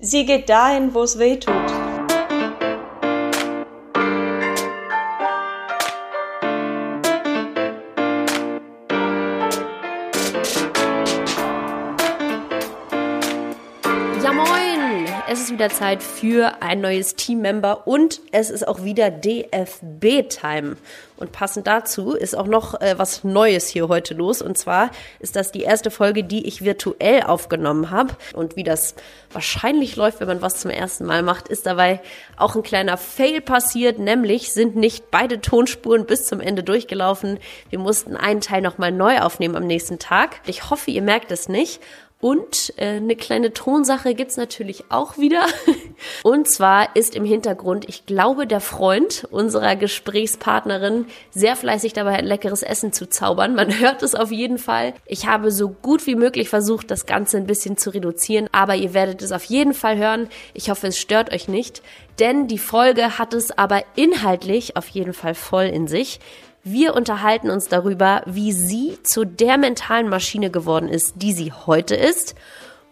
Sie 0.00 0.24
geht 0.24 0.48
dahin, 0.48 0.94
wo 0.94 1.02
es 1.02 1.18
weh 1.18 1.36
tut. 1.36 1.87
Wieder 15.58 15.70
Zeit 15.70 16.04
für 16.04 16.62
ein 16.62 16.80
neues 16.80 17.16
Teammember 17.16 17.88
und 17.88 18.20
es 18.30 18.48
ist 18.48 18.68
auch 18.68 18.84
wieder 18.84 19.10
DFB-Time. 19.10 20.76
Und 21.16 21.32
passend 21.32 21.66
dazu 21.66 22.12
ist 22.12 22.36
auch 22.36 22.46
noch 22.46 22.80
äh, 22.80 22.96
was 22.96 23.24
Neues 23.24 23.66
hier 23.66 23.88
heute 23.88 24.14
los. 24.14 24.40
Und 24.40 24.56
zwar 24.56 24.92
ist 25.18 25.34
das 25.34 25.50
die 25.50 25.62
erste 25.62 25.90
Folge, 25.90 26.22
die 26.22 26.46
ich 26.46 26.62
virtuell 26.62 27.24
aufgenommen 27.24 27.90
habe. 27.90 28.14
Und 28.34 28.54
wie 28.54 28.62
das 28.62 28.94
wahrscheinlich 29.32 29.96
läuft, 29.96 30.20
wenn 30.20 30.28
man 30.28 30.42
was 30.42 30.60
zum 30.60 30.70
ersten 30.70 31.04
Mal 31.04 31.24
macht, 31.24 31.48
ist 31.48 31.66
dabei 31.66 32.00
auch 32.36 32.54
ein 32.54 32.62
kleiner 32.62 32.96
Fail 32.96 33.40
passiert. 33.40 33.98
Nämlich 33.98 34.52
sind 34.52 34.76
nicht 34.76 35.10
beide 35.10 35.40
Tonspuren 35.40 36.06
bis 36.06 36.26
zum 36.26 36.40
Ende 36.40 36.62
durchgelaufen. 36.62 37.40
Wir 37.68 37.80
mussten 37.80 38.16
einen 38.16 38.40
Teil 38.40 38.62
nochmal 38.62 38.92
neu 38.92 39.18
aufnehmen 39.18 39.56
am 39.56 39.66
nächsten 39.66 39.98
Tag. 39.98 40.40
Ich 40.46 40.70
hoffe, 40.70 40.92
ihr 40.92 41.02
merkt 41.02 41.32
es 41.32 41.48
nicht. 41.48 41.80
Und 42.20 42.72
äh, 42.78 42.96
eine 42.96 43.14
kleine 43.14 43.52
Tonsache 43.52 44.14
gibt's 44.14 44.36
natürlich 44.36 44.86
auch 44.88 45.18
wieder. 45.18 45.46
Und 46.24 46.48
zwar 46.48 46.96
ist 46.96 47.14
im 47.14 47.24
Hintergrund, 47.24 47.88
ich 47.88 48.06
glaube, 48.06 48.48
der 48.48 48.60
Freund 48.60 49.24
unserer 49.30 49.76
Gesprächspartnerin 49.76 51.06
sehr 51.30 51.54
fleißig 51.54 51.92
dabei, 51.92 52.14
ein 52.14 52.24
leckeres 52.24 52.64
Essen 52.64 52.92
zu 52.92 53.08
zaubern. 53.08 53.54
Man 53.54 53.78
hört 53.78 54.02
es 54.02 54.16
auf 54.16 54.32
jeden 54.32 54.58
Fall. 54.58 54.94
Ich 55.06 55.26
habe 55.26 55.52
so 55.52 55.68
gut 55.68 56.08
wie 56.08 56.16
möglich 56.16 56.48
versucht, 56.48 56.90
das 56.90 57.06
Ganze 57.06 57.36
ein 57.36 57.46
bisschen 57.46 57.76
zu 57.76 57.90
reduzieren, 57.90 58.48
aber 58.50 58.74
ihr 58.74 58.94
werdet 58.94 59.22
es 59.22 59.30
auf 59.30 59.44
jeden 59.44 59.74
Fall 59.74 59.96
hören. 59.96 60.28
Ich 60.54 60.70
hoffe, 60.70 60.88
es 60.88 60.98
stört 60.98 61.32
euch 61.32 61.46
nicht, 61.46 61.82
denn 62.18 62.48
die 62.48 62.58
Folge 62.58 63.18
hat 63.18 63.32
es 63.32 63.56
aber 63.56 63.84
inhaltlich 63.94 64.76
auf 64.76 64.88
jeden 64.88 65.12
Fall 65.12 65.34
voll 65.34 65.66
in 65.66 65.86
sich. 65.86 66.18
Wir 66.70 66.94
unterhalten 66.94 67.48
uns 67.48 67.68
darüber, 67.68 68.20
wie 68.26 68.52
sie 68.52 68.98
zu 69.02 69.24
der 69.24 69.56
mentalen 69.56 70.10
Maschine 70.10 70.50
geworden 70.50 70.90
ist, 70.90 71.14
die 71.16 71.32
sie 71.32 71.50
heute 71.50 71.94
ist, 71.94 72.34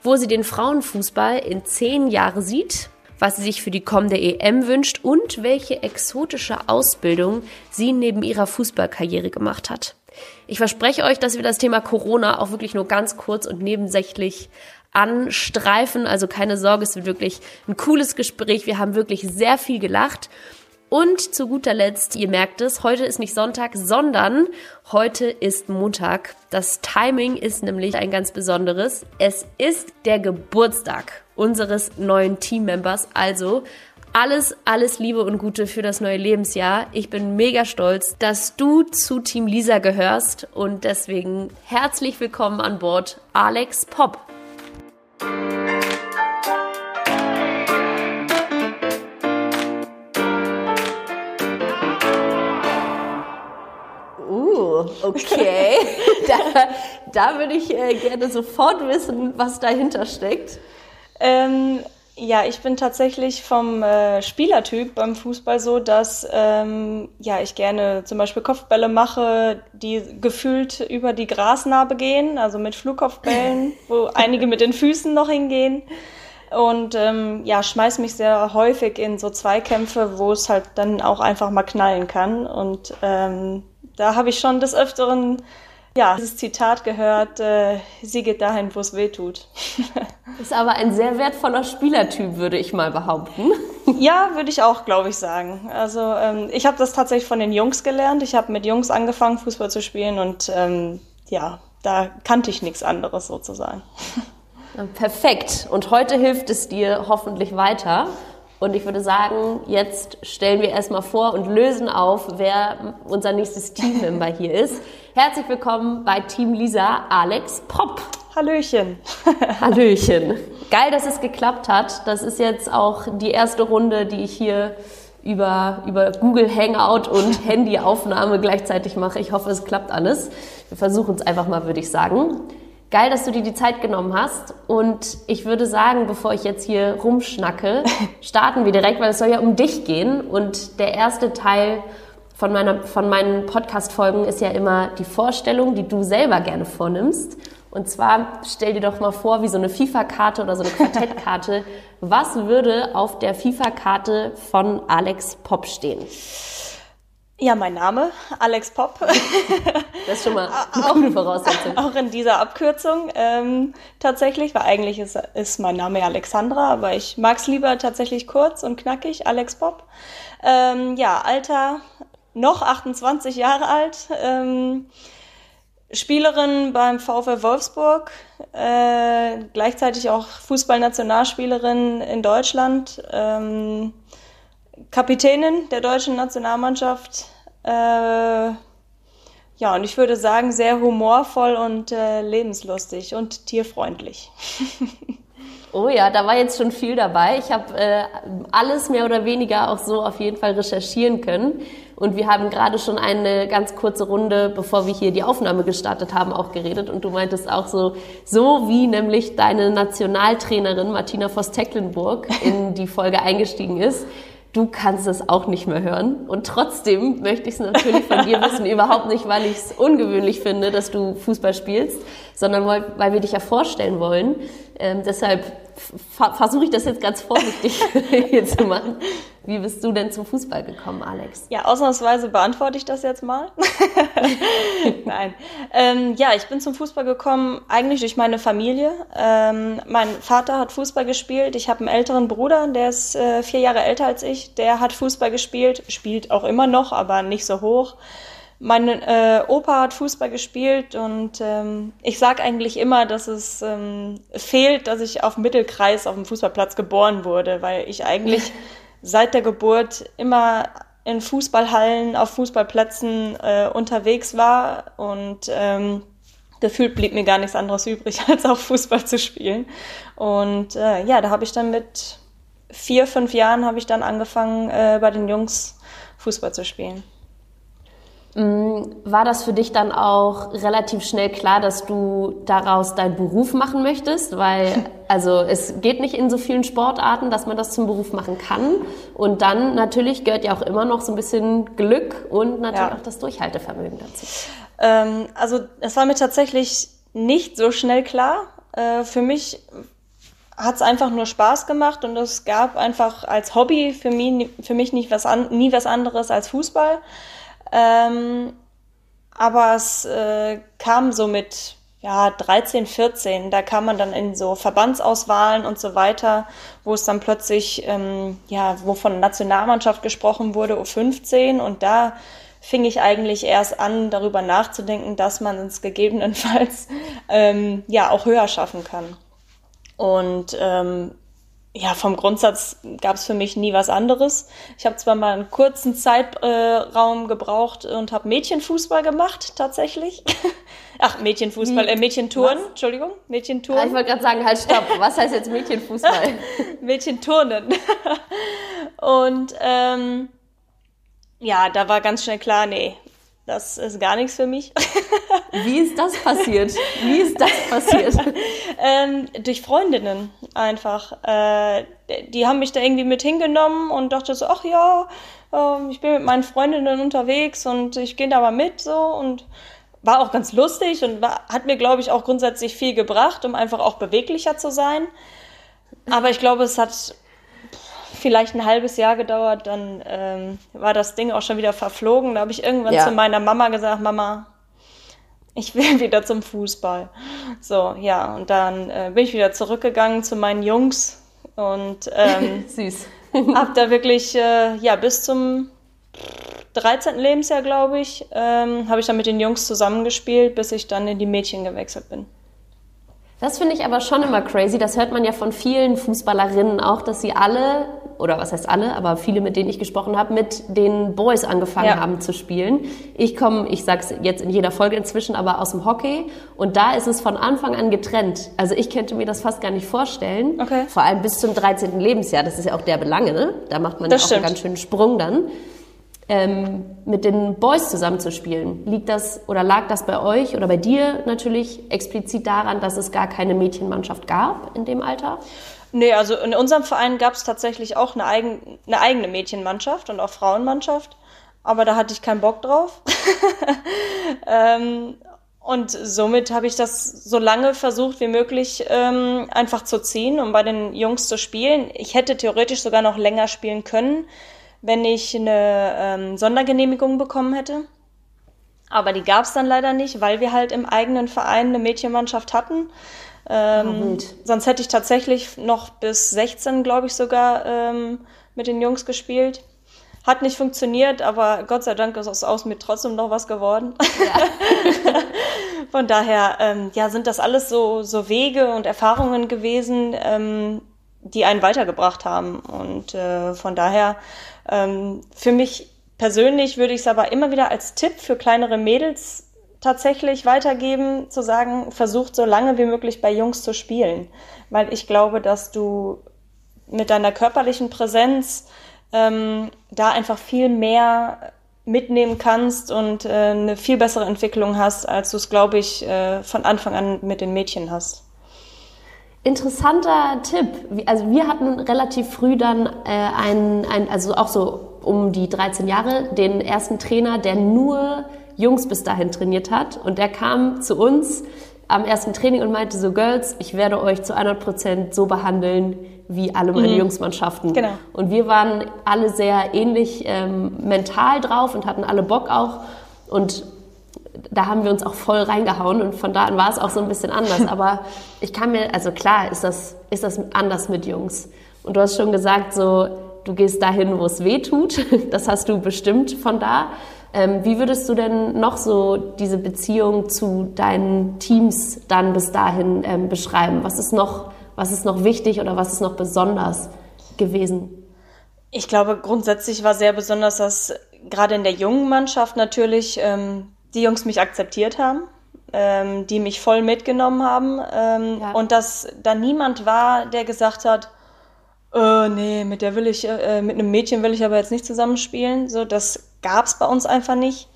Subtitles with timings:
[0.02, 4.66] wo sie den Frauenfußball in zehn Jahre sieht, was sie sich für die kommende EM
[4.66, 9.94] wünscht und welche exotische Ausbildung sie neben ihrer Fußballkarriere gemacht hat.
[10.46, 14.48] Ich verspreche euch, dass wir das Thema Corona auch wirklich nur ganz kurz und nebensächlich
[14.92, 16.06] anstreifen.
[16.06, 18.64] Also keine Sorge, es wird wirklich ein cooles Gespräch.
[18.64, 20.30] Wir haben wirklich sehr viel gelacht.
[20.88, 24.46] Und zu guter Letzt, ihr merkt es, heute ist nicht Sonntag, sondern
[24.92, 26.36] heute ist Montag.
[26.50, 29.04] Das Timing ist nämlich ein ganz besonderes.
[29.18, 33.08] Es ist der Geburtstag unseres neuen Teammembers.
[33.14, 33.64] Also
[34.12, 36.86] alles, alles Liebe und Gute für das neue Lebensjahr.
[36.92, 42.78] Ich bin mega stolz, dass du zu Team Lisa gehörst und deswegen herzlich willkommen an
[42.78, 44.20] Bord, Alex Pop.
[55.02, 55.76] Okay.
[56.26, 56.68] da,
[57.12, 60.58] da würde ich äh, gerne sofort wissen, was dahinter steckt.
[61.20, 61.80] Ähm,
[62.18, 68.04] ja, ich bin tatsächlich vom äh, Spielertyp beim Fußball so, dass ähm, ja ich gerne
[68.04, 74.46] zum Beispiel Kopfbälle mache, die gefühlt über die Grasnarbe gehen, also mit Flugkopfbällen, wo einige
[74.46, 75.82] mit den Füßen noch hingehen.
[76.50, 81.20] Und ähm, ja, schmeiß mich sehr häufig in so Zweikämpfe, wo es halt dann auch
[81.20, 82.46] einfach mal knallen kann.
[82.46, 83.64] Und ähm,
[83.96, 85.42] da habe ich schon des Öfteren
[85.96, 89.48] ja, dieses Zitat gehört, äh, sie geht dahin, wo es weh tut.
[90.40, 93.50] Ist aber ein sehr wertvoller Spielertyp, würde ich mal behaupten.
[93.98, 95.70] Ja, würde ich auch, glaube ich, sagen.
[95.72, 98.22] Also ähm, ich habe das tatsächlich von den Jungs gelernt.
[98.22, 102.82] Ich habe mit Jungs angefangen, Fußball zu spielen und ähm, ja, da kannte ich nichts
[102.82, 103.82] anderes sozusagen.
[104.94, 105.66] Perfekt.
[105.70, 108.08] Und heute hilft es dir hoffentlich weiter.
[108.58, 113.74] Und ich würde sagen, jetzt stellen wir erstmal vor und lösen auf, wer unser nächstes
[113.74, 114.80] Teammember hier ist.
[115.14, 118.00] Herzlich willkommen bei Team Lisa, Alex Pop.
[118.34, 118.98] Hallöchen.
[119.60, 120.38] Hallöchen.
[120.70, 122.06] Geil, dass es geklappt hat.
[122.06, 124.74] Das ist jetzt auch die erste Runde, die ich hier
[125.22, 129.18] über, über Google Hangout und Handyaufnahme gleichzeitig mache.
[129.18, 130.30] Ich hoffe, es klappt alles.
[130.70, 132.40] Wir versuchen es einfach mal, würde ich sagen.
[132.90, 134.54] Geil, dass du dir die Zeit genommen hast.
[134.68, 137.82] Und ich würde sagen, bevor ich jetzt hier rumschnacke,
[138.20, 140.20] starten wir direkt, weil es soll ja um dich gehen.
[140.20, 141.82] Und der erste Teil
[142.36, 147.36] von, meiner, von meinen Podcast-Folgen ist ja immer die Vorstellung, die du selber gerne vornimmst.
[147.72, 151.64] Und zwar stell dir doch mal vor, wie so eine FIFA-Karte oder so eine Quartettkarte.
[152.00, 155.98] Was würde auf der FIFA-Karte von Alex Pop stehen?
[157.38, 158.98] Ja, mein Name, Alex Pop.
[158.98, 161.76] Das ist schon mal eine gute Voraussetzung.
[161.76, 167.18] Auch in dieser Abkürzung ähm, tatsächlich, weil eigentlich ist, ist mein Name Alexandra, aber ich
[167.18, 169.84] mag es lieber tatsächlich kurz und knackig, Alex Pop.
[170.42, 171.80] Ähm, ja, Alter,
[172.32, 174.08] noch 28 Jahre alt.
[174.18, 174.86] Ähm,
[175.92, 178.12] Spielerin beim VfL Wolfsburg,
[178.54, 183.02] äh, gleichzeitig auch Fußballnationalspielerin in Deutschland.
[183.12, 183.92] Ähm,
[184.96, 187.26] Kapitänin der deutschen Nationalmannschaft.
[187.64, 194.30] Äh, ja, und ich würde sagen, sehr humorvoll und äh, lebenslustig und tierfreundlich.
[195.72, 197.38] Oh ja, da war jetzt schon viel dabei.
[197.38, 198.04] Ich habe äh,
[198.50, 201.60] alles mehr oder weniger auch so auf jeden Fall recherchieren können.
[201.96, 206.14] Und wir haben gerade schon eine ganz kurze Runde, bevor wir hier die Aufnahme gestartet
[206.14, 206.88] haben, auch geredet.
[206.88, 207.94] Und du meintest auch so,
[208.24, 214.06] so wie nämlich deine Nationaltrainerin Martina Voss-Tecklenburg in die Folge eingestiegen ist,
[214.56, 216.26] du kannst es auch nicht mehr hören.
[216.26, 220.40] Und trotzdem möchte ich es natürlich von dir wissen, überhaupt nicht, weil ich es ungewöhnlich
[220.40, 221.98] finde, dass du Fußball spielst,
[222.34, 224.36] sondern weil, weil wir dich ja vorstellen wollen.
[224.78, 225.44] Ähm, deshalb
[225.76, 227.82] versuche ich das jetzt ganz vorsichtig
[228.30, 228.96] hier zu machen.
[229.46, 231.46] Wie bist du denn zum Fußball gekommen, Alex?
[231.50, 233.52] Ja, ausnahmsweise beantworte ich das jetzt mal.
[235.04, 235.34] Nein.
[235.72, 238.92] Ähm, ja, ich bin zum Fußball gekommen eigentlich durch meine Familie.
[239.16, 241.54] Ähm, mein Vater hat Fußball gespielt.
[241.54, 244.54] Ich habe einen älteren Bruder, der ist äh, vier Jahre älter als ich.
[244.54, 247.94] Der hat Fußball gespielt, spielt auch immer noch, aber nicht so hoch.
[248.58, 254.20] Mein äh, Opa hat Fußball gespielt und ähm, ich sage eigentlich immer, dass es ähm,
[254.32, 258.52] fehlt, dass ich auf Mittelkreis auf dem Fußballplatz geboren wurde, weil ich eigentlich
[259.02, 260.70] seit der Geburt immer
[261.04, 266.02] in Fußballhallen, auf Fußballplätzen äh, unterwegs war und ähm,
[266.60, 269.66] gefühlt blieb mir gar nichts anderes übrig, als auch Fußball zu spielen.
[270.16, 272.18] Und äh, ja, da habe ich dann mit
[272.70, 275.78] vier, fünf Jahren habe ich dann angefangen, äh, bei den Jungs
[276.18, 277.04] Fußball zu spielen.
[278.36, 283.54] Mm, war das für dich dann auch relativ schnell klar, dass du daraus deinen Beruf
[283.54, 284.36] machen möchtest?
[284.36, 288.36] Weil, also es geht nicht in so vielen Sportarten, dass man das zum Beruf machen
[288.36, 288.74] kann.
[289.14, 292.94] Und dann natürlich gehört ja auch immer noch so ein bisschen Glück und natürlich ja.
[292.94, 294.26] auch das Durchhaltevermögen dazu.
[294.80, 298.48] Ähm, also es war mir tatsächlich nicht so schnell klar.
[298.72, 299.62] Äh, für mich
[300.58, 304.74] hat es einfach nur Spaß gemacht und es gab einfach als Hobby für mich, für
[304.74, 306.98] mich nicht was an, nie was anderes als Fußball.
[307.72, 308.52] Ähm,
[309.30, 314.54] aber es äh, kam so mit ja, 13, 14, da kam man dann in so
[314.54, 316.46] Verbandsauswahlen und so weiter,
[316.84, 322.12] wo es dann plötzlich, ähm, ja, wo von Nationalmannschaft gesprochen wurde, U15 und da
[322.60, 326.88] fing ich eigentlich erst an, darüber nachzudenken, dass man es gegebenenfalls
[327.28, 329.16] ähm, ja auch höher schaffen kann.
[329.96, 331.12] Und ähm,
[331.78, 334.48] ja, vom Grundsatz gab es für mich nie was anderes.
[334.78, 340.24] Ich habe zwar mal einen kurzen Zeitraum äh, gebraucht und habe Mädchenfußball gemacht, tatsächlich.
[340.98, 342.68] Ach, Mädchenfußball, äh, Mädchenturnen, was?
[342.68, 343.82] Entschuldigung, Mädchenturnen.
[343.82, 346.38] Ah, ich wollte gerade sagen, halt stopp, was heißt jetzt Mädchenfußball?
[346.80, 347.68] Mädchenturnen.
[349.02, 350.30] und ähm,
[351.38, 352.96] ja, da war ganz schnell klar, nee,
[353.46, 354.72] das ist gar nichts für mich.
[355.64, 356.74] Wie ist das passiert?
[357.02, 358.14] Wie ist das passiert?
[358.78, 361.12] ähm, durch Freundinnen einfach.
[361.22, 361.84] Äh,
[362.28, 365.08] die haben mich da irgendwie mit hingenommen und dachte so, ach ja,
[365.52, 369.46] äh, ich bin mit meinen Freundinnen unterwegs und ich gehe da mal mit so und
[370.02, 373.54] war auch ganz lustig und war, hat mir, glaube ich, auch grundsätzlich viel gebracht, um
[373.54, 375.06] einfach auch beweglicher zu sein.
[376.10, 377.14] Aber ich glaube, es hat
[378.16, 382.34] vielleicht ein halbes Jahr gedauert, dann ähm, war das Ding auch schon wieder verflogen.
[382.34, 383.04] Da habe ich irgendwann ja.
[383.04, 384.46] zu meiner Mama gesagt, Mama,
[385.54, 387.08] ich will wieder zum Fußball.
[387.60, 391.22] So, ja, und dann äh, bin ich wieder zurückgegangen zu meinen Jungs
[391.56, 393.06] und ähm, süß.
[393.54, 395.70] hab da wirklich, äh, ja, bis zum
[396.74, 397.18] 13.
[397.18, 401.18] Lebensjahr, glaube ich, ähm, habe ich dann mit den Jungs zusammengespielt, bis ich dann in
[401.18, 402.26] die Mädchen gewechselt bin.
[403.40, 404.78] Das finde ich aber schon immer crazy.
[404.78, 407.86] Das hört man ja von vielen Fußballerinnen auch, dass sie alle,
[408.18, 411.88] oder was heißt alle, aber viele, mit denen ich gesprochen habe, mit den Boys angefangen
[411.88, 412.00] ja.
[412.00, 412.80] haben zu spielen.
[413.16, 416.26] Ich komme, ich sag's jetzt in jeder Folge inzwischen, aber aus dem Hockey.
[416.56, 418.50] Und da ist es von Anfang an getrennt.
[418.56, 420.60] Also ich könnte mir das fast gar nicht vorstellen.
[420.60, 420.84] Okay.
[420.88, 422.00] Vor allem bis zum 13.
[422.00, 422.42] Lebensjahr.
[422.42, 423.54] Das ist ja auch der Belange, ne?
[423.68, 424.44] Da macht man das ja auch stimmt.
[424.44, 425.44] einen ganz schönen Sprung dann
[426.28, 428.84] ähm, mit den Boys zusammenzuspielen.
[428.86, 433.12] Liegt das oder lag das bei euch oder bei dir natürlich explizit daran, dass es
[433.12, 435.38] gar keine Mädchenmannschaft gab in dem Alter?
[435.96, 440.20] Nee, also in unserem Verein gab es tatsächlich auch eine, eigen, eine eigene Mädchenmannschaft und
[440.20, 441.16] auch Frauenmannschaft,
[441.62, 443.00] aber da hatte ich keinen Bock drauf.
[444.46, 445.16] ähm,
[445.58, 450.52] und somit habe ich das so lange versucht wie möglich ähm, einfach zu ziehen, um
[450.52, 451.90] bei den Jungs zu spielen.
[451.94, 454.26] Ich hätte theoretisch sogar noch länger spielen können,
[454.82, 457.86] wenn ich eine ähm, Sondergenehmigung bekommen hätte.
[458.90, 462.52] Aber die gab es dann leider nicht, weil wir halt im eigenen Verein eine Mädchenmannschaft
[462.52, 462.90] hatten.
[463.48, 468.80] Ähm, oh, sonst hätte ich tatsächlich noch bis 16, glaube ich, sogar ähm, mit den
[468.80, 469.62] Jungs gespielt.
[470.26, 473.94] Hat nicht funktioniert, aber Gott sei Dank ist aus mir trotzdem noch was geworden.
[474.24, 475.20] Ja.
[475.92, 480.82] Von daher, ähm, ja, sind das alles so, so Wege und Erfahrungen gewesen, ähm,
[481.20, 482.58] die einen weitergebracht haben.
[482.58, 484.16] Und äh, von daher
[484.68, 489.45] ähm, für mich persönlich würde ich es aber immer wieder als Tipp für kleinere Mädels
[489.86, 494.28] tatsächlich weitergeben, zu sagen, versucht so lange wie möglich bei Jungs zu spielen.
[494.68, 496.18] Weil ich glaube, dass du
[496.88, 498.66] mit deiner körperlichen Präsenz
[499.12, 501.52] ähm, da einfach viel mehr
[501.84, 506.42] mitnehmen kannst und äh, eine viel bessere Entwicklung hast, als du es, glaube ich, äh,
[506.42, 508.24] von Anfang an mit den Mädchen hast.
[509.44, 511.06] Interessanter Tipp.
[511.06, 515.86] Also wir hatten relativ früh dann äh, einen, ein, also auch so um die 13
[515.86, 518.24] Jahre, den ersten Trainer, der nur
[518.56, 519.98] Jungs bis dahin trainiert hat.
[520.02, 521.44] Und der kam zu uns
[521.88, 525.96] am ersten Training und meinte so, Girls, ich werde euch zu 100 Prozent so behandeln
[526.28, 526.98] wie alle meine mhm.
[526.98, 527.72] Jungsmannschaften.
[527.72, 527.90] Genau.
[528.12, 532.80] Und wir waren alle sehr ähnlich ähm, mental drauf und hatten alle Bock auch.
[533.28, 533.64] Und
[534.50, 537.00] da haben wir uns auch voll reingehauen und von da an war es auch so
[537.00, 537.66] ein bisschen anders.
[537.68, 538.00] Aber
[538.40, 541.48] ich kann mir, also klar ist das, ist das anders mit Jungs.
[541.82, 543.08] Und du hast schon gesagt, so,
[543.44, 544.98] du gehst dahin, wo es weh tut.
[545.30, 546.88] Das hast du bestimmt von da.
[547.36, 553.02] Ähm, wie würdest du denn noch so diese Beziehung zu deinen Teams dann bis dahin
[553.04, 553.84] ähm, beschreiben?
[553.84, 556.88] Was ist noch, was ist noch wichtig oder was ist noch besonders
[557.36, 557.90] gewesen?
[558.70, 560.94] Ich glaube, grundsätzlich war sehr besonders, dass
[561.28, 565.24] gerade in der jungen Mannschaft natürlich ähm, die Jungs mich akzeptiert haben,
[565.74, 568.52] ähm, die mich voll mitgenommen haben ähm, ja.
[568.52, 571.10] und dass da niemand war, der gesagt hat,
[571.92, 574.86] äh, nee, mit der will ich, äh, mit einem Mädchen will ich aber jetzt nicht
[574.86, 575.68] zusammenspielen.
[575.68, 577.68] So, das gab es bei uns einfach nicht,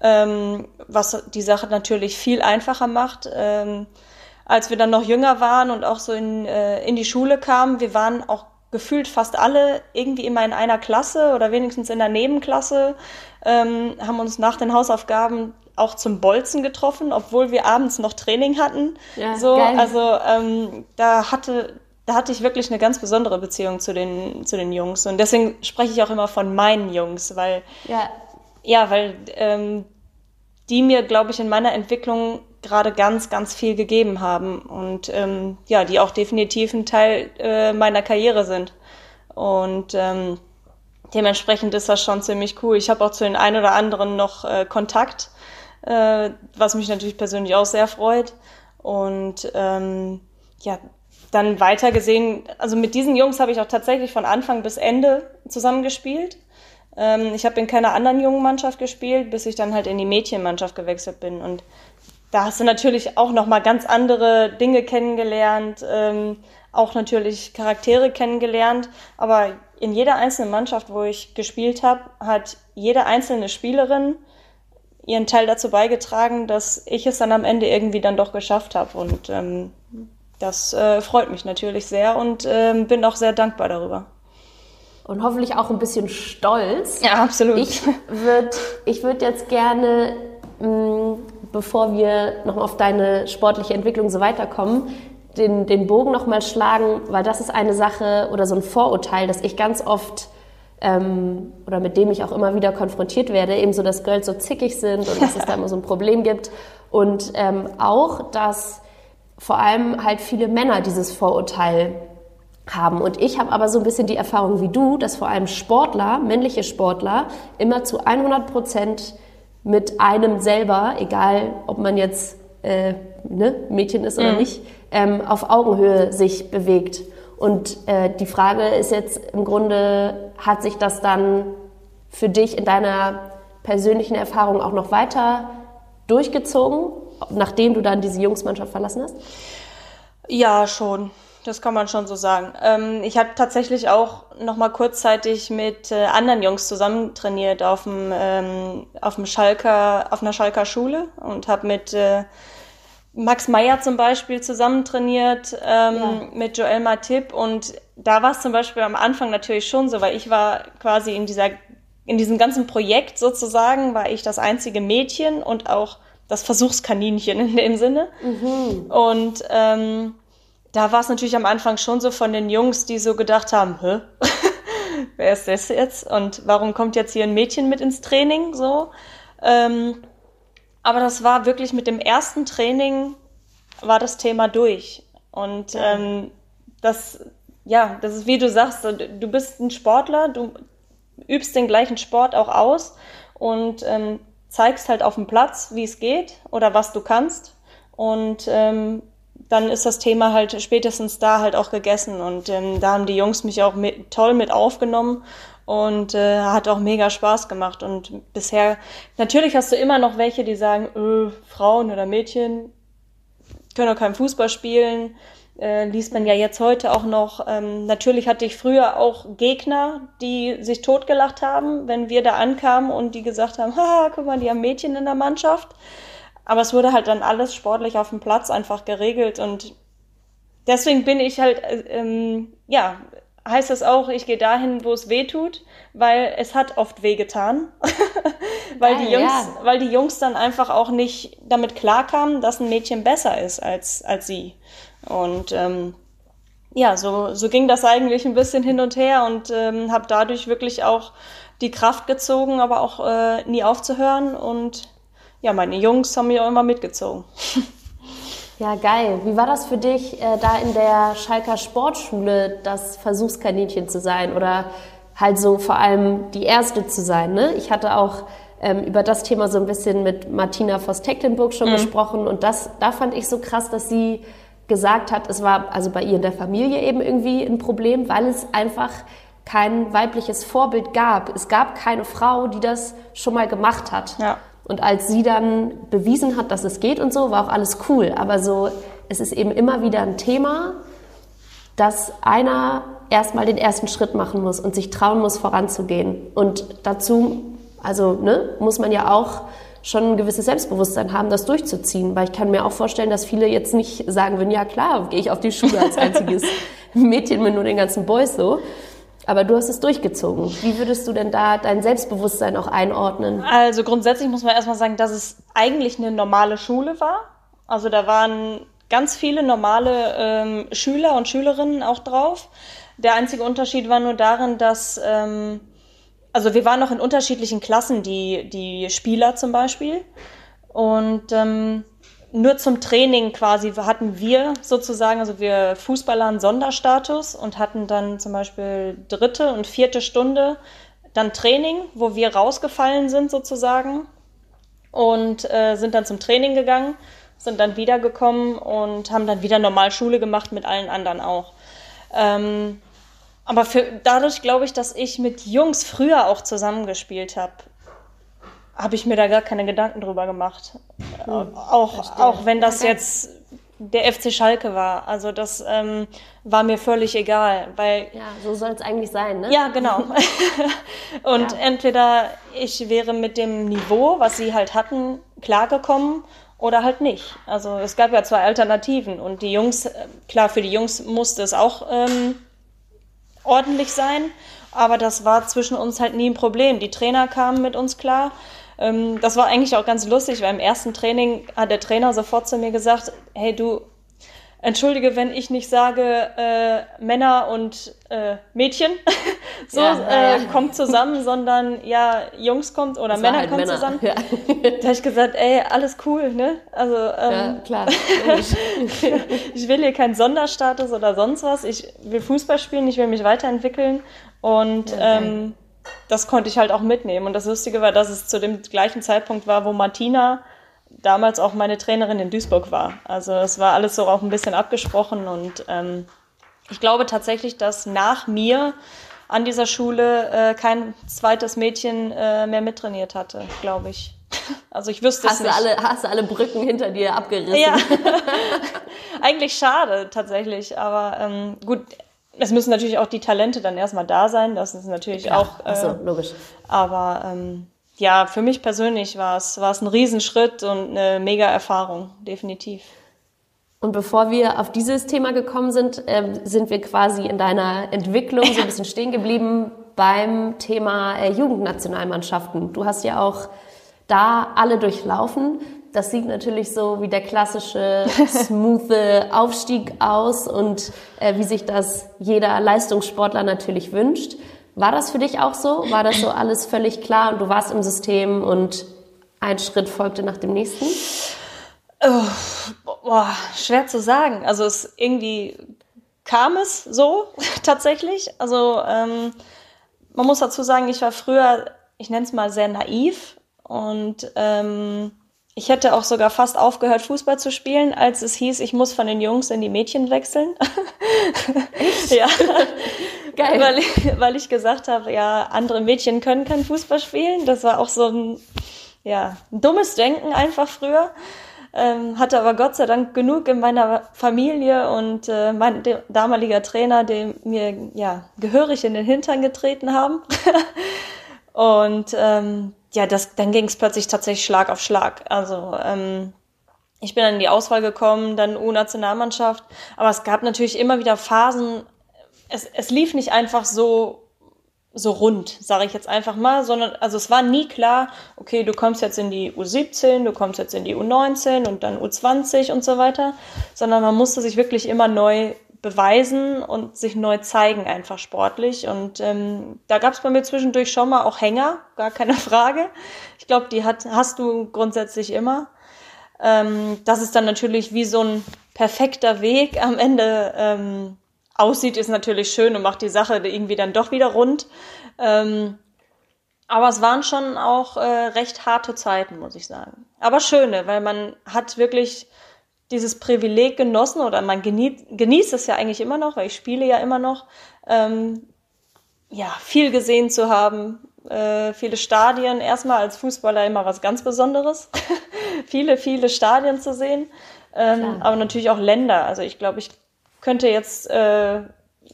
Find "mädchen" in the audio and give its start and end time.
123.68-124.04, 164.80-165.42, 177.34-177.68, 212.06-212.72, 224.60-224.96, 242.68-243.04, 306.94-307.42, 398.54-398.92, 431.56-432.12, 499.68-500.10, 505.80-506.20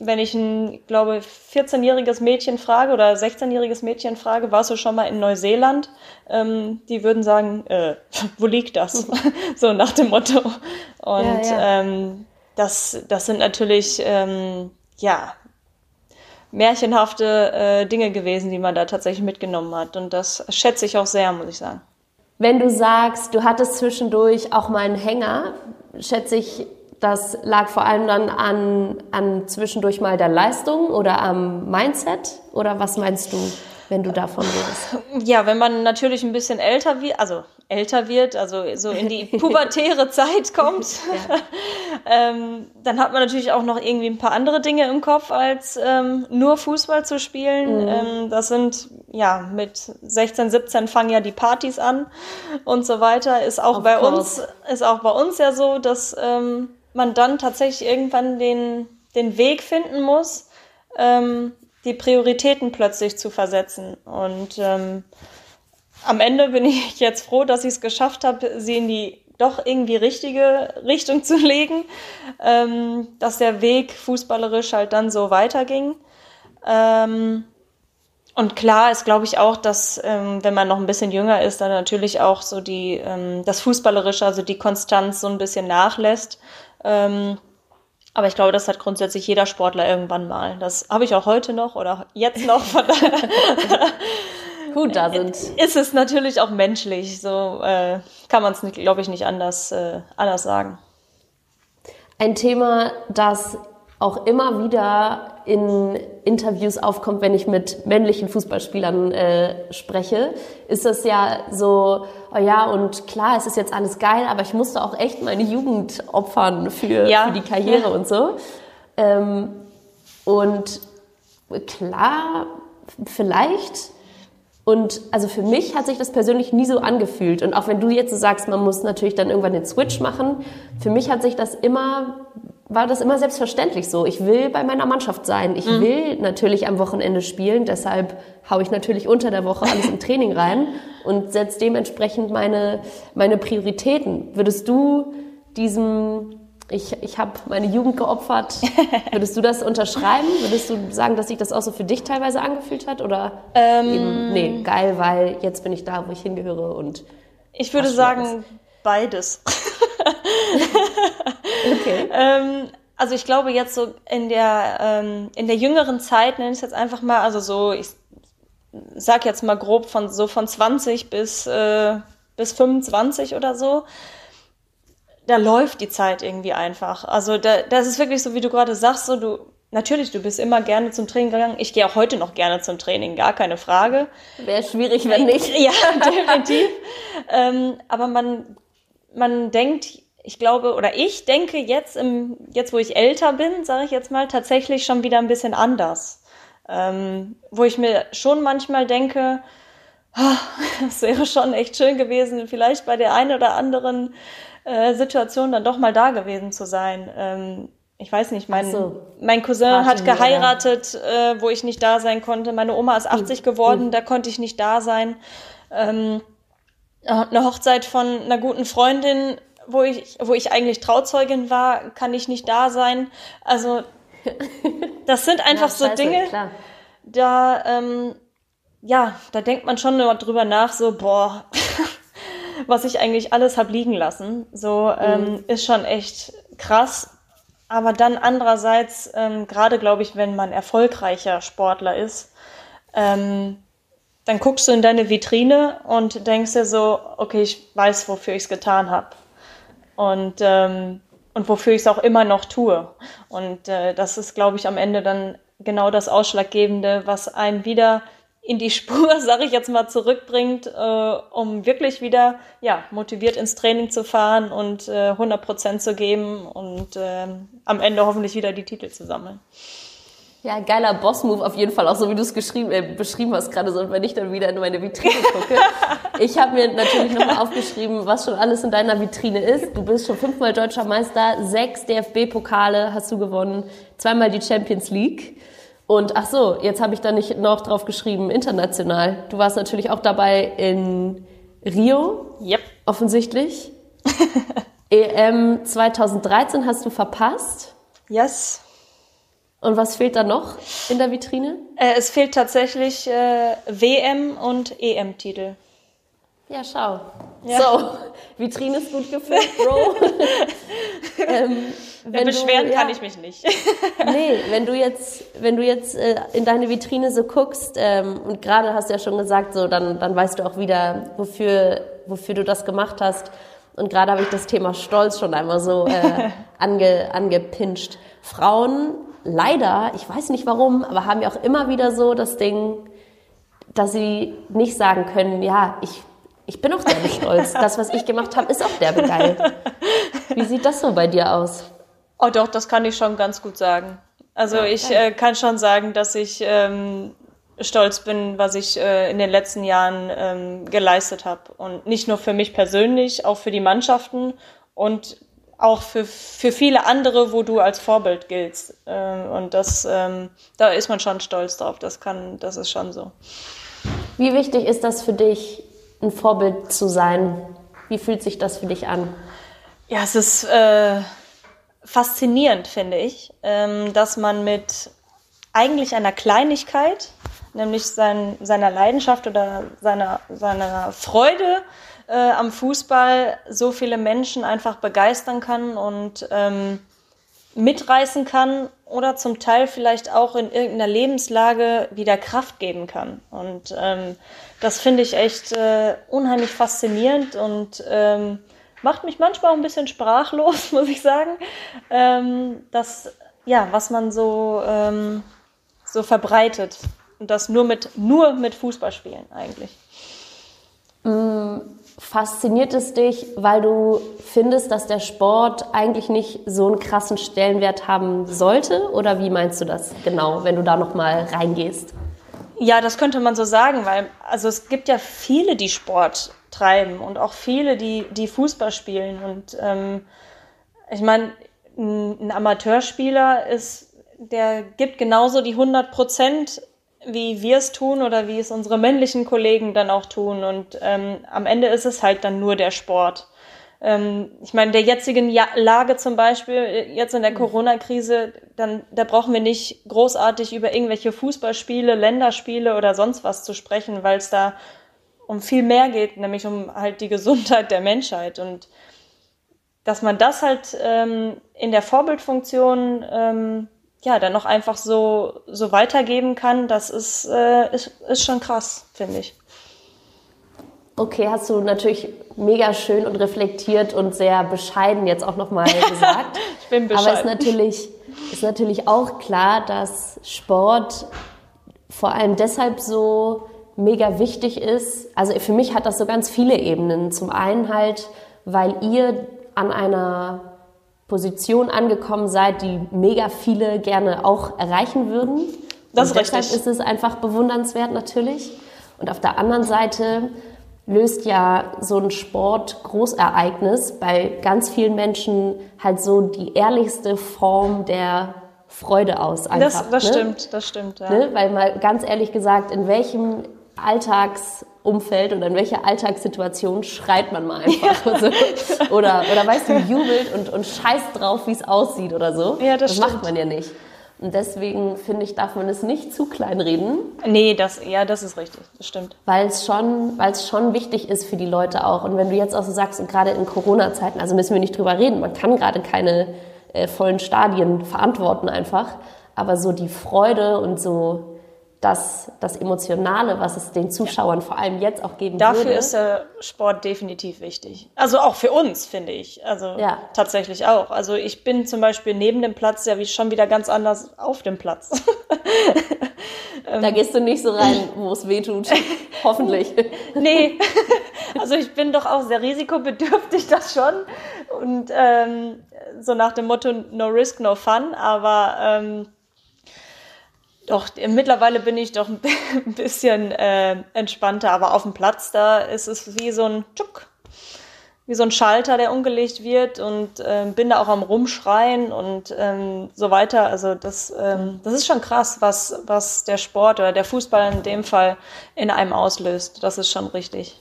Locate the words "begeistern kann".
384.76-385.76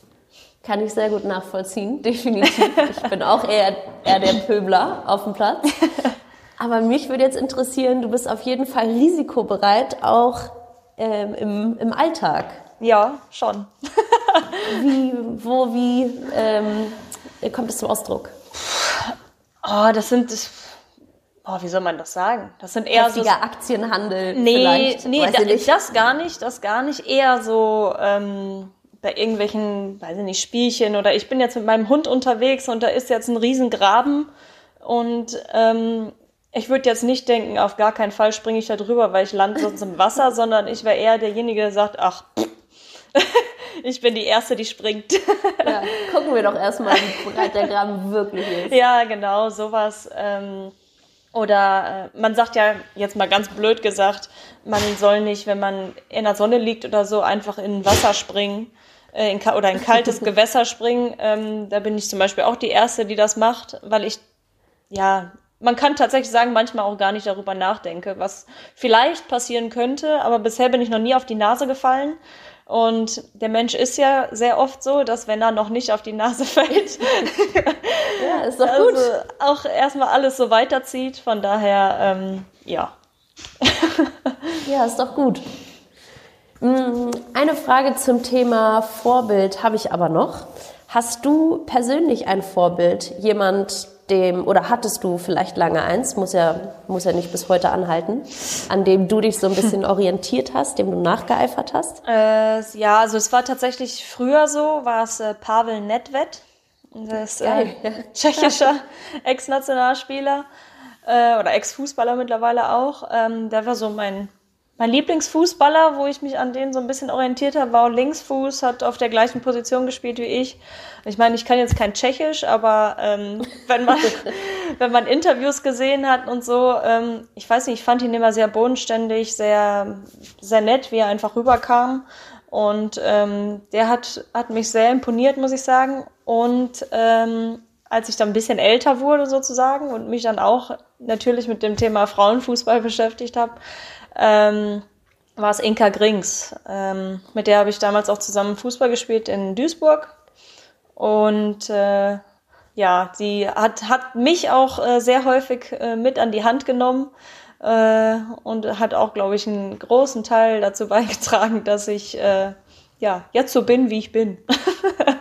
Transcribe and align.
Kann 0.64 0.84
ich 0.84 0.94
sehr 0.94 1.10
gut 1.10 1.24
nachvollziehen, 1.24 2.02
definitiv. 2.02 2.72
Ich 2.92 3.10
bin 3.10 3.24
auch 3.24 3.48
eher, 3.48 3.76
eher 4.04 4.20
der 4.20 4.34
Pöbler 4.42 5.04
auf 5.06 5.24
dem 5.24 5.34
Platz. 5.34 5.68
Aber 6.60 6.82
mich 6.82 7.08
würde 7.08 7.24
jetzt 7.24 7.38
interessieren, 7.38 8.02
du 8.02 8.10
bist 8.10 8.30
auf 8.30 8.42
jeden 8.42 8.66
Fall 8.66 8.88
risikobereit, 8.88 10.04
auch 10.04 10.52
ähm, 10.98 11.34
im, 11.34 11.78
im 11.80 11.94
Alltag. 11.94 12.46
Ja, 12.82 13.18
schon. 13.32 13.66
wie, 14.82 15.14
wo, 15.44 15.74
wie 15.74 16.12
ähm, 16.36 16.92
kommt 17.54 17.70
es 17.70 17.78
zum 17.78 17.90
Ausdruck? 17.90 18.30
Oh, 19.64 19.92
das 19.94 20.10
sind, 20.10 20.34
oh, 21.46 21.58
wie 21.62 21.70
soll 21.70 21.80
man 21.80 21.98
das 21.98 22.12
sagen? 22.12 22.52
Das 22.60 22.74
sind 22.74 22.88
eher 22.88 23.06
Heftiger 23.06 23.24
so 23.24 23.42
Aktienhandel. 23.42 24.36
Nee, 24.36 24.56
vielleicht. 24.56 25.06
nee, 25.08 25.26
da, 25.32 25.44
das 25.44 25.94
gar 25.94 26.14
nicht, 26.14 26.42
das 26.42 26.60
gar 26.60 26.82
nicht. 26.82 27.08
Eher 27.08 27.42
so 27.42 27.94
ähm, 27.98 28.70
bei 29.02 29.14
irgendwelchen, 29.16 30.02
weiß 30.02 30.18
ich 30.18 30.24
nicht, 30.24 30.42
Spielchen 30.42 30.98
oder 30.98 31.16
ich 31.16 31.30
bin 31.30 31.40
jetzt 31.40 31.56
mit 31.56 31.66
meinem 31.66 31.88
Hund 31.88 32.06
unterwegs 32.08 32.68
und 32.68 32.84
da 32.84 32.88
ist 32.88 33.10
jetzt 33.10 33.30
ein 33.30 33.38
Riesengraben 33.38 34.28
und 34.82 35.42
ähm, 35.54 36.12
ich 36.52 36.70
würde 36.70 36.90
jetzt 36.90 37.04
nicht 37.04 37.28
denken, 37.28 37.60
auf 37.60 37.78
gar 37.78 37.94
keinen 37.94 38.12
Fall 38.12 38.34
springe 38.34 38.60
ich 38.60 38.68
da 38.68 38.76
drüber, 38.76 39.14
weil 39.14 39.24
ich 39.24 39.34
lande 39.34 39.60
sonst 39.60 39.82
im 39.82 39.98
Wasser, 39.98 40.32
sondern 40.34 40.68
ich 40.68 40.84
wäre 40.84 40.98
eher 40.98 41.18
derjenige, 41.18 41.62
der 41.62 41.72
sagt, 41.72 42.00
ach, 42.00 42.24
ich 43.84 44.02
bin 44.02 44.16
die 44.16 44.26
Erste, 44.26 44.56
die 44.56 44.66
springt. 44.66 45.14
ja, 45.66 45.84
gucken 46.12 46.34
wir 46.34 46.44
doch 46.44 46.56
erstmal, 46.60 46.96
wie 46.96 47.30
breit 47.30 47.56
der 47.56 47.68
Graben 47.68 48.12
wirklich 48.12 48.46
ist. 48.66 48.74
Ja, 48.74 49.04
genau, 49.04 49.50
sowas. 49.50 50.10
Ähm, 50.16 50.72
oder 51.32 52.10
äh, 52.14 52.20
man 52.20 52.34
sagt 52.34 52.56
ja 52.56 52.74
jetzt 52.96 53.16
mal 53.16 53.30
ganz 53.30 53.50
blöd 53.50 53.84
gesagt, 53.84 54.30
man 54.66 54.82
soll 54.98 55.22
nicht, 55.22 55.46
wenn 55.46 55.60
man 55.60 55.94
in 56.10 56.24
der 56.24 56.36
Sonne 56.36 56.58
liegt 56.58 56.86
oder 56.86 57.06
so, 57.06 57.22
einfach 57.22 57.60
in 57.60 57.86
Wasser 57.86 58.16
springen 58.16 58.72
äh, 59.14 59.32
in, 59.32 59.40
oder 59.40 59.72
in 59.72 59.82
kaltes 59.82 60.20
Gewässer 60.20 60.66
springen. 60.66 61.16
Ähm, 61.20 61.70
da 61.70 61.80
bin 61.80 61.98
ich 61.98 62.10
zum 62.10 62.20
Beispiel 62.20 62.44
auch 62.44 62.56
die 62.56 62.70
Erste, 62.70 63.06
die 63.06 63.16
das 63.16 63.38
macht, 63.38 63.80
weil 63.84 64.06
ich 64.06 64.20
ja 64.90 65.32
man 65.60 65.76
kann 65.76 65.96
tatsächlich 65.96 66.32
sagen, 66.32 66.54
manchmal 66.54 66.86
auch 66.86 66.98
gar 66.98 67.12
nicht 67.12 67.28
darüber 67.28 67.54
nachdenke, 67.54 68.16
was 68.18 68.46
vielleicht 68.76 69.28
passieren 69.28 69.70
könnte, 69.70 70.22
aber 70.22 70.40
bisher 70.40 70.70
bin 70.70 70.82
ich 70.82 70.90
noch 70.90 71.00
nie 71.00 71.16
auf 71.16 71.26
die 71.26 71.36
Nase 71.36 71.68
gefallen. 71.68 72.14
Und 72.66 73.24
der 73.34 73.50
Mensch 73.50 73.74
ist 73.74 73.98
ja 73.98 74.28
sehr 74.32 74.60
oft 74.60 74.84
so, 74.84 75.04
dass 75.04 75.28
wenn 75.28 75.42
er 75.42 75.52
noch 75.52 75.70
nicht 75.70 75.92
auf 75.92 76.04
die 76.04 76.14
Nase 76.14 76.46
fällt, 76.46 77.00
ja, 78.28 78.44
ist 78.48 78.60
doch 78.60 78.68
gut. 78.68 78.96
Also 78.96 79.12
auch 79.40 79.66
erstmal 79.66 80.10
alles 80.10 80.38
so 80.38 80.50
weiterzieht. 80.52 81.18
Von 81.18 81.42
daher, 81.42 81.98
ähm, 82.00 82.46
ja. 82.66 82.94
ja, 84.68 84.86
ist 84.86 84.98
doch 84.98 85.16
gut. 85.16 85.42
Mm, 86.60 87.10
eine 87.34 87.56
Frage 87.56 87.96
zum 87.96 88.22
Thema 88.22 88.82
Vorbild 88.84 89.64
habe 89.64 89.76
ich 89.76 89.92
aber 89.92 90.10
noch. 90.10 90.46
Hast 90.90 91.26
du 91.26 91.66
persönlich 91.66 92.28
ein 92.28 92.44
Vorbild? 92.44 93.14
Jemand, 93.20 93.88
dem, 94.10 94.48
oder 94.48 94.70
hattest 94.70 95.04
du 95.04 95.18
vielleicht 95.18 95.58
lange 95.58 95.82
eins, 95.82 96.16
muss 96.16 96.34
ja, 96.34 96.74
muss 96.88 97.04
ja 97.04 97.12
nicht 97.12 97.32
bis 97.32 97.50
heute 97.50 97.70
anhalten, 97.70 98.22
an 98.70 98.84
dem 98.84 99.08
du 99.08 99.22
dich 99.22 99.40
so 99.40 99.48
ein 99.48 99.56
bisschen 99.56 99.86
orientiert 99.86 100.54
hast, 100.54 100.80
dem 100.80 100.92
du 100.92 101.00
nachgeeifert 101.00 101.74
hast? 101.74 102.04
Äh, 102.08 102.62
ja, 102.78 103.00
also 103.00 103.18
es 103.18 103.32
war 103.32 103.44
tatsächlich 103.44 104.06
früher 104.06 104.48
so, 104.48 104.82
war 104.84 105.04
es 105.04 105.20
äh, 105.20 105.34
Pavel 105.34 105.82
Nedved, 105.82 106.42
das 106.94 107.34
ist 107.34 107.42
äh, 107.42 107.68
tschechischer 108.14 108.76
Ex-Nationalspieler 109.24 110.46
äh, 111.06 111.40
oder 111.40 111.54
Ex-Fußballer 111.54 112.16
mittlerweile 112.16 112.72
auch. 112.74 113.10
Ähm, 113.12 113.50
der 113.50 113.66
war 113.66 113.76
so 113.76 113.90
mein 113.90 114.30
mein 114.80 114.92
Lieblingsfußballer, 114.92 115.98
wo 115.98 116.08
ich 116.08 116.22
mich 116.22 116.40
an 116.40 116.54
denen 116.54 116.72
so 116.72 116.80
ein 116.80 116.88
bisschen 116.88 117.12
orientiert 117.12 117.58
habe, 117.58 117.74
war 117.74 117.90
Linksfuß, 117.90 118.64
hat 118.64 118.82
auf 118.82 118.98
der 118.98 119.10
gleichen 119.10 119.42
Position 119.42 119.86
gespielt 119.86 120.20
wie 120.20 120.24
ich. 120.24 120.58
Ich 121.04 121.18
meine, 121.18 121.36
ich 121.36 121.44
kann 121.44 121.58
jetzt 121.58 121.76
kein 121.76 121.94
Tschechisch, 121.94 122.46
aber 122.46 122.96
ähm, 122.98 123.42
wenn 123.68 123.84
man 123.84 123.98
wenn 124.78 124.92
man 124.94 125.06
Interviews 125.06 125.64
gesehen 125.64 126.08
hat 126.10 126.30
und 126.30 126.46
so, 126.46 126.76
ähm, 126.82 127.28
ich 127.36 127.48
weiß 127.48 127.68
nicht, 127.68 127.80
ich 127.80 127.84
fand 127.84 128.02
ihn 128.04 128.14
immer 128.14 128.32
sehr 128.32 128.48
bodenständig, 128.48 129.36
sehr 129.36 129.98
sehr 130.40 130.62
nett, 130.62 130.94
wie 130.94 131.00
er 131.00 131.08
einfach 131.08 131.36
rüberkam. 131.36 132.06
Und 132.50 133.02
ähm, 133.04 133.62
der 133.74 133.90
hat 133.90 134.24
hat 134.34 134.50
mich 134.50 134.72
sehr 134.72 134.92
imponiert, 134.92 135.36
muss 135.36 135.52
ich 135.52 135.62
sagen. 135.62 136.06
Und 136.24 136.86
ähm, 136.94 137.62
als 137.90 138.08
ich 138.08 138.16
dann 138.16 138.30
ein 138.30 138.34
bisschen 138.34 138.60
älter 138.60 139.02
wurde 139.02 139.26
sozusagen 139.26 139.90
und 139.90 140.10
mich 140.10 140.24
dann 140.24 140.40
auch 140.40 140.78
natürlich 141.00 141.50
mit 141.50 141.64
dem 141.64 141.76
Thema 141.76 142.08
Frauenfußball 142.08 142.82
beschäftigt 142.90 143.36
habe, 143.36 143.54
ähm, 144.16 144.82
war 145.36 145.52
es 145.52 145.60
Inka 145.60 145.90
Grings. 145.90 146.56
Ähm, 146.68 147.22
mit 147.34 147.48
der 147.48 147.60
habe 147.60 147.70
ich 147.70 147.80
damals 147.80 148.10
auch 148.10 148.18
zusammen 148.18 148.58
Fußball 148.58 148.90
gespielt 148.90 149.30
in 149.30 149.56
Duisburg. 149.56 150.16
Und 150.96 151.70
äh, 151.70 152.20
ja, 152.76 153.12
sie 153.14 153.50
hat, 153.50 153.84
hat 153.84 154.16
mich 154.16 154.50
auch 154.52 154.86
äh, 154.86 155.00
sehr 155.00 155.26
häufig 155.26 155.72
äh, 155.72 155.96
mit 155.96 156.20
an 156.20 156.32
die 156.32 156.44
Hand 156.44 156.66
genommen 156.66 157.10
äh, 157.62 158.18
und 158.44 158.80
hat 158.80 158.94
auch, 158.94 159.14
glaube 159.14 159.36
ich, 159.36 159.48
einen 159.48 159.80
großen 159.80 160.24
Teil 160.24 160.62
dazu 160.62 160.88
beigetragen, 160.90 161.64
dass 161.64 161.88
ich 161.88 162.18
äh, 162.18 162.54
ja 163.00 163.26
jetzt 163.32 163.54
so 163.54 163.64
bin, 163.64 163.90
wie 163.90 164.00
ich 164.00 164.12
bin. 164.12 164.38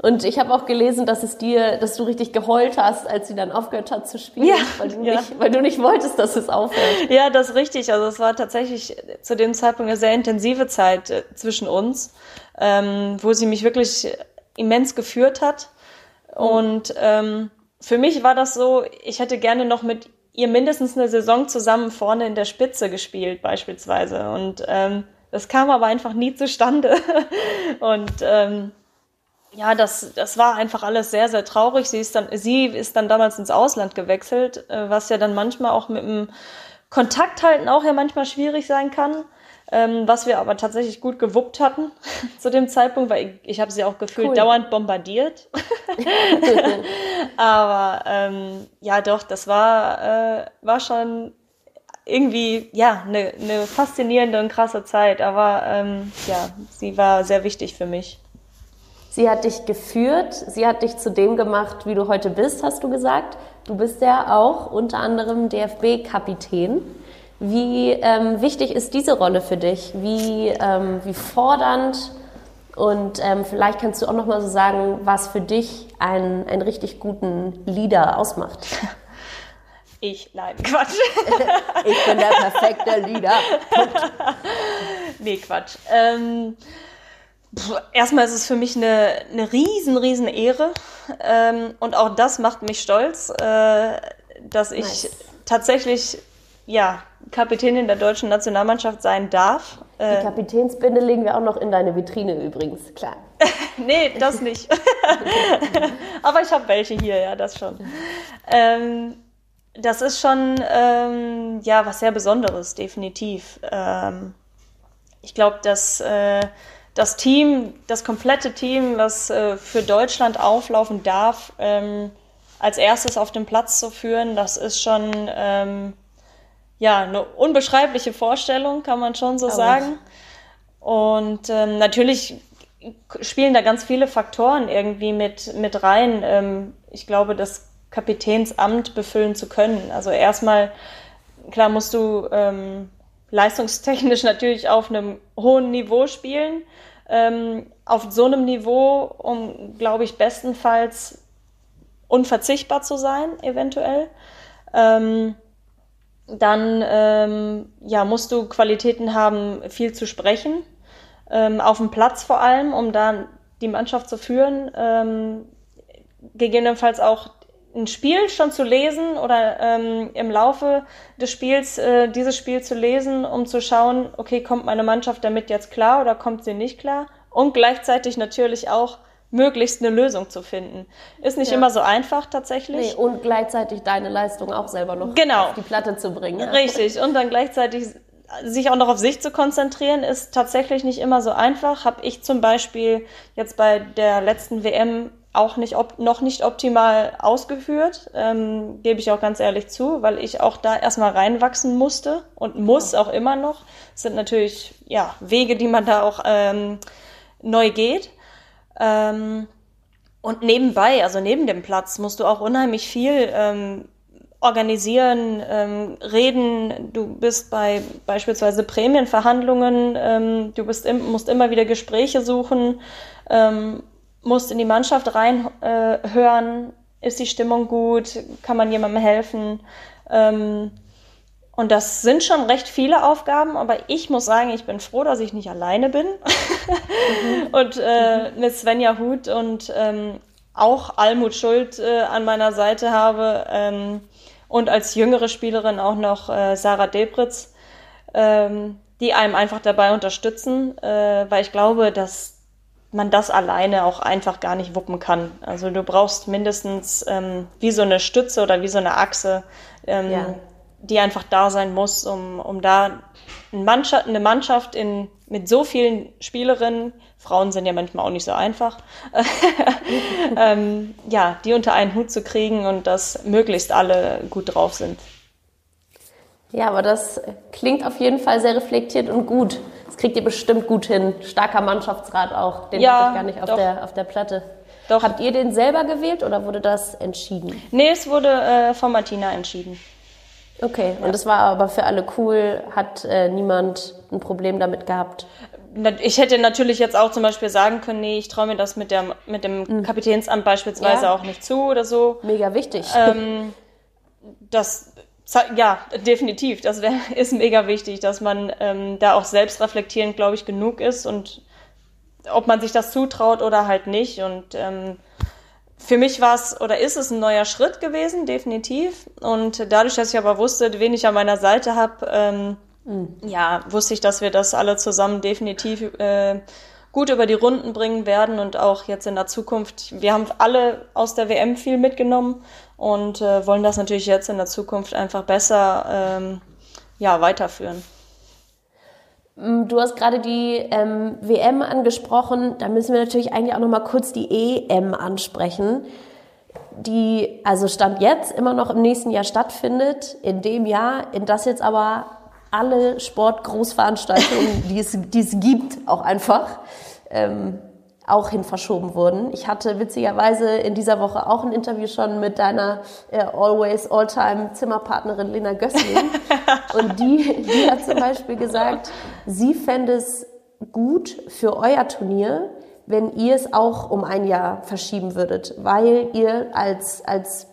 Und 0.00 0.24
ich 0.24 0.38
habe 0.38 0.54
auch 0.54 0.64
gelesen, 0.64 1.06
dass 1.06 1.24
es 1.24 1.38
dir, 1.38 1.76
dass 1.78 1.96
du 1.96 2.04
richtig 2.04 2.32
geheult 2.32 2.78
hast, 2.78 3.08
als 3.08 3.26
sie 3.26 3.34
dann 3.34 3.50
aufgehört 3.50 3.90
hat 3.90 4.08
zu 4.08 4.16
spielen, 4.18 4.46
ja, 4.46 4.54
weil, 4.78 4.88
du 4.88 5.02
ja. 5.02 5.16
nicht, 5.16 5.40
weil 5.40 5.50
du 5.50 5.60
nicht 5.60 5.82
wolltest, 5.82 6.18
dass 6.20 6.36
es 6.36 6.48
aufhört. 6.48 7.10
Ja, 7.10 7.30
das 7.30 7.50
ist 7.50 7.54
richtig. 7.56 7.92
Also 7.92 8.06
es 8.06 8.20
war 8.20 8.36
tatsächlich 8.36 8.96
zu 9.22 9.34
dem 9.34 9.54
Zeitpunkt 9.54 9.90
eine 9.90 9.98
sehr 9.98 10.12
intensive 10.12 10.68
Zeit 10.68 11.10
äh, 11.10 11.24
zwischen 11.34 11.66
uns, 11.66 12.14
ähm, 12.60 13.16
wo 13.20 13.32
sie 13.32 13.46
mich 13.46 13.64
wirklich 13.64 14.06
immens 14.56 14.94
geführt 14.94 15.42
hat. 15.42 15.68
Und 16.32 16.94
ähm, 16.96 17.50
für 17.80 17.98
mich 17.98 18.22
war 18.22 18.36
das 18.36 18.54
so, 18.54 18.84
ich 19.02 19.18
hätte 19.18 19.38
gerne 19.38 19.64
noch 19.64 19.82
mit 19.82 20.10
ihr 20.32 20.46
mindestens 20.46 20.96
eine 20.96 21.08
Saison 21.08 21.48
zusammen 21.48 21.90
vorne 21.90 22.24
in 22.24 22.36
der 22.36 22.44
Spitze 22.44 22.88
gespielt, 22.88 23.42
beispielsweise. 23.42 24.30
Und 24.30 24.62
ähm, 24.68 25.02
das 25.32 25.48
kam 25.48 25.70
aber 25.70 25.86
einfach 25.86 26.12
nie 26.12 26.36
zustande. 26.36 26.94
Und 27.80 28.12
ähm, 28.22 28.70
ja, 29.52 29.74
das, 29.74 30.12
das 30.14 30.38
war 30.38 30.56
einfach 30.56 30.82
alles 30.82 31.10
sehr, 31.10 31.28
sehr 31.28 31.44
traurig. 31.44 31.88
Sie 31.88 31.98
ist 31.98 32.14
dann, 32.14 32.28
sie 32.32 32.66
ist 32.66 32.96
dann 32.96 33.08
damals 33.08 33.38
ins 33.38 33.50
Ausland 33.50 33.94
gewechselt, 33.94 34.68
äh, 34.68 34.90
was 34.90 35.08
ja 35.08 35.18
dann 35.18 35.34
manchmal 35.34 35.72
auch 35.72 35.88
mit 35.88 36.02
dem 36.02 36.28
Kontakt 36.90 37.42
halten 37.42 37.68
auch 37.68 37.84
ja 37.84 37.92
manchmal 37.92 38.24
schwierig 38.24 38.66
sein 38.66 38.90
kann. 38.90 39.24
Ähm, 39.70 40.08
was 40.08 40.26
wir 40.26 40.38
aber 40.38 40.56
tatsächlich 40.56 41.02
gut 41.02 41.18
gewuppt 41.18 41.60
hatten 41.60 41.92
zu 42.38 42.50
dem 42.50 42.68
Zeitpunkt, 42.68 43.10
weil 43.10 43.38
ich, 43.42 43.50
ich 43.50 43.60
habe 43.60 43.70
sie 43.70 43.84
auch 43.84 43.98
gefühlt 43.98 44.28
cool. 44.28 44.34
dauernd 44.34 44.70
bombardiert. 44.70 45.48
aber 47.36 48.02
ähm, 48.06 48.66
ja, 48.80 49.02
doch, 49.02 49.22
das 49.22 49.46
war, 49.46 50.40
äh, 50.40 50.46
war 50.62 50.80
schon 50.80 51.34
irgendwie 52.06 52.70
ja 52.72 53.02
eine 53.06 53.34
ne 53.38 53.66
faszinierende 53.66 54.40
und 54.40 54.48
krasse 54.48 54.84
Zeit. 54.84 55.20
Aber 55.20 55.62
ähm, 55.66 56.12
ja, 56.26 56.48
sie 56.70 56.96
war 56.96 57.24
sehr 57.24 57.44
wichtig 57.44 57.74
für 57.74 57.86
mich. 57.86 58.18
Sie 59.10 59.28
hat 59.28 59.44
dich 59.44 59.64
geführt, 59.64 60.34
sie 60.34 60.66
hat 60.66 60.82
dich 60.82 60.96
zu 60.98 61.10
dem 61.10 61.36
gemacht, 61.36 61.86
wie 61.86 61.94
du 61.94 62.08
heute 62.08 62.30
bist, 62.30 62.62
hast 62.62 62.84
du 62.84 62.90
gesagt. 62.90 63.38
Du 63.64 63.74
bist 63.74 64.00
ja 64.02 64.36
auch 64.36 64.70
unter 64.70 64.98
anderem 64.98 65.48
DFB-Kapitän. 65.48 66.82
Wie 67.40 67.92
ähm, 67.92 68.40
wichtig 68.40 68.74
ist 68.74 68.94
diese 68.94 69.16
Rolle 69.16 69.40
für 69.40 69.56
dich? 69.56 69.92
Wie, 69.94 70.48
ähm, 70.48 71.00
wie 71.04 71.14
fordernd? 71.14 72.12
Und 72.74 73.20
ähm, 73.22 73.44
vielleicht 73.44 73.80
kannst 73.80 74.02
du 74.02 74.06
auch 74.06 74.12
noch 74.12 74.26
mal 74.26 74.40
so 74.40 74.48
sagen, 74.48 75.00
was 75.02 75.28
für 75.28 75.40
dich 75.40 75.88
einen, 75.98 76.46
einen 76.46 76.62
richtig 76.62 77.00
guten 77.00 77.64
Leader 77.66 78.18
ausmacht. 78.18 78.66
ich, 80.00 80.30
nein, 80.34 80.56
Quatsch. 80.62 80.94
ich 81.84 82.04
bin 82.04 82.18
der 82.18 82.26
perfekte 82.26 83.00
Leader. 83.00 83.32
Punkt. 83.70 84.12
nee, 85.18 85.36
Quatsch. 85.38 85.76
Ähm, 85.92 86.56
erstmal 87.92 88.24
ist 88.24 88.34
es 88.34 88.46
für 88.46 88.56
mich 88.56 88.76
eine, 88.76 89.12
eine 89.32 89.52
riesen, 89.52 89.96
riesen 89.96 90.28
Ehre. 90.28 90.72
Ähm, 91.20 91.74
und 91.80 91.96
auch 91.96 92.14
das 92.14 92.38
macht 92.38 92.62
mich 92.62 92.80
stolz, 92.80 93.30
äh, 93.30 94.00
dass 94.42 94.72
ich 94.72 94.84
nice. 94.84 95.10
tatsächlich 95.44 96.18
ja, 96.66 97.02
Kapitänin 97.30 97.86
der 97.86 97.96
deutschen 97.96 98.28
Nationalmannschaft 98.28 99.00
sein 99.02 99.30
darf. 99.30 99.78
Die 99.98 100.04
äh, 100.04 100.22
Kapitänsbinde 100.22 101.00
legen 101.00 101.24
wir 101.24 101.34
auch 101.36 101.40
noch 101.40 101.56
in 101.56 101.70
deine 101.70 101.96
Vitrine 101.96 102.44
übrigens, 102.44 102.94
klar. 102.94 103.16
nee, 103.78 104.14
das 104.18 104.40
nicht. 104.42 104.68
Aber 106.22 106.42
ich 106.42 106.52
habe 106.52 106.68
welche 106.68 106.94
hier, 106.94 107.18
ja, 107.18 107.36
das 107.36 107.58
schon. 107.58 107.78
Ähm, 108.46 109.16
das 109.74 110.02
ist 110.02 110.20
schon 110.20 110.56
ähm, 110.70 111.60
ja 111.62 111.86
was 111.86 112.00
sehr 112.00 112.12
Besonderes, 112.12 112.74
definitiv. 112.74 113.60
Ähm, 113.70 114.34
ich 115.22 115.34
glaube, 115.34 115.60
dass 115.62 116.00
äh, 116.00 116.40
das 116.98 117.16
Team, 117.16 117.74
das 117.86 118.02
komplette 118.02 118.54
Team, 118.54 118.98
was 118.98 119.30
äh, 119.30 119.56
für 119.56 119.82
Deutschland 119.84 120.40
auflaufen 120.40 121.04
darf, 121.04 121.52
ähm, 121.60 122.10
als 122.58 122.76
erstes 122.76 123.16
auf 123.16 123.30
den 123.30 123.46
Platz 123.46 123.78
zu 123.78 123.90
führen, 123.90 124.34
das 124.34 124.56
ist 124.56 124.82
schon 124.82 125.12
ähm, 125.32 125.92
ja 126.80 127.04
eine 127.04 127.22
unbeschreibliche 127.22 128.12
Vorstellung, 128.12 128.82
kann 128.82 128.98
man 128.98 129.14
schon 129.14 129.38
so 129.38 129.46
Aber 129.46 129.54
sagen. 129.54 129.98
Und 130.80 131.48
ähm, 131.50 131.78
natürlich 131.78 132.40
spielen 133.20 133.54
da 133.54 133.60
ganz 133.60 133.84
viele 133.84 134.08
Faktoren 134.08 134.68
irgendwie 134.68 135.12
mit, 135.12 135.54
mit 135.54 135.84
rein. 135.84 136.22
Ähm, 136.24 136.74
ich 136.90 137.06
glaube, 137.06 137.36
das 137.36 137.68
Kapitänsamt 137.90 138.96
befüllen 138.96 139.36
zu 139.36 139.48
können. 139.48 139.92
Also 139.92 140.10
erstmal, 140.10 140.72
klar 141.52 141.68
musst 141.68 141.94
du 141.94 142.28
ähm, 142.32 142.90
leistungstechnisch 143.30 144.22
natürlich 144.24 144.68
auf 144.68 144.90
einem 144.90 145.20
hohen 145.36 145.70
Niveau 145.70 146.08
spielen. 146.08 146.62
Ähm, 147.08 147.72
auf 147.84 148.06
so 148.10 148.26
einem 148.26 148.44
Niveau, 148.44 149.02
um, 149.18 149.76
glaube 149.78 150.04
ich, 150.04 150.18
bestenfalls 150.18 151.24
unverzichtbar 152.06 152.82
zu 152.82 152.96
sein, 152.96 153.42
eventuell. 153.42 154.08
Ähm, 154.74 155.34
dann 156.26 156.84
ähm, 156.86 157.72
ja, 157.80 158.04
musst 158.04 158.32
du 158.32 158.48
Qualitäten 158.48 159.14
haben, 159.14 159.62
viel 159.70 159.94
zu 159.94 160.06
sprechen, 160.06 160.62
ähm, 161.30 161.60
auf 161.60 161.78
dem 161.78 161.90
Platz 161.90 162.22
vor 162.22 162.40
allem, 162.40 162.74
um 162.74 162.92
da 162.92 163.24
die 163.60 163.68
Mannschaft 163.68 164.08
zu 164.08 164.18
führen. 164.18 164.70
Ähm, 164.74 165.46
gegebenenfalls 166.34 167.00
auch 167.00 167.30
ein 167.78 167.86
Spiel 167.86 168.28
schon 168.28 168.52
zu 168.52 168.64
lesen 168.64 169.16
oder 169.16 169.58
ähm, 169.60 170.10
im 170.14 170.30
Laufe 170.30 170.84
des 171.16 171.30
Spiels 171.30 171.78
äh, 171.78 172.08
dieses 172.08 172.36
Spiel 172.36 172.62
zu 172.62 172.74
lesen, 172.74 173.24
um 173.24 173.46
zu 173.46 173.60
schauen, 173.60 174.10
okay, 174.16 174.42
kommt 174.42 174.64
meine 174.64 174.82
Mannschaft 174.82 175.24
damit 175.24 175.50
jetzt 175.50 175.70
klar 175.70 176.00
oder 176.00 176.14
kommt 176.14 176.44
sie 176.44 176.54
nicht 176.54 176.78
klar? 176.78 177.06
Und 177.30 177.54
gleichzeitig 177.54 178.16
natürlich 178.16 178.68
auch 178.68 178.98
möglichst 179.30 179.82
eine 179.82 179.94
Lösung 179.94 180.30
zu 180.30 180.42
finden. 180.42 180.86
Ist 181.22 181.36
nicht 181.36 181.50
ja. 181.50 181.56
immer 181.56 181.70
so 181.70 181.80
einfach 181.80 182.26
tatsächlich. 182.26 182.94
Nee, 182.96 183.02
und 183.02 183.22
gleichzeitig 183.22 183.82
deine 183.82 184.08
Leistung 184.08 184.52
auch 184.52 184.68
selber 184.68 184.96
noch 184.96 185.14
genau. 185.14 185.48
auf 185.48 185.54
die 185.54 185.60
Platte 185.60 185.96
zu 185.96 186.12
bringen. 186.12 186.40
Ja. 186.40 186.50
Richtig. 186.50 187.00
Und 187.00 187.14
dann 187.14 187.28
gleichzeitig 187.28 187.88
sich 188.44 188.70
auch 188.70 188.76
noch 188.76 188.88
auf 188.88 188.98
sich 188.98 189.20
zu 189.20 189.30
konzentrieren, 189.30 190.02
ist 190.02 190.34
tatsächlich 190.34 190.84
nicht 190.84 190.98
immer 190.98 191.22
so 191.22 191.30
einfach. 191.30 191.84
Habe 191.84 192.04
ich 192.04 192.22
zum 192.22 192.40
Beispiel 192.40 193.06
jetzt 193.34 193.56
bei 193.56 193.78
der 193.78 194.20
letzten 194.20 194.64
WM 194.64 195.10
auch 195.38 195.56
nicht 195.56 195.74
noch 195.98 196.20
nicht 196.20 196.44
optimal 196.44 197.12
ausgeführt, 197.18 198.10
ähm, 198.14 198.82
gebe 198.82 199.00
ich 199.00 199.10
auch 199.10 199.20
ganz 199.20 199.40
ehrlich 199.40 199.68
zu, 199.68 200.02
weil 200.02 200.18
ich 200.18 200.40
auch 200.40 200.56
da 200.56 200.76
erstmal 200.76 201.12
reinwachsen 201.12 201.76
musste 201.76 202.24
und 202.34 202.58
muss 202.58 202.92
ja. 202.92 203.00
auch 203.00 203.08
immer 203.08 203.36
noch. 203.36 203.64
Das 203.92 204.02
sind 204.02 204.14
natürlich 204.14 204.74
ja 204.86 205.14
Wege, 205.20 205.56
die 205.56 205.68
man 205.68 205.86
da 205.86 206.02
auch 206.02 206.20
ähm, 206.24 206.78
neu 207.40 207.70
geht. 207.70 208.10
Ähm, 208.78 209.48
und 210.20 210.42
nebenbei, 210.42 211.02
also 211.04 211.20
neben 211.20 211.46
dem 211.46 211.62
Platz, 211.62 211.98
musst 211.98 212.20
du 212.20 212.26
auch 212.26 212.40
unheimlich 212.40 212.88
viel 212.88 213.30
ähm, 213.32 213.84
organisieren, 214.40 215.42
ähm, 215.48 215.96
reden. 216.00 216.92
Du 216.92 217.06
bist 217.06 217.50
bei 217.50 217.82
beispielsweise 218.06 218.62
Prämienverhandlungen, 218.62 219.96
ähm, 219.96 220.54
du 220.54 220.64
bist 220.64 220.86
im, 220.86 221.10
musst 221.10 221.28
immer 221.28 221.50
wieder 221.50 221.64
Gespräche 221.64 222.20
suchen, 222.20 222.80
ähm, 223.30 223.82
musst 224.28 224.52
in 224.52 224.58
die 224.58 224.64
Mannschaft 224.64 225.14
reinhören. 225.14 226.70
Äh, 226.70 227.06
ist 227.06 227.18
die 227.18 227.26
Stimmung 227.26 227.68
gut? 227.68 228.18
Kann 228.42 228.56
man 228.56 228.72
jemandem 228.72 229.00
helfen? 229.00 229.60
Ähm, 230.10 230.72
und 231.52 231.72
das 231.72 232.02
sind 232.02 232.22
schon 232.22 232.42
recht 232.42 232.68
viele 232.68 233.04
Aufgaben, 233.04 233.56
aber 233.56 233.78
ich 233.88 234.10
muss 234.10 234.24
sagen, 234.24 234.50
ich 234.50 234.64
bin 234.64 234.78
froh, 234.78 235.02
dass 235.02 235.18
ich 235.18 235.32
nicht 235.32 235.50
alleine 235.50 235.88
bin. 235.88 236.06
mhm. 236.06 237.46
Und 237.52 237.76
äh, 237.78 238.30
mit 238.36 238.54
Svenja 238.54 238.98
Huth 238.98 239.28
und 239.28 239.72
ähm, 239.76 240.20
auch 240.54 240.98
Almut 240.98 241.34
Schuld 241.34 241.78
äh, 241.78 242.00
an 242.00 242.24
meiner 242.24 242.52
Seite 242.52 242.90
habe 242.90 243.46
ähm, 243.50 244.00
und 244.48 244.68
als 244.68 244.94
jüngere 244.94 245.28
Spielerin 245.28 245.78
auch 245.78 245.94
noch 245.94 246.28
äh, 246.28 246.56
Sarah 246.56 246.86
Debritz, 246.86 247.54
ähm, 248.14 248.80
die 249.00 249.14
einem 249.14 249.34
einfach 249.34 249.60
dabei 249.60 249.94
unterstützen, 249.94 250.76
äh, 250.78 251.26
weil 251.28 251.42
ich 251.42 251.52
glaube, 251.52 251.92
dass 251.92 252.37
man 252.90 253.10
das 253.10 253.30
alleine 253.30 253.84
auch 253.84 254.00
einfach 254.00 254.40
gar 254.40 254.54
nicht 254.54 254.74
wuppen 254.74 254.98
kann. 254.98 255.30
Also 255.40 255.70
du 255.70 255.82
brauchst 255.82 256.28
mindestens 256.28 257.04
ähm, 257.06 257.46
wie 257.60 257.70
so 257.70 257.82
eine 257.82 258.00
Stütze 258.00 258.42
oder 258.42 258.62
wie 258.62 258.68
so 258.68 258.78
eine 258.78 258.96
Achse, 258.96 259.42
ähm, 259.86 260.10
ja 260.10 260.34
die 260.80 260.98
einfach 260.98 261.24
da 261.24 261.50
sein 261.50 261.74
muss, 261.74 262.06
um, 262.06 262.40
um 262.40 262.60
da 262.60 263.00
eine 263.52 263.62
Mannschaft, 263.64 264.06
eine 264.06 264.20
Mannschaft 264.20 264.74
in, 264.74 265.08
mit 265.26 265.48
so 265.48 265.64
vielen 265.64 266.12
Spielerinnen, 266.20 266.92
Frauen 267.18 267.50
sind 267.50 267.66
ja 267.66 267.72
manchmal 267.72 268.06
auch 268.06 268.10
nicht 268.10 268.24
so 268.24 268.32
einfach, 268.32 268.78
ähm, 270.36 270.94
ja, 271.08 271.38
die 271.44 271.52
unter 271.52 271.72
einen 271.72 271.94
Hut 271.94 272.10
zu 272.10 272.22
kriegen 272.22 272.66
und 272.66 272.86
dass 272.86 273.24
möglichst 273.24 273.72
alle 273.72 274.20
gut 274.30 274.54
drauf 274.54 274.74
sind. 274.74 274.98
Ja, 276.52 276.68
aber 276.68 276.82
das 276.82 277.20
klingt 277.52 277.84
auf 277.84 277.98
jeden 277.98 278.18
Fall 278.18 278.40
sehr 278.40 278.56
reflektiert 278.56 279.10
und 279.10 279.26
gut. 279.26 279.60
Das 279.88 279.96
kriegt 279.96 280.16
ihr 280.16 280.24
bestimmt 280.24 280.66
gut 280.66 280.86
hin. 280.86 281.14
Starker 281.22 281.62
Mannschaftsrat 281.62 282.32
auch. 282.32 282.68
Den 282.68 282.80
ja, 282.80 282.92
habe 282.92 283.08
ich 283.08 283.14
gar 283.14 283.22
nicht 283.22 283.42
auf 283.42 283.56
der, 283.56 283.84
auf 283.84 283.94
der 283.94 284.04
Platte. 284.04 284.42
Doch. 284.88 285.02
Habt 285.02 285.20
ihr 285.20 285.32
den 285.32 285.52
selber 285.52 285.84
gewählt 285.84 286.22
oder 286.22 286.44
wurde 286.44 286.60
das 286.60 286.94
entschieden? 286.94 287.60
Nee, 287.70 287.90
es 287.90 288.08
wurde 288.08 288.28
äh, 288.28 288.74
von 288.74 288.92
Martina 288.92 289.32
entschieden. 289.32 289.78
Okay, 290.60 290.96
und 291.00 291.14
das 291.14 291.24
war 291.24 291.38
aber 291.38 291.68
für 291.68 291.84
alle 291.84 292.04
cool, 292.16 292.62
hat 292.74 293.04
äh, 293.04 293.28
niemand 293.28 293.94
ein 294.10 294.20
Problem 294.20 294.58
damit 294.58 294.86
gehabt? 294.86 295.26
Ich 296.00 296.18
hätte 296.18 296.38
natürlich 296.38 296.78
jetzt 296.78 296.96
auch 296.96 297.12
zum 297.12 297.22
Beispiel 297.22 297.48
sagen 297.48 297.80
können, 297.80 298.00
nee, 298.00 298.18
ich 298.18 298.28
traue 298.28 298.46
mir 298.46 298.56
das 298.56 298.76
mit, 298.76 298.90
der, 298.90 299.04
mit 299.26 299.44
dem 299.44 299.60
mhm. 299.60 299.82
Kapitänsamt 299.84 300.44
beispielsweise 300.44 301.04
ja. 301.04 301.14
auch 301.14 301.22
nicht 301.22 301.44
zu 301.44 301.62
oder 301.62 301.84
so. 301.84 302.18
Mega 302.22 302.54
wichtig. 302.54 302.86
Ähm, 302.96 303.54
das, 304.50 304.94
ja, 305.56 305.78
definitiv. 306.06 306.60
Das 306.60 306.82
wär, 306.82 306.92
ist 307.16 307.32
mega 307.32 307.66
wichtig, 307.66 308.00
dass 308.00 308.20
man 308.20 308.52
ähm, 308.60 308.98
da 308.98 309.14
auch 309.14 309.24
selbst 309.24 309.60
reflektierend, 309.60 310.16
glaube 310.16 310.34
ich, 310.34 310.44
genug 310.44 310.80
ist 310.80 311.06
und 311.06 311.42
ob 312.32 312.46
man 312.46 312.60
sich 312.60 312.72
das 312.72 312.92
zutraut 312.92 313.42
oder 313.42 313.66
halt 313.66 313.86
nicht. 313.86 314.20
Und 314.20 314.54
ähm, 314.54 314.96
für 315.78 315.98
mich 315.98 316.20
war 316.20 316.34
es 316.34 316.60
oder 316.60 316.78
ist 316.78 316.96
es 316.96 317.10
ein 317.10 317.20
neuer 317.20 317.44
Schritt 317.44 317.80
gewesen, 317.80 318.26
definitiv. 318.26 319.08
Und 319.20 319.70
dadurch, 319.72 319.94
dass 319.94 320.12
ich 320.12 320.18
aber 320.18 320.38
wusste, 320.38 320.78
wen 320.80 320.92
ich 320.94 321.06
an 321.06 321.14
meiner 321.14 321.36
Seite 321.36 321.74
habe, 321.74 322.08
ähm, 322.10 322.56
mhm. 322.84 323.16
ja, 323.22 323.60
wusste 323.68 323.94
ich, 323.94 324.00
dass 324.00 324.20
wir 324.20 324.30
das 324.30 324.54
alle 324.54 324.76
zusammen 324.76 325.20
definitiv 325.20 325.82
äh, 325.98 326.40
gut 326.92 327.10
über 327.10 327.26
die 327.26 327.34
Runden 327.34 327.72
bringen 327.74 328.06
werden 328.06 328.38
und 328.38 328.56
auch 328.56 328.84
jetzt 328.84 329.06
in 329.06 329.14
der 329.14 329.26
Zukunft. 329.26 330.00
Wir 330.00 330.12
haben 330.12 330.26
alle 330.38 330.86
aus 330.94 331.14
der 331.14 331.28
WM 331.28 331.56
viel 331.56 331.78
mitgenommen 331.78 332.42
und 332.78 333.20
äh, 333.20 333.46
wollen 333.46 333.64
das 333.64 333.76
natürlich 333.76 334.06
jetzt 334.06 334.30
in 334.30 334.38
der 334.38 334.46
Zukunft 334.46 334.94
einfach 334.94 335.24
besser 335.24 335.84
ähm, 335.90 336.40
ja, 336.98 337.20
weiterführen. 337.20 337.82
Mm, 339.34 339.66
du 339.66 339.80
hast 339.80 339.96
gerade 339.96 340.20
die 340.20 340.56
ähm, 340.70 341.18
WM 341.20 341.60
angesprochen. 341.60 342.54
Da 342.58 342.68
müssen 342.68 342.94
wir 342.94 343.00
natürlich 343.00 343.32
eigentlich 343.32 343.54
auch 343.54 343.58
noch 343.58 343.68
mal 343.68 343.80
kurz 343.80 344.12
die 344.12 344.30
EM 344.30 344.94
ansprechen, 344.94 345.86
die 346.76 347.40
also 347.42 347.66
stand 347.66 348.00
jetzt 348.00 348.30
immer 348.30 348.54
noch 348.54 348.70
im 348.70 348.80
nächsten 348.80 349.10
Jahr 349.10 349.24
stattfindet. 349.24 350.16
In 350.22 350.40
dem 350.40 350.64
Jahr, 350.64 351.12
in 351.12 351.26
das 351.26 351.46
jetzt 351.46 351.62
aber 351.62 352.06
alle 352.52 353.00
Sportgroßveranstaltungen, 353.00 354.64
die 354.68 354.78
es, 354.78 354.96
die 354.96 355.20
es 355.20 355.40
gibt, 355.40 355.78
auch 355.86 356.02
einfach 356.02 356.60
ähm, 357.10 357.58
auch 358.10 358.30
hin 358.30 358.44
verschoben 358.44 358.94
wurden. 358.94 359.32
Ich 359.32 359.48
hatte 359.48 359.78
witzigerweise 359.78 360.50
in 360.50 360.74
dieser 360.74 361.00
Woche 361.00 361.26
auch 361.26 361.44
ein 361.44 361.52
Interview 361.52 361.86
schon 361.86 362.20
mit 362.20 362.38
deiner 362.38 362.82
äh, 363.10 363.22
Always 363.22 363.90
All-Time 363.90 364.52
Zimmerpartnerin 364.52 365.28
Lena 365.28 365.52
Gössling. 365.52 366.10
Und 366.74 366.98
die, 366.98 367.42
die 367.42 367.70
hat 367.70 367.84
zum 367.84 367.96
Beispiel 367.96 368.36
gesagt, 368.36 368.90
sie 369.26 369.54
fände 369.54 369.92
es 369.92 370.26
gut 370.72 371.16
für 371.28 371.56
euer 371.56 371.86
Turnier, 371.88 372.50
wenn 372.86 373.12
ihr 373.14 373.34
es 373.34 373.52
auch 373.52 373.90
um 373.90 374.02
ein 374.04 374.26
Jahr 374.26 374.62
verschieben 374.62 375.14
würdet, 375.14 375.54
weil 375.58 376.08
ihr 376.14 376.48
als, 376.54 377.04
als 377.04 377.48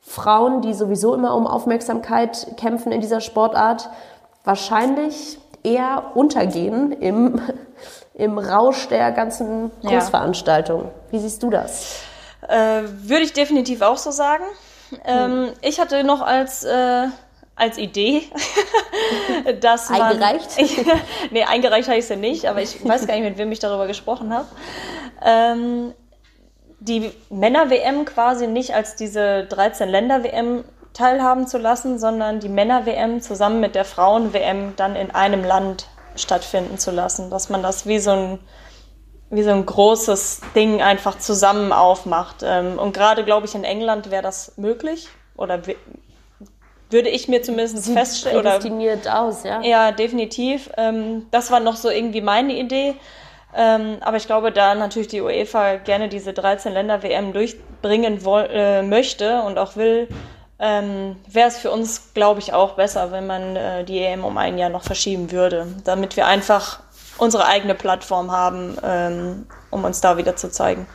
Frauen, 0.00 0.62
die 0.62 0.72
sowieso 0.72 1.14
immer 1.14 1.34
um 1.34 1.46
Aufmerksamkeit 1.46 2.54
kämpfen 2.56 2.92
in 2.92 3.00
dieser 3.00 3.20
Sportart, 3.20 3.90
wahrscheinlich 4.44 5.38
eher 5.62 6.12
untergehen 6.14 6.92
im, 6.92 7.40
im 8.18 8.36
Rausch 8.38 8.88
der 8.88 9.12
ganzen 9.12 9.70
Großveranstaltung. 9.80 10.82
Ja. 10.82 10.90
Wie 11.12 11.18
siehst 11.20 11.42
du 11.42 11.50
das? 11.50 12.02
Äh, 12.46 12.82
würde 12.84 13.22
ich 13.22 13.32
definitiv 13.32 13.80
auch 13.80 13.96
so 13.96 14.10
sagen. 14.10 14.44
Ähm, 15.04 15.52
ich 15.62 15.80
hatte 15.80 16.02
noch 16.02 16.20
als, 16.20 16.64
äh, 16.64 17.06
als 17.54 17.78
Idee, 17.78 18.22
dass 19.60 19.88
man... 19.88 20.02
Eingereicht? 20.02 20.50
Ich, 20.58 20.84
nee, 21.30 21.44
eingereicht 21.44 21.88
habe 21.88 21.98
ich 21.98 22.04
es 22.04 22.08
ja 22.08 22.16
nicht, 22.16 22.46
aber 22.46 22.60
ich 22.60 22.84
weiß 22.84 23.06
gar 23.06 23.14
nicht, 23.14 23.24
mit 23.24 23.38
wem 23.38 23.52
ich 23.52 23.60
darüber 23.60 23.86
gesprochen 23.86 24.34
habe. 24.34 24.48
Ähm, 25.24 25.94
die 26.80 27.12
Männer-WM 27.30 28.04
quasi 28.04 28.48
nicht 28.48 28.74
als 28.74 28.96
diese 28.96 29.46
13-Länder-WM 29.48 30.64
teilhaben 30.92 31.46
zu 31.46 31.58
lassen, 31.58 32.00
sondern 32.00 32.40
die 32.40 32.48
Männer-WM 32.48 33.20
zusammen 33.20 33.60
mit 33.60 33.76
der 33.76 33.84
Frauen-WM 33.84 34.74
dann 34.74 34.96
in 34.96 35.12
einem 35.12 35.44
Land 35.44 35.86
stattfinden 36.18 36.78
zu 36.78 36.90
lassen. 36.90 37.30
Dass 37.30 37.48
man 37.48 37.62
das 37.62 37.86
wie 37.86 37.98
so 37.98 38.10
ein, 38.10 38.38
wie 39.30 39.42
so 39.42 39.50
ein 39.50 39.64
großes 39.64 40.40
Ding 40.54 40.82
einfach 40.82 41.18
zusammen 41.18 41.72
aufmacht. 41.72 42.36
Ähm, 42.42 42.78
und 42.78 42.92
gerade, 42.92 43.24
glaube 43.24 43.46
ich, 43.46 43.54
in 43.54 43.64
England 43.64 44.10
wäre 44.10 44.22
das 44.22 44.52
möglich 44.56 45.08
oder 45.36 45.60
würde 46.90 47.08
ich 47.08 47.28
mir 47.28 47.42
zumindest 47.42 47.90
feststellen. 47.92 48.38
Oder, 48.38 48.60
aus, 49.08 49.44
ja? 49.44 49.60
Ja, 49.62 49.92
definitiv. 49.92 50.70
Ähm, 50.76 51.26
das 51.30 51.50
war 51.50 51.60
noch 51.60 51.76
so 51.76 51.90
irgendwie 51.90 52.20
meine 52.20 52.54
Idee. 52.54 52.94
Ähm, 53.54 53.98
aber 54.00 54.18
ich 54.18 54.26
glaube, 54.26 54.52
da 54.52 54.74
natürlich 54.74 55.08
die 55.08 55.22
UEFA 55.22 55.76
gerne 55.76 56.08
diese 56.08 56.32
13 56.32 56.72
Länder 56.72 57.02
WM 57.02 57.32
durchbringen 57.32 58.20
äh, 58.24 58.82
möchte 58.82 59.42
und 59.42 59.58
auch 59.58 59.76
will, 59.76 60.08
ähm, 60.58 61.16
wäre 61.28 61.48
es 61.48 61.58
für 61.58 61.70
uns, 61.70 62.12
glaube 62.14 62.40
ich, 62.40 62.52
auch 62.52 62.74
besser, 62.74 63.12
wenn 63.12 63.26
man 63.26 63.56
äh, 63.56 63.84
die 63.84 64.00
EM 64.00 64.24
um 64.24 64.36
ein 64.38 64.58
Jahr 64.58 64.70
noch 64.70 64.82
verschieben 64.82 65.30
würde, 65.30 65.66
damit 65.84 66.16
wir 66.16 66.26
einfach 66.26 66.80
unsere 67.18 67.46
eigene 67.46 67.74
Plattform 67.74 68.30
haben, 68.32 68.76
ähm, 68.82 69.46
um 69.70 69.84
uns 69.84 70.00
da 70.00 70.16
wieder 70.16 70.36
zu 70.36 70.50
zeigen. 70.50 70.86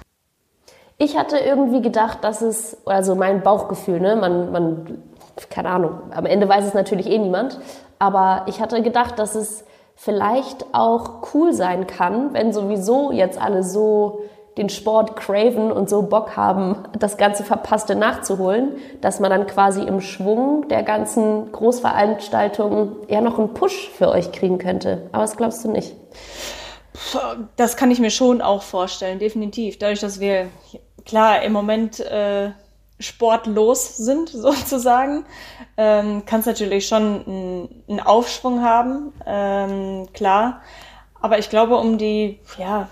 Ich 0.98 1.18
hatte 1.18 1.38
irgendwie 1.38 1.82
gedacht, 1.82 2.24
dass 2.24 2.42
es, 2.42 2.78
also 2.86 3.16
mein 3.16 3.42
Bauchgefühl, 3.42 4.00
ne, 4.00 4.16
man, 4.16 4.52
man, 4.52 5.04
keine 5.50 5.70
Ahnung, 5.70 6.00
am 6.14 6.26
Ende 6.26 6.48
weiß 6.48 6.66
es 6.66 6.74
natürlich 6.74 7.08
eh 7.08 7.18
niemand, 7.18 7.60
aber 8.00 8.44
ich 8.48 8.62
hatte 8.62 8.82
gedacht, 8.82 9.18
dass 9.18 9.36
es 9.36 9.66
vielleicht 9.96 10.66
auch 10.74 11.34
cool 11.34 11.54
sein 11.54 11.88
kann, 11.88 12.34
wenn 12.34 12.54
sowieso 12.54 13.12
jetzt 13.12 13.40
alle 13.40 13.64
so 13.64 14.22
den 14.58 14.70
Sport 14.70 15.16
craven 15.16 15.72
und 15.72 15.90
so 15.90 16.04
Bock 16.04 16.38
haben, 16.38 16.78
das 16.98 17.18
ganze 17.18 17.44
Verpasste 17.44 17.96
nachzuholen, 17.96 18.76
dass 19.02 19.20
man 19.20 19.32
dann 19.32 19.48
quasi 19.48 19.82
im 19.82 20.00
Schwung 20.00 20.68
der 20.68 20.84
ganzen 20.84 21.52
Großveranstaltungen 21.52 23.08
eher 23.08 23.22
noch 23.22 23.40
einen 23.40 23.54
Push 23.54 23.90
für 23.90 24.10
euch 24.10 24.32
kriegen 24.32 24.60
könnte. 24.60 25.10
Aber 25.12 25.24
das 25.24 25.38
glaubst 25.38 25.66
du 25.66 25.72
nicht? 25.72 25.96
Das 27.56 27.76
kann 27.76 27.90
ich 27.90 28.00
mir 28.00 28.12
schon 28.12 28.42
auch 28.42 28.62
vorstellen, 28.62 29.18
definitiv. 29.18 29.80
Dadurch, 29.80 30.00
dass 30.00 30.20
wir 30.20 30.50
klar 31.06 31.42
im 31.42 31.52
Moment 31.52 32.00
äh, 32.00 32.52
sportlos 33.00 33.98
sind, 33.98 34.30
sozusagen, 34.34 35.26
ähm, 35.78 36.26
kann 36.26 36.42
es 36.42 36.46
natürlich 36.46 36.88
schon 36.88 37.72
einen 37.88 38.00
Aufschwung 38.00 38.64
haben, 38.64 39.14
ähm, 39.26 40.08
klar. 40.14 40.62
Aber 41.20 41.40
ich 41.40 41.50
glaube, 41.50 41.78
um 41.78 41.98
die 41.98 42.40
ja, 42.60 42.90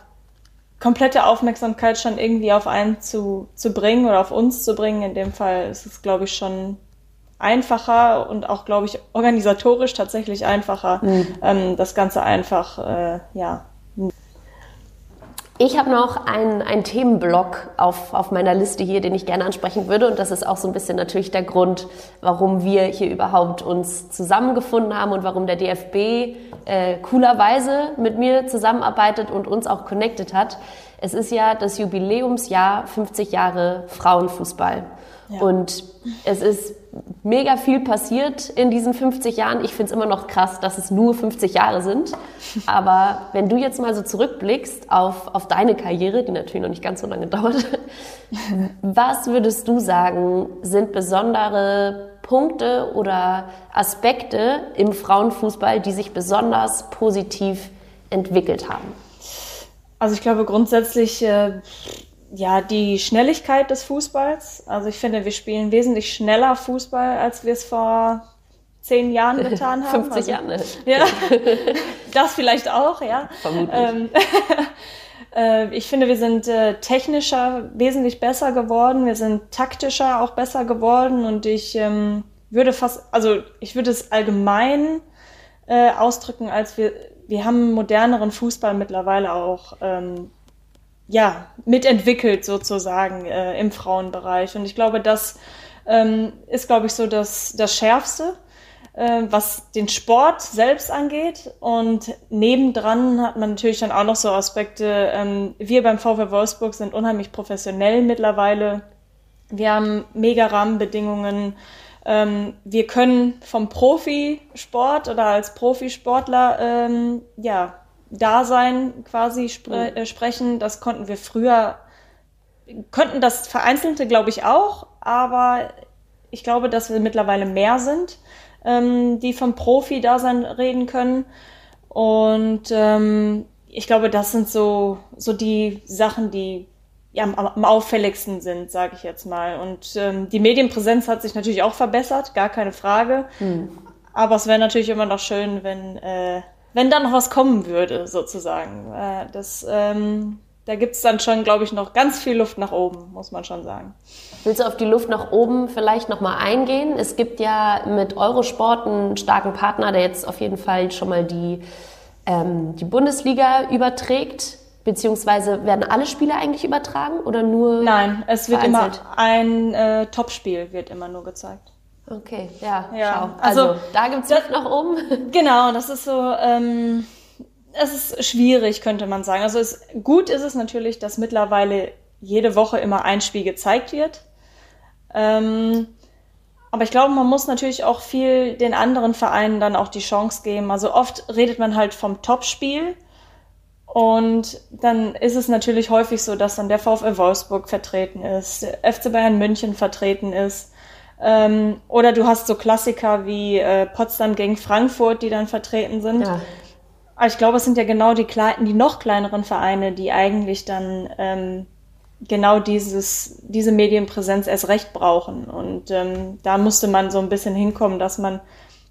komplette 0.81 1.25
Aufmerksamkeit 1.25 1.97
schon 1.97 2.17
irgendwie 2.17 2.51
auf 2.51 2.67
einen 2.67 2.99
zu, 2.99 3.47
zu 3.55 3.71
bringen 3.71 4.05
oder 4.05 4.19
auf 4.19 4.31
uns 4.31 4.63
zu 4.63 4.75
bringen, 4.75 5.03
in 5.03 5.13
dem 5.13 5.31
Fall 5.31 5.69
ist 5.69 5.85
es, 5.85 6.01
glaube 6.01 6.25
ich, 6.25 6.35
schon 6.35 6.77
einfacher 7.39 8.29
und 8.29 8.49
auch, 8.49 8.65
glaube 8.65 8.87
ich, 8.87 8.99
organisatorisch 9.13 9.93
tatsächlich 9.93 10.45
einfacher, 10.45 10.99
mhm. 11.03 11.27
ähm, 11.41 11.75
das 11.77 11.95
Ganze 11.95 12.23
einfach 12.23 12.77
äh, 12.79 13.19
ja, 13.33 13.65
ich 15.63 15.77
habe 15.77 15.91
noch 15.91 16.25
einen, 16.25 16.63
einen 16.63 16.83
Themenblock 16.83 17.69
auf, 17.77 18.15
auf 18.15 18.31
meiner 18.31 18.55
Liste 18.55 18.83
hier, 18.83 18.99
den 18.99 19.13
ich 19.13 19.27
gerne 19.27 19.45
ansprechen 19.45 19.87
würde. 19.87 20.07
Und 20.07 20.17
das 20.17 20.31
ist 20.31 20.45
auch 20.45 20.57
so 20.57 20.67
ein 20.67 20.73
bisschen 20.73 20.97
natürlich 20.97 21.29
der 21.29 21.43
Grund, 21.43 21.87
warum 22.19 22.63
wir 22.63 22.81
hier 22.85 23.11
überhaupt 23.11 23.61
uns 23.61 24.09
zusammengefunden 24.09 24.97
haben 24.99 25.11
und 25.11 25.23
warum 25.23 25.45
der 25.45 25.57
DFB 25.57 25.95
äh, 26.65 26.97
coolerweise 27.03 27.91
mit 27.97 28.17
mir 28.17 28.47
zusammenarbeitet 28.47 29.29
und 29.29 29.47
uns 29.47 29.67
auch 29.67 29.85
connected 29.85 30.33
hat. 30.33 30.57
Es 30.97 31.13
ist 31.13 31.31
ja 31.31 31.53
das 31.53 31.77
Jubiläumsjahr 31.77 32.87
50 32.87 33.31
Jahre 33.31 33.83
Frauenfußball. 33.85 34.85
Ja. 35.31 35.41
Und 35.41 35.83
es 36.25 36.41
ist 36.41 36.75
mega 37.23 37.55
viel 37.57 37.79
passiert 37.79 38.49
in 38.49 38.69
diesen 38.69 38.93
50 38.93 39.37
Jahren. 39.37 39.63
Ich 39.63 39.71
finde 39.73 39.85
es 39.85 39.91
immer 39.91 40.05
noch 40.05 40.27
krass, 40.27 40.59
dass 40.59 40.77
es 40.77 40.91
nur 40.91 41.13
50 41.13 41.53
Jahre 41.53 41.81
sind. 41.81 42.11
Aber 42.65 43.29
wenn 43.33 43.47
du 43.47 43.55
jetzt 43.55 43.79
mal 43.79 43.95
so 43.95 44.01
zurückblickst 44.01 44.91
auf, 44.91 45.33
auf 45.33 45.47
deine 45.47 45.75
Karriere, 45.75 46.23
die 46.23 46.31
natürlich 46.31 46.61
noch 46.61 46.69
nicht 46.69 46.83
ganz 46.83 47.01
so 47.01 47.07
lange 47.07 47.27
dauert, 47.27 47.65
was 48.81 49.27
würdest 49.27 49.67
du 49.67 49.79
sagen, 49.79 50.47
sind 50.63 50.91
besondere 50.91 52.09
Punkte 52.23 52.91
oder 52.93 53.49
Aspekte 53.73 54.61
im 54.75 54.93
Frauenfußball, 54.93 55.79
die 55.79 55.91
sich 55.91 56.13
besonders 56.13 56.89
positiv 56.89 57.69
entwickelt 58.09 58.69
haben? 58.69 58.93
Also 59.99 60.15
ich 60.15 60.21
glaube 60.21 60.45
grundsätzlich 60.45 61.23
äh, 61.23 61.61
ja, 62.33 62.61
die 62.61 62.99
Schnelligkeit 62.99 63.69
des 63.69 63.83
Fußballs. 63.83 64.67
Also 64.67 64.87
ich 64.87 64.97
finde, 64.97 65.25
wir 65.25 65.31
spielen 65.31 65.71
wesentlich 65.71 66.13
schneller 66.13 66.55
Fußball, 66.55 67.17
als 67.17 67.45
wir 67.45 67.53
es 67.53 67.63
vor 67.63 68.23
zehn 68.81 69.11
Jahren 69.11 69.37
getan 69.49 69.83
haben. 69.83 70.05
50 70.05 70.15
also, 70.15 70.31
Jahren. 70.31 70.47
Ne? 70.47 70.63
Ja, 70.85 71.05
das 72.13 72.33
vielleicht 72.33 72.69
auch, 72.69 73.01
ja. 73.01 73.29
Vermutlich. 73.41 73.77
Ähm, 73.77 74.09
äh, 75.35 75.75
ich 75.75 75.87
finde, 75.87 76.07
wir 76.07 76.17
sind 76.17 76.47
äh, 76.47 76.79
technischer 76.79 77.69
wesentlich 77.73 78.19
besser 78.19 78.53
geworden. 78.53 79.05
Wir 79.05 79.15
sind 79.15 79.51
taktischer 79.51 80.21
auch 80.21 80.31
besser 80.31 80.63
geworden 80.65 81.25
und 81.25 81.45
ich 81.45 81.75
ähm, 81.75 82.23
würde 82.49 82.71
fast, 82.71 83.05
also 83.11 83.43
ich 83.59 83.75
würde 83.75 83.91
es 83.91 84.11
allgemein 84.11 85.01
äh, 85.67 85.91
ausdrücken, 85.91 86.49
als 86.49 86.77
wir, 86.77 86.93
wir 87.27 87.43
haben 87.43 87.73
moderneren 87.73 88.31
Fußball 88.31 88.73
mittlerweile 88.73 89.33
auch 89.33 89.77
ähm, 89.81 90.31
ja, 91.11 91.47
mitentwickelt 91.65 92.45
sozusagen 92.45 93.25
äh, 93.25 93.59
im 93.59 93.71
Frauenbereich. 93.71 94.55
Und 94.55 94.65
ich 94.65 94.75
glaube, 94.75 95.01
das 95.01 95.37
ähm, 95.85 96.31
ist, 96.47 96.67
glaube 96.67 96.85
ich, 96.85 96.93
so 96.93 97.05
das, 97.05 97.53
das 97.57 97.75
Schärfste, 97.75 98.37
äh, 98.93 99.23
was 99.29 99.71
den 99.71 99.89
Sport 99.89 100.41
selbst 100.41 100.89
angeht. 100.89 101.51
Und 101.59 102.13
nebendran 102.29 103.21
hat 103.21 103.35
man 103.35 103.51
natürlich 103.51 103.79
dann 103.79 103.91
auch 103.91 104.05
noch 104.05 104.15
so 104.15 104.31
Aspekte. 104.31 105.11
Ähm, 105.13 105.53
wir 105.57 105.83
beim 105.83 105.99
VW 105.99 106.31
Wolfsburg 106.31 106.73
sind 106.73 106.93
unheimlich 106.93 107.33
professionell 107.33 108.01
mittlerweile. 108.01 108.81
Wir 109.49 109.73
haben 109.73 110.05
mega 110.13 110.47
Rahmenbedingungen. 110.47 111.57
Ähm, 112.05 112.53
wir 112.63 112.87
können 112.87 113.33
vom 113.45 113.67
Profisport 113.67 115.09
oder 115.09 115.25
als 115.25 115.55
Profisportler 115.55 116.57
ähm, 116.59 117.21
ja 117.35 117.80
Dasein 118.11 119.03
quasi 119.05 119.49
spre 119.49 119.91
mhm. 119.91 119.97
äh, 119.97 120.05
sprechen. 120.05 120.59
Das 120.59 120.81
konnten 120.81 121.07
wir 121.07 121.17
früher, 121.17 121.79
könnten 122.91 123.21
das 123.21 123.47
Vereinzelte, 123.47 124.05
glaube 124.05 124.29
ich, 124.29 124.43
auch, 124.43 124.87
aber 124.99 125.69
ich 126.29 126.43
glaube, 126.43 126.69
dass 126.69 126.91
wir 126.91 126.99
mittlerweile 126.99 127.45
mehr 127.45 127.79
sind, 127.79 128.17
ähm, 128.63 129.19
die 129.19 129.33
vom 129.33 129.55
Profi-Dasein 129.55 130.45
reden 130.45 130.85
können. 130.85 131.25
Und 131.89 132.69
ähm, 132.71 133.45
ich 133.67 133.87
glaube, 133.87 134.09
das 134.09 134.31
sind 134.31 134.49
so, 134.49 134.99
so 135.17 135.33
die 135.33 135.81
Sachen, 135.85 136.31
die 136.31 136.67
ja, 137.13 137.23
am, 137.23 137.35
am 137.35 137.65
auffälligsten 137.65 138.39
sind, 138.41 138.71
sage 138.71 138.95
ich 138.95 139.03
jetzt 139.03 139.25
mal. 139.25 139.59
Und 139.59 139.95
ähm, 139.95 140.29
die 140.29 140.39
Medienpräsenz 140.39 141.07
hat 141.07 141.21
sich 141.21 141.35
natürlich 141.35 141.63
auch 141.63 141.73
verbessert, 141.73 142.33
gar 142.33 142.49
keine 142.49 142.71
Frage. 142.71 143.25
Mhm. 143.39 143.69
Aber 144.13 144.35
es 144.35 144.47
wäre 144.47 144.59
natürlich 144.59 144.89
immer 144.89 145.05
noch 145.05 145.19
schön, 145.19 145.63
wenn 145.63 145.97
äh, 145.97 146.41
wenn 146.73 146.89
da 146.89 146.99
noch 146.99 147.11
was 147.11 147.29
kommen 147.29 147.65
würde, 147.65 148.07
sozusagen. 148.07 148.93
Äh, 148.93 149.27
das, 149.31 149.65
ähm, 149.69 150.39
da 150.65 150.75
gibt 150.75 150.95
es 150.95 151.01
dann 151.01 151.19
schon, 151.19 151.43
glaube 151.43 151.63
ich, 151.63 151.73
noch 151.73 151.93
ganz 151.93 152.19
viel 152.19 152.37
Luft 152.37 152.57
nach 152.57 152.71
oben, 152.71 153.11
muss 153.13 153.31
man 153.31 153.43
schon 153.43 153.63
sagen. 153.63 153.93
Willst 154.43 154.59
du 154.59 154.65
auf 154.65 154.77
die 154.77 154.85
Luft 154.85 155.09
nach 155.09 155.31
oben 155.31 155.67
vielleicht 155.67 156.07
nochmal 156.07 156.37
eingehen? 156.37 156.93
Es 156.97 157.15
gibt 157.15 157.39
ja 157.39 157.81
mit 157.87 158.15
Eurosport 158.15 158.87
einen 158.87 159.17
starken 159.17 159.53
Partner, 159.53 159.91
der 159.91 160.01
jetzt 160.01 160.27
auf 160.27 160.39
jeden 160.39 160.57
Fall 160.57 160.91
schon 160.91 161.09
mal 161.09 161.23
die, 161.23 161.61
ähm, 162.25 162.75
die 162.75 162.85
Bundesliga 162.85 163.69
überträgt. 163.69 164.59
Beziehungsweise 164.83 165.63
werden 165.63 165.83
alle 165.83 166.07
Spiele 166.07 166.33
eigentlich 166.33 166.63
übertragen 166.63 167.19
oder 167.19 167.43
nur? 167.43 167.83
Nein, 167.83 168.23
es 168.25 168.49
wird 168.49 168.61
vereinzelt? 168.61 169.01
immer 169.03 169.17
ein 169.17 169.73
äh, 169.75 170.07
Topspiel 170.07 170.71
wird 170.71 170.89
immer 170.89 171.07
nur 171.07 171.23
gezeigt. 171.23 171.70
Okay, 172.11 172.49
ja, 172.59 172.89
ja. 172.93 173.13
schau. 173.13 173.41
Also, 173.41 173.61
also 173.69 173.81
da 173.93 174.07
gibt 174.09 174.25
es 174.25 174.29
Luft 174.29 174.51
nach 174.51 174.65
oben. 174.69 174.97
Genau, 175.31 175.71
das 175.71 175.89
ist 175.89 176.03
so, 176.03 176.33
ähm, 176.33 177.07
es 177.73 177.93
ist 177.93 178.25
schwierig, 178.25 178.81
könnte 178.81 179.07
man 179.07 179.23
sagen. 179.23 179.43
Also 179.43 179.59
es, 179.59 179.81
gut 180.03 180.29
ist 180.29 180.41
es 180.41 180.53
natürlich, 180.55 180.99
dass 180.99 181.17
mittlerweile 181.17 181.93
jede 182.19 182.55
Woche 182.55 182.79
immer 182.79 183.05
ein 183.05 183.21
Spiel 183.21 183.43
gezeigt 183.43 183.93
wird. 183.93 184.21
Ähm, 185.13 185.87
Aber 186.69 186.83
ich 186.83 186.91
glaube, 186.91 187.13
man 187.13 187.27
muss 187.27 187.47
natürlich 187.47 187.83
auch 187.85 188.01
viel 188.01 188.55
den 188.57 188.73
anderen 188.73 189.13
Vereinen 189.13 189.59
dann 189.59 189.75
auch 189.75 189.87
die 189.87 189.99
Chance 189.99 190.41
geben. 190.43 190.69
Also 190.69 190.93
oft 190.93 191.25
redet 191.33 191.59
man 191.59 191.75
halt 191.75 191.93
vom 191.93 192.21
Topspiel. 192.21 192.95
Und 193.85 194.61
dann 194.71 195.15
ist 195.15 195.35
es 195.35 195.47
natürlich 195.49 195.89
häufig 195.89 196.23
so, 196.23 196.35
dass 196.35 196.55
dann 196.55 196.69
der 196.69 196.79
VfL 196.79 197.17
Wolfsburg 197.17 197.69
vertreten 197.69 198.23
ist, 198.23 198.63
der 198.63 198.79
FC 198.93 199.11
Bayern 199.11 199.37
München 199.37 199.73
vertreten 199.75 200.31
ist. 200.33 200.70
Ähm, 201.21 201.79
oder 201.87 202.13
du 202.13 202.25
hast 202.25 202.47
so 202.47 202.55
Klassiker 202.55 203.25
wie 203.25 203.59
äh, 203.59 203.85
Potsdam 203.85 204.35
gegen 204.35 204.57
Frankfurt, 204.57 205.21
die 205.21 205.29
dann 205.29 205.47
vertreten 205.47 206.01
sind. 206.01 206.21
Ja. 206.21 206.41
Aber 207.15 207.27
ich 207.27 207.37
glaube, 207.37 207.57
es 207.57 207.65
sind 207.65 207.77
ja 207.77 207.83
genau 207.83 208.15
die, 208.15 208.23
kleinen, 208.23 208.65
die 208.65 208.73
noch 208.73 208.97
kleineren 208.97 209.43
Vereine, 209.43 209.91
die 209.91 210.11
eigentlich 210.11 210.65
dann 210.65 211.07
ähm, 211.19 211.67
genau 212.27 212.59
dieses, 212.59 213.39
diese 213.43 213.71
Medienpräsenz 213.71 214.47
erst 214.47 214.67
recht 214.67 214.93
brauchen. 214.93 215.45
Und 215.45 215.91
ähm, 215.91 216.39
da 216.41 216.57
musste 216.57 216.87
man 216.87 217.11
so 217.11 217.19
ein 217.19 217.29
bisschen 217.29 217.53
hinkommen, 217.53 217.99
dass 217.99 218.17
man 218.17 218.41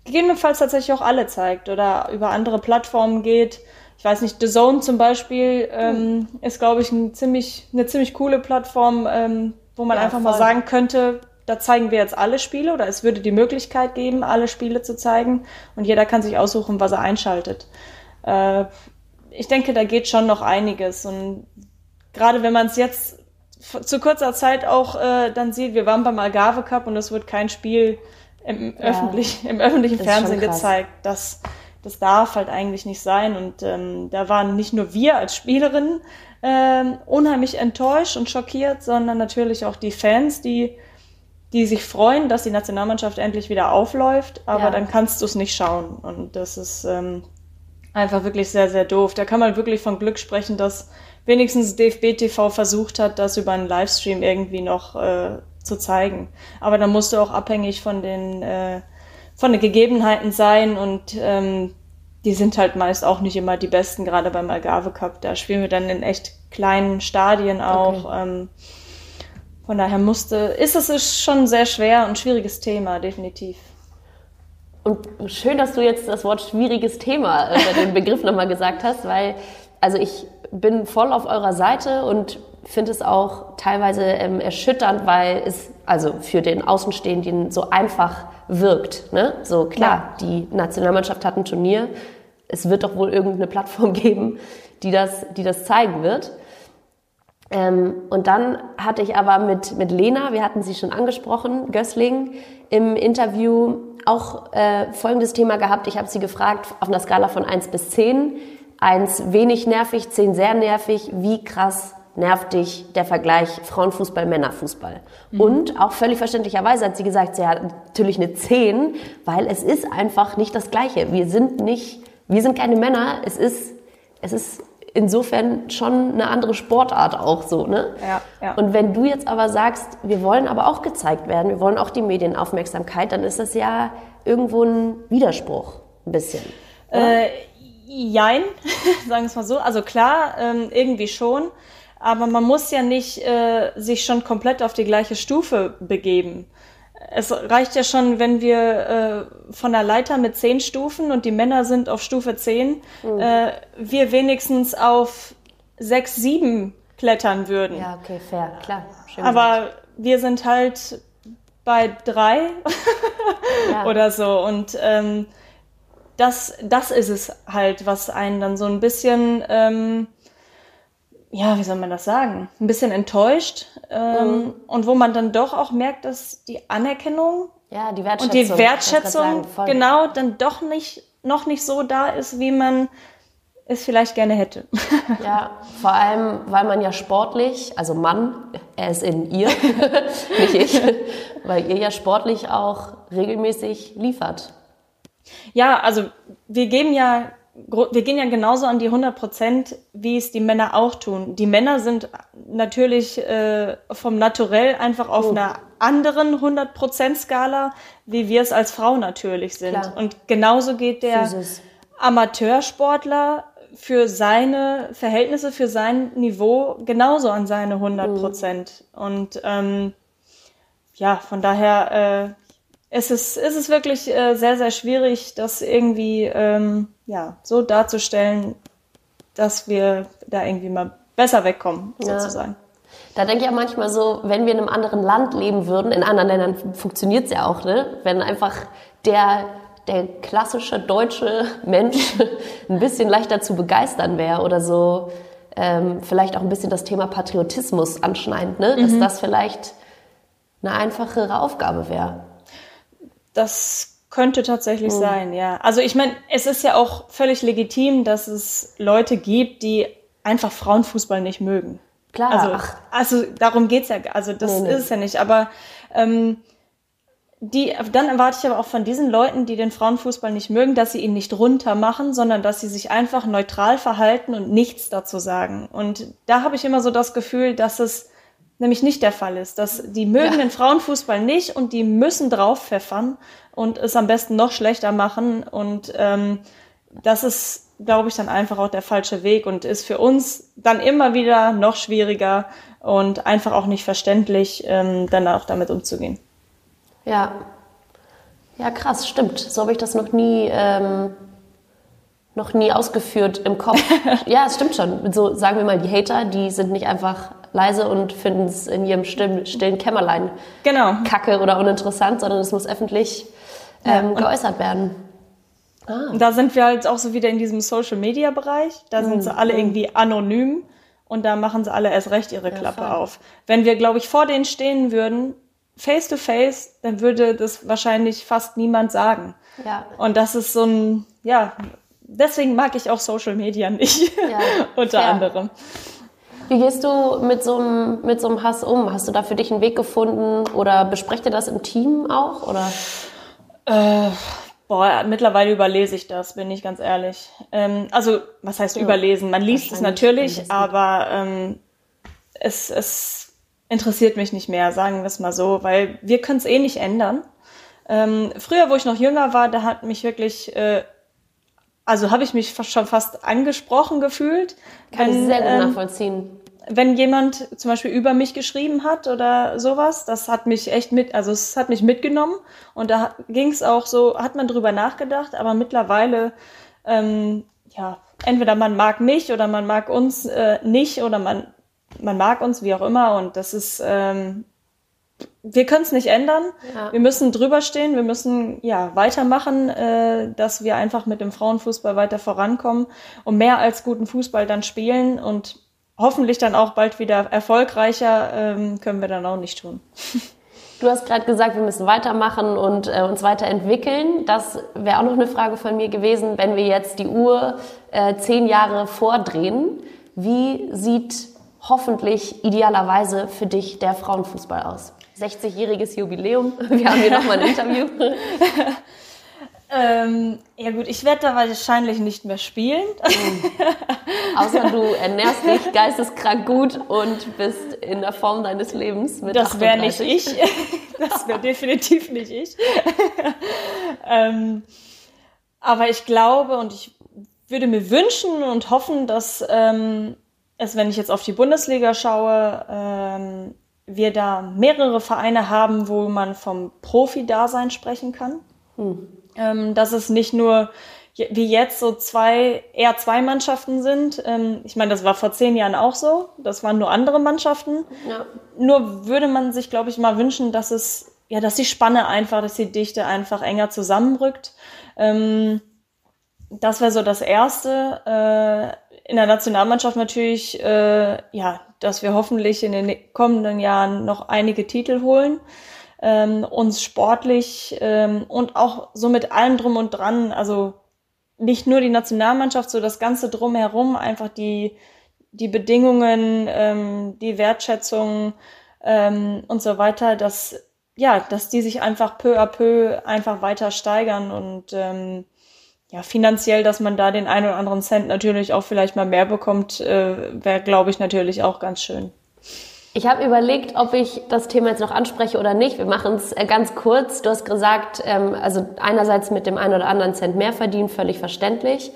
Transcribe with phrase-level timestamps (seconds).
[0.05, 3.61] gegebenenfalls tatsächlich auch alle zeigt oder über andere Plattformen geht.
[3.99, 8.15] Ich weiß nicht, The Zone zum Beispiel ähm, ist, glaube ich, ein ziemlich, eine ziemlich
[8.15, 10.33] coole Plattform, ähm, wo man ja, einfach voll.
[10.33, 11.21] mal sagen könnte,
[11.51, 14.97] da zeigen wir jetzt alle Spiele oder es würde die Möglichkeit geben, alle Spiele zu
[14.97, 17.67] zeigen und jeder kann sich aussuchen, was er einschaltet.
[18.23, 18.67] Äh,
[19.31, 21.49] ich denke, da geht schon noch einiges und
[22.13, 23.19] gerade wenn man es jetzt
[23.83, 27.27] zu kurzer Zeit auch äh, dann sieht, wir waren beim Algarve Cup und es wird
[27.27, 27.99] kein Spiel
[28.45, 30.89] im, ja, öffentlich, im öffentlichen Fernsehen gezeigt.
[31.03, 31.41] Das,
[31.83, 33.37] das darf halt eigentlich nicht sein.
[33.37, 36.01] Und ähm, da waren nicht nur wir als Spielerinnen
[36.43, 40.79] ähm, unheimlich enttäuscht und schockiert, sondern natürlich auch die Fans, die,
[41.53, 44.71] die sich freuen, dass die Nationalmannschaft endlich wieder aufläuft, aber ja.
[44.71, 45.97] dann kannst du es nicht schauen.
[45.97, 47.25] Und das ist ähm,
[47.93, 49.15] einfach wirklich sehr, sehr doof.
[49.15, 50.91] Da kann man wirklich von Glück sprechen, dass
[51.27, 56.29] wenigstens DFB TV versucht hat, das über einen Livestream irgendwie noch äh, zu zeigen.
[56.61, 58.83] Aber da musst du auch abhängig von den, äh,
[59.35, 61.75] von den Gegebenheiten sein und ähm,
[62.25, 65.21] die sind halt meist auch nicht immer die besten, gerade beim Algarve Cup.
[65.23, 68.05] Da spielen wir dann in echt kleinen Stadien auch.
[68.05, 68.23] Okay.
[68.23, 68.49] Ähm,
[69.67, 73.57] von daher musste, ist es schon ein sehr schwer und schwieriges Thema, definitiv.
[74.83, 79.05] Und schön, dass du jetzt das Wort schwieriges Thema, äh, den Begriff nochmal gesagt hast,
[79.05, 79.35] weil,
[79.81, 85.43] also ich bin voll auf eurer Seite und finde es auch teilweise ähm, erschütternd, weil
[85.47, 89.13] es also für den Außenstehenden so einfach wirkt.
[89.13, 89.35] Ne?
[89.43, 90.27] So klar, ja.
[90.27, 91.89] die Nationalmannschaft hat ein Turnier.
[92.49, 94.39] Es wird doch wohl irgendeine Plattform geben,
[94.83, 96.33] die das, die das zeigen wird.
[97.51, 102.35] Ähm, und dann hatte ich aber mit, mit Lena, wir hatten sie schon angesprochen, Gößling,
[102.71, 105.87] im Interview auch äh, folgendes Thema gehabt.
[105.89, 108.37] Ich habe sie gefragt, auf einer Skala von 1 bis 10,
[108.81, 111.11] Eins wenig nervig, zehn sehr nervig.
[111.13, 115.03] Wie krass nervt dich der Vergleich Frauenfußball, Männerfußball?
[115.33, 115.41] Mhm.
[115.41, 118.95] Und auch völlig verständlicherweise hat sie gesagt, sie hat natürlich eine zehn,
[119.27, 121.13] weil es ist einfach nicht das Gleiche.
[121.13, 123.21] Wir sind nicht, wir sind keine Männer.
[123.27, 123.75] Es ist,
[124.23, 124.63] es ist
[124.95, 127.95] insofern schon eine andere Sportart auch so, ne?
[128.01, 128.55] Ja, ja.
[128.55, 131.91] Und wenn du jetzt aber sagst, wir wollen aber auch gezeigt werden, wir wollen auch
[131.91, 133.93] die Medienaufmerksamkeit, dann ist das ja
[134.25, 136.45] irgendwo ein Widerspruch, ein bisschen.
[136.91, 137.29] Äh,
[137.93, 138.43] Jein,
[139.09, 139.59] sagen wir es mal so.
[139.59, 141.51] Also klar, ähm, irgendwie schon.
[141.99, 146.47] Aber man muss ja nicht äh, sich schon komplett auf die gleiche Stufe begeben.
[147.13, 151.33] Es reicht ja schon, wenn wir äh, von der Leiter mit zehn Stufen und die
[151.33, 153.19] Männer sind auf Stufe zehn, mhm.
[153.19, 155.35] äh, wir wenigstens auf
[155.79, 157.79] sechs, sieben klettern würden.
[157.79, 158.87] Ja, okay, fair, klar.
[159.13, 159.73] Schön Aber gut.
[159.97, 161.01] wir sind halt
[161.65, 162.51] bei drei
[163.73, 163.87] ja.
[163.87, 164.45] oder so.
[164.45, 165.27] Und ähm,
[166.17, 170.07] das, das ist es halt, was einen dann so ein bisschen, ähm,
[171.31, 174.55] ja, wie soll man das sagen, ein bisschen enttäuscht ähm, mhm.
[174.67, 179.47] und wo man dann doch auch merkt, dass die Anerkennung ja, die und die Wertschätzung
[179.65, 182.89] genau dann doch nicht noch nicht so da ist, wie man
[183.67, 184.67] es vielleicht gerne hätte.
[185.25, 185.51] Ja,
[185.81, 189.49] vor allem, weil man ja sportlich, also Mann, er ist in ihr,
[190.39, 190.81] nicht ich,
[191.45, 194.53] weil ihr ja sportlich auch regelmäßig liefert.
[195.53, 196.05] Ja, also
[196.47, 197.33] wir geben ja,
[197.67, 201.37] wir gehen ja genauso an die 100 Prozent, wie es die Männer auch tun.
[201.37, 202.09] Die Männer sind
[202.47, 205.31] natürlich äh, vom Naturell einfach auf oh.
[205.31, 207.73] einer anderen 100 Prozent Skala,
[208.07, 209.81] wie wir es als Frau natürlich sind.
[209.81, 209.97] Klar.
[209.97, 211.63] Und genauso geht der Physis.
[211.99, 213.45] Amateursportler
[213.75, 218.85] für seine Verhältnisse, für sein Niveau genauso an seine 100 Prozent.
[218.95, 219.03] Mhm.
[219.03, 219.93] Und ähm,
[220.95, 222.40] ja, von daher äh,
[222.91, 228.57] es ist, es ist wirklich äh, sehr, sehr schwierig, das irgendwie ähm, ja, so darzustellen,
[229.35, 232.53] dass wir da irgendwie mal besser wegkommen, sozusagen.
[232.53, 232.57] Ja.
[233.15, 236.03] Da denke ich auch manchmal so, wenn wir in einem anderen Land leben würden, in
[236.03, 237.99] anderen Ländern funktioniert es ja auch, ne?
[238.03, 238.57] wenn einfach
[239.05, 239.45] der,
[239.87, 242.17] der klassische deutsche Mensch
[242.69, 245.13] ein bisschen leichter zu begeistern wäre oder so,
[245.57, 248.77] ähm, vielleicht auch ein bisschen das Thema Patriotismus anschneidend, ne?
[248.77, 249.01] dass mhm.
[249.01, 249.75] das vielleicht
[250.63, 252.30] eine einfachere Aufgabe wäre.
[253.35, 254.99] Das könnte tatsächlich mhm.
[254.99, 255.57] sein, ja.
[255.59, 259.87] Also ich meine, es ist ja auch völlig legitim, dass es Leute gibt, die
[260.25, 261.79] einfach Frauenfußball nicht mögen.
[262.13, 262.33] Klar.
[262.33, 264.75] Also, also darum geht's ja, also das nee, nee.
[264.75, 265.21] ist es ja nicht.
[265.21, 265.49] Aber
[265.95, 266.39] ähm,
[267.41, 270.93] die, dann erwarte ich aber auch von diesen Leuten, die den Frauenfußball nicht mögen, dass
[270.93, 275.19] sie ihn nicht runter machen, sondern dass sie sich einfach neutral verhalten und nichts dazu
[275.19, 275.69] sagen.
[275.73, 278.11] Und da habe ich immer so das Gefühl, dass es
[278.61, 280.39] nämlich nicht der Fall ist, dass die mögen ja.
[280.39, 283.17] den Frauenfußball nicht und die müssen drauf pfeffern
[283.53, 285.43] und es am besten noch schlechter machen.
[285.43, 286.41] Und ähm,
[287.03, 290.81] das ist, glaube ich, dann einfach auch der falsche Weg und ist für uns dann
[290.81, 292.47] immer wieder noch schwieriger
[292.81, 296.19] und einfach auch nicht verständlich, ähm, dann auch damit umzugehen.
[297.05, 297.33] Ja.
[298.59, 299.39] Ja, krass, stimmt.
[299.39, 301.15] So habe ich das noch nie, ähm,
[302.35, 303.83] noch nie ausgeführt im Kopf.
[304.27, 305.13] ja, es stimmt schon.
[305.15, 308.87] So sagen wir mal, die Hater, die sind nicht einfach leise und finden es in
[308.87, 310.31] ihrem stillen, stillen Kämmerlein
[310.63, 310.95] genau.
[311.05, 313.27] kacke oder uninteressant, sondern es muss öffentlich
[313.85, 314.95] ähm, ja, geäußert werden.
[315.87, 316.13] Ah.
[316.15, 318.75] Da sind wir halt auch so wieder in diesem Social Media Bereich.
[318.91, 319.21] Da sind mhm.
[319.23, 320.65] sie alle irgendwie anonym
[321.07, 323.19] und da machen sie alle erst recht ihre Klappe ja, auf.
[323.47, 325.35] Wenn wir, glaube ich, vor denen stehen würden,
[325.77, 329.35] face to face, dann würde das wahrscheinlich fast niemand sagen.
[329.65, 329.87] Ja.
[329.99, 331.53] Und das ist so ein, ja,
[332.03, 334.39] deswegen mag ich auch Social Media nicht, ja,
[334.77, 335.09] unter fair.
[335.09, 335.51] anderem.
[336.51, 338.93] Wie gehst du mit so, einem, mit so einem Hass um?
[338.93, 342.49] Hast du da für dich einen Weg gefunden oder besprecht ihr das im Team auch?
[342.49, 342.73] Oder?
[343.67, 344.11] Äh,
[344.67, 347.31] boah, mittlerweile überlese ich das, bin ich ganz ehrlich.
[347.53, 349.31] Ähm, also, was heißt ja, überlesen?
[349.31, 351.61] Man liest es natürlich, aber ähm,
[352.35, 353.33] es, es
[353.69, 356.79] interessiert mich nicht mehr, sagen wir es mal so, weil wir können es eh nicht
[356.79, 357.23] ändern.
[357.89, 360.83] Ähm, früher, wo ich noch jünger war, da hat mich wirklich, äh,
[361.85, 364.57] also habe ich mich fast, schon fast angesprochen gefühlt.
[364.91, 366.40] Kann wenn, ich sehr gut ähm, nachvollziehen.
[366.69, 371.15] Wenn jemand zum Beispiel über mich geschrieben hat oder sowas, das hat mich echt mit,
[371.15, 372.35] also es hat mich mitgenommen
[372.75, 376.33] und da ging es auch so, hat man drüber nachgedacht, aber mittlerweile,
[376.85, 377.45] ähm,
[377.77, 381.47] ja, entweder man mag mich oder man mag uns äh, nicht oder man
[381.99, 384.45] man mag uns, wie auch immer, und das ist, ähm,
[385.43, 386.45] wir können es nicht ändern.
[386.75, 386.93] Ja.
[386.93, 391.97] Wir müssen drüber stehen, wir müssen ja weitermachen, äh, dass wir einfach mit dem Frauenfußball
[391.97, 392.87] weiter vorankommen
[393.25, 395.59] und mehr als guten Fußball dann spielen und
[396.01, 399.81] hoffentlich dann auch bald wieder erfolgreicher ähm, können wir dann auch nicht tun.
[400.81, 404.25] Du hast gerade gesagt, wir müssen weitermachen und äh, uns weiterentwickeln.
[404.25, 407.59] Das wäre auch noch eine Frage von mir gewesen, wenn wir jetzt die Uhr
[407.91, 409.79] äh, zehn Jahre vordrehen.
[410.15, 411.29] Wie sieht
[411.61, 414.95] hoffentlich idealerweise für dich der Frauenfußball aus?
[415.21, 416.55] 60-jähriges Jubiläum.
[416.71, 417.87] Wir haben hier nochmal ein Interview.
[419.73, 422.87] ähm, ja gut, ich werde da wahrscheinlich nicht mehr spielen.
[423.05, 423.51] Mhm.
[424.37, 429.61] Außer du ernährst dich geisteskrank gut und bist in der Form deines Lebens mit Das
[429.61, 430.27] wäre nicht ich.
[430.99, 432.57] Das wäre definitiv nicht ich.
[434.07, 434.65] ähm,
[435.59, 436.95] aber ich glaube und ich
[437.49, 440.17] würde mir wünschen und hoffen, dass ähm,
[440.59, 443.55] ist, wenn ich jetzt auf die Bundesliga schaue, ähm,
[443.87, 448.41] wir da mehrere Vereine haben, wo man vom Profi-Dasein sprechen kann.
[448.77, 449.20] Hm.
[449.41, 450.71] Ähm, dass es nicht nur
[451.17, 454.23] wie jetzt so zwei, eher zwei Mannschaften sind.
[454.25, 456.31] Ähm, ich meine, das war vor zehn Jahren auch so.
[456.39, 457.85] Das waren nur andere Mannschaften.
[458.09, 458.27] Ja.
[458.59, 462.41] Nur würde man sich, glaube ich, mal wünschen, dass es, ja, dass die Spanne einfach,
[462.41, 464.53] dass die Dichte einfach enger zusammenrückt.
[464.97, 465.61] Ähm,
[466.49, 468.01] das wäre so das Erste.
[468.07, 474.29] Äh, in der Nationalmannschaft natürlich, äh, ja, dass wir hoffentlich in den kommenden Jahren noch
[474.29, 475.41] einige Titel holen,
[476.03, 480.75] ähm, uns sportlich ähm, und auch so mit allem drum und dran, also
[481.39, 484.77] nicht nur die Nationalmannschaft, so das Ganze drumherum, einfach die,
[485.33, 488.35] die Bedingungen, ähm, die Wertschätzung
[488.83, 490.63] ähm, und so weiter, dass,
[490.97, 495.25] ja, dass die sich einfach peu à peu einfach weiter steigern und ähm,
[495.93, 499.27] ja, finanziell, dass man da den einen oder anderen Cent natürlich auch vielleicht mal mehr
[499.27, 502.13] bekommt, äh, wäre, glaube ich, natürlich auch ganz schön.
[502.93, 505.79] Ich habe überlegt, ob ich das Thema jetzt noch anspreche oder nicht.
[505.79, 507.23] Wir machen es äh, ganz kurz.
[507.23, 511.21] Du hast gesagt, ähm, also einerseits mit dem einen oder anderen Cent mehr verdienen, völlig
[511.21, 511.93] verständlich.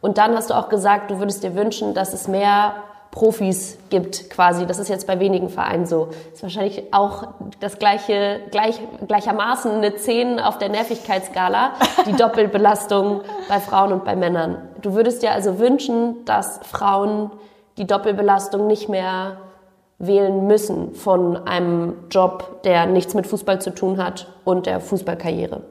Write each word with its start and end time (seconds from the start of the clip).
Und 0.00 0.16
dann 0.16 0.34
hast 0.34 0.48
du 0.48 0.54
auch 0.54 0.70
gesagt, 0.70 1.10
du 1.10 1.18
würdest 1.18 1.44
dir 1.44 1.54
wünschen, 1.54 1.92
dass 1.92 2.14
es 2.14 2.28
mehr 2.28 2.76
Profis 3.10 3.78
gibt 3.90 4.30
quasi. 4.30 4.64
Das 4.64 4.78
ist 4.78 4.88
jetzt 4.88 5.06
bei 5.06 5.20
wenigen 5.20 5.50
Vereinen 5.50 5.84
so. 5.84 6.08
Ist 6.32 6.42
wahrscheinlich 6.42 6.94
auch 6.94 7.28
das 7.60 7.78
gleiche, 7.78 8.40
gleich, 8.50 8.80
gleichermaßen 9.06 9.70
eine 9.70 9.96
10 9.96 10.40
auf 10.40 10.56
der 10.56 10.70
Nervigkeitsskala, 10.70 11.72
die 12.06 12.12
Doppelbelastung 12.16 13.20
bei 13.50 13.60
Frauen 13.60 13.92
und 13.92 14.04
bei 14.04 14.16
Männern. 14.16 14.68
Du 14.80 14.94
würdest 14.94 15.22
dir 15.22 15.32
also 15.32 15.58
wünschen, 15.58 16.24
dass 16.24 16.60
Frauen 16.62 17.32
die 17.76 17.86
Doppelbelastung 17.86 18.66
nicht 18.66 18.88
mehr 18.88 19.38
wählen 19.98 20.46
müssen 20.46 20.94
von 20.94 21.36
einem 21.48 22.08
Job, 22.10 22.62
der 22.62 22.86
nichts 22.86 23.14
mit 23.14 23.26
Fußball 23.26 23.60
zu 23.60 23.74
tun 23.74 24.02
hat 24.02 24.32
und 24.44 24.66
der 24.66 24.80
Fußballkarriere. 24.80 25.62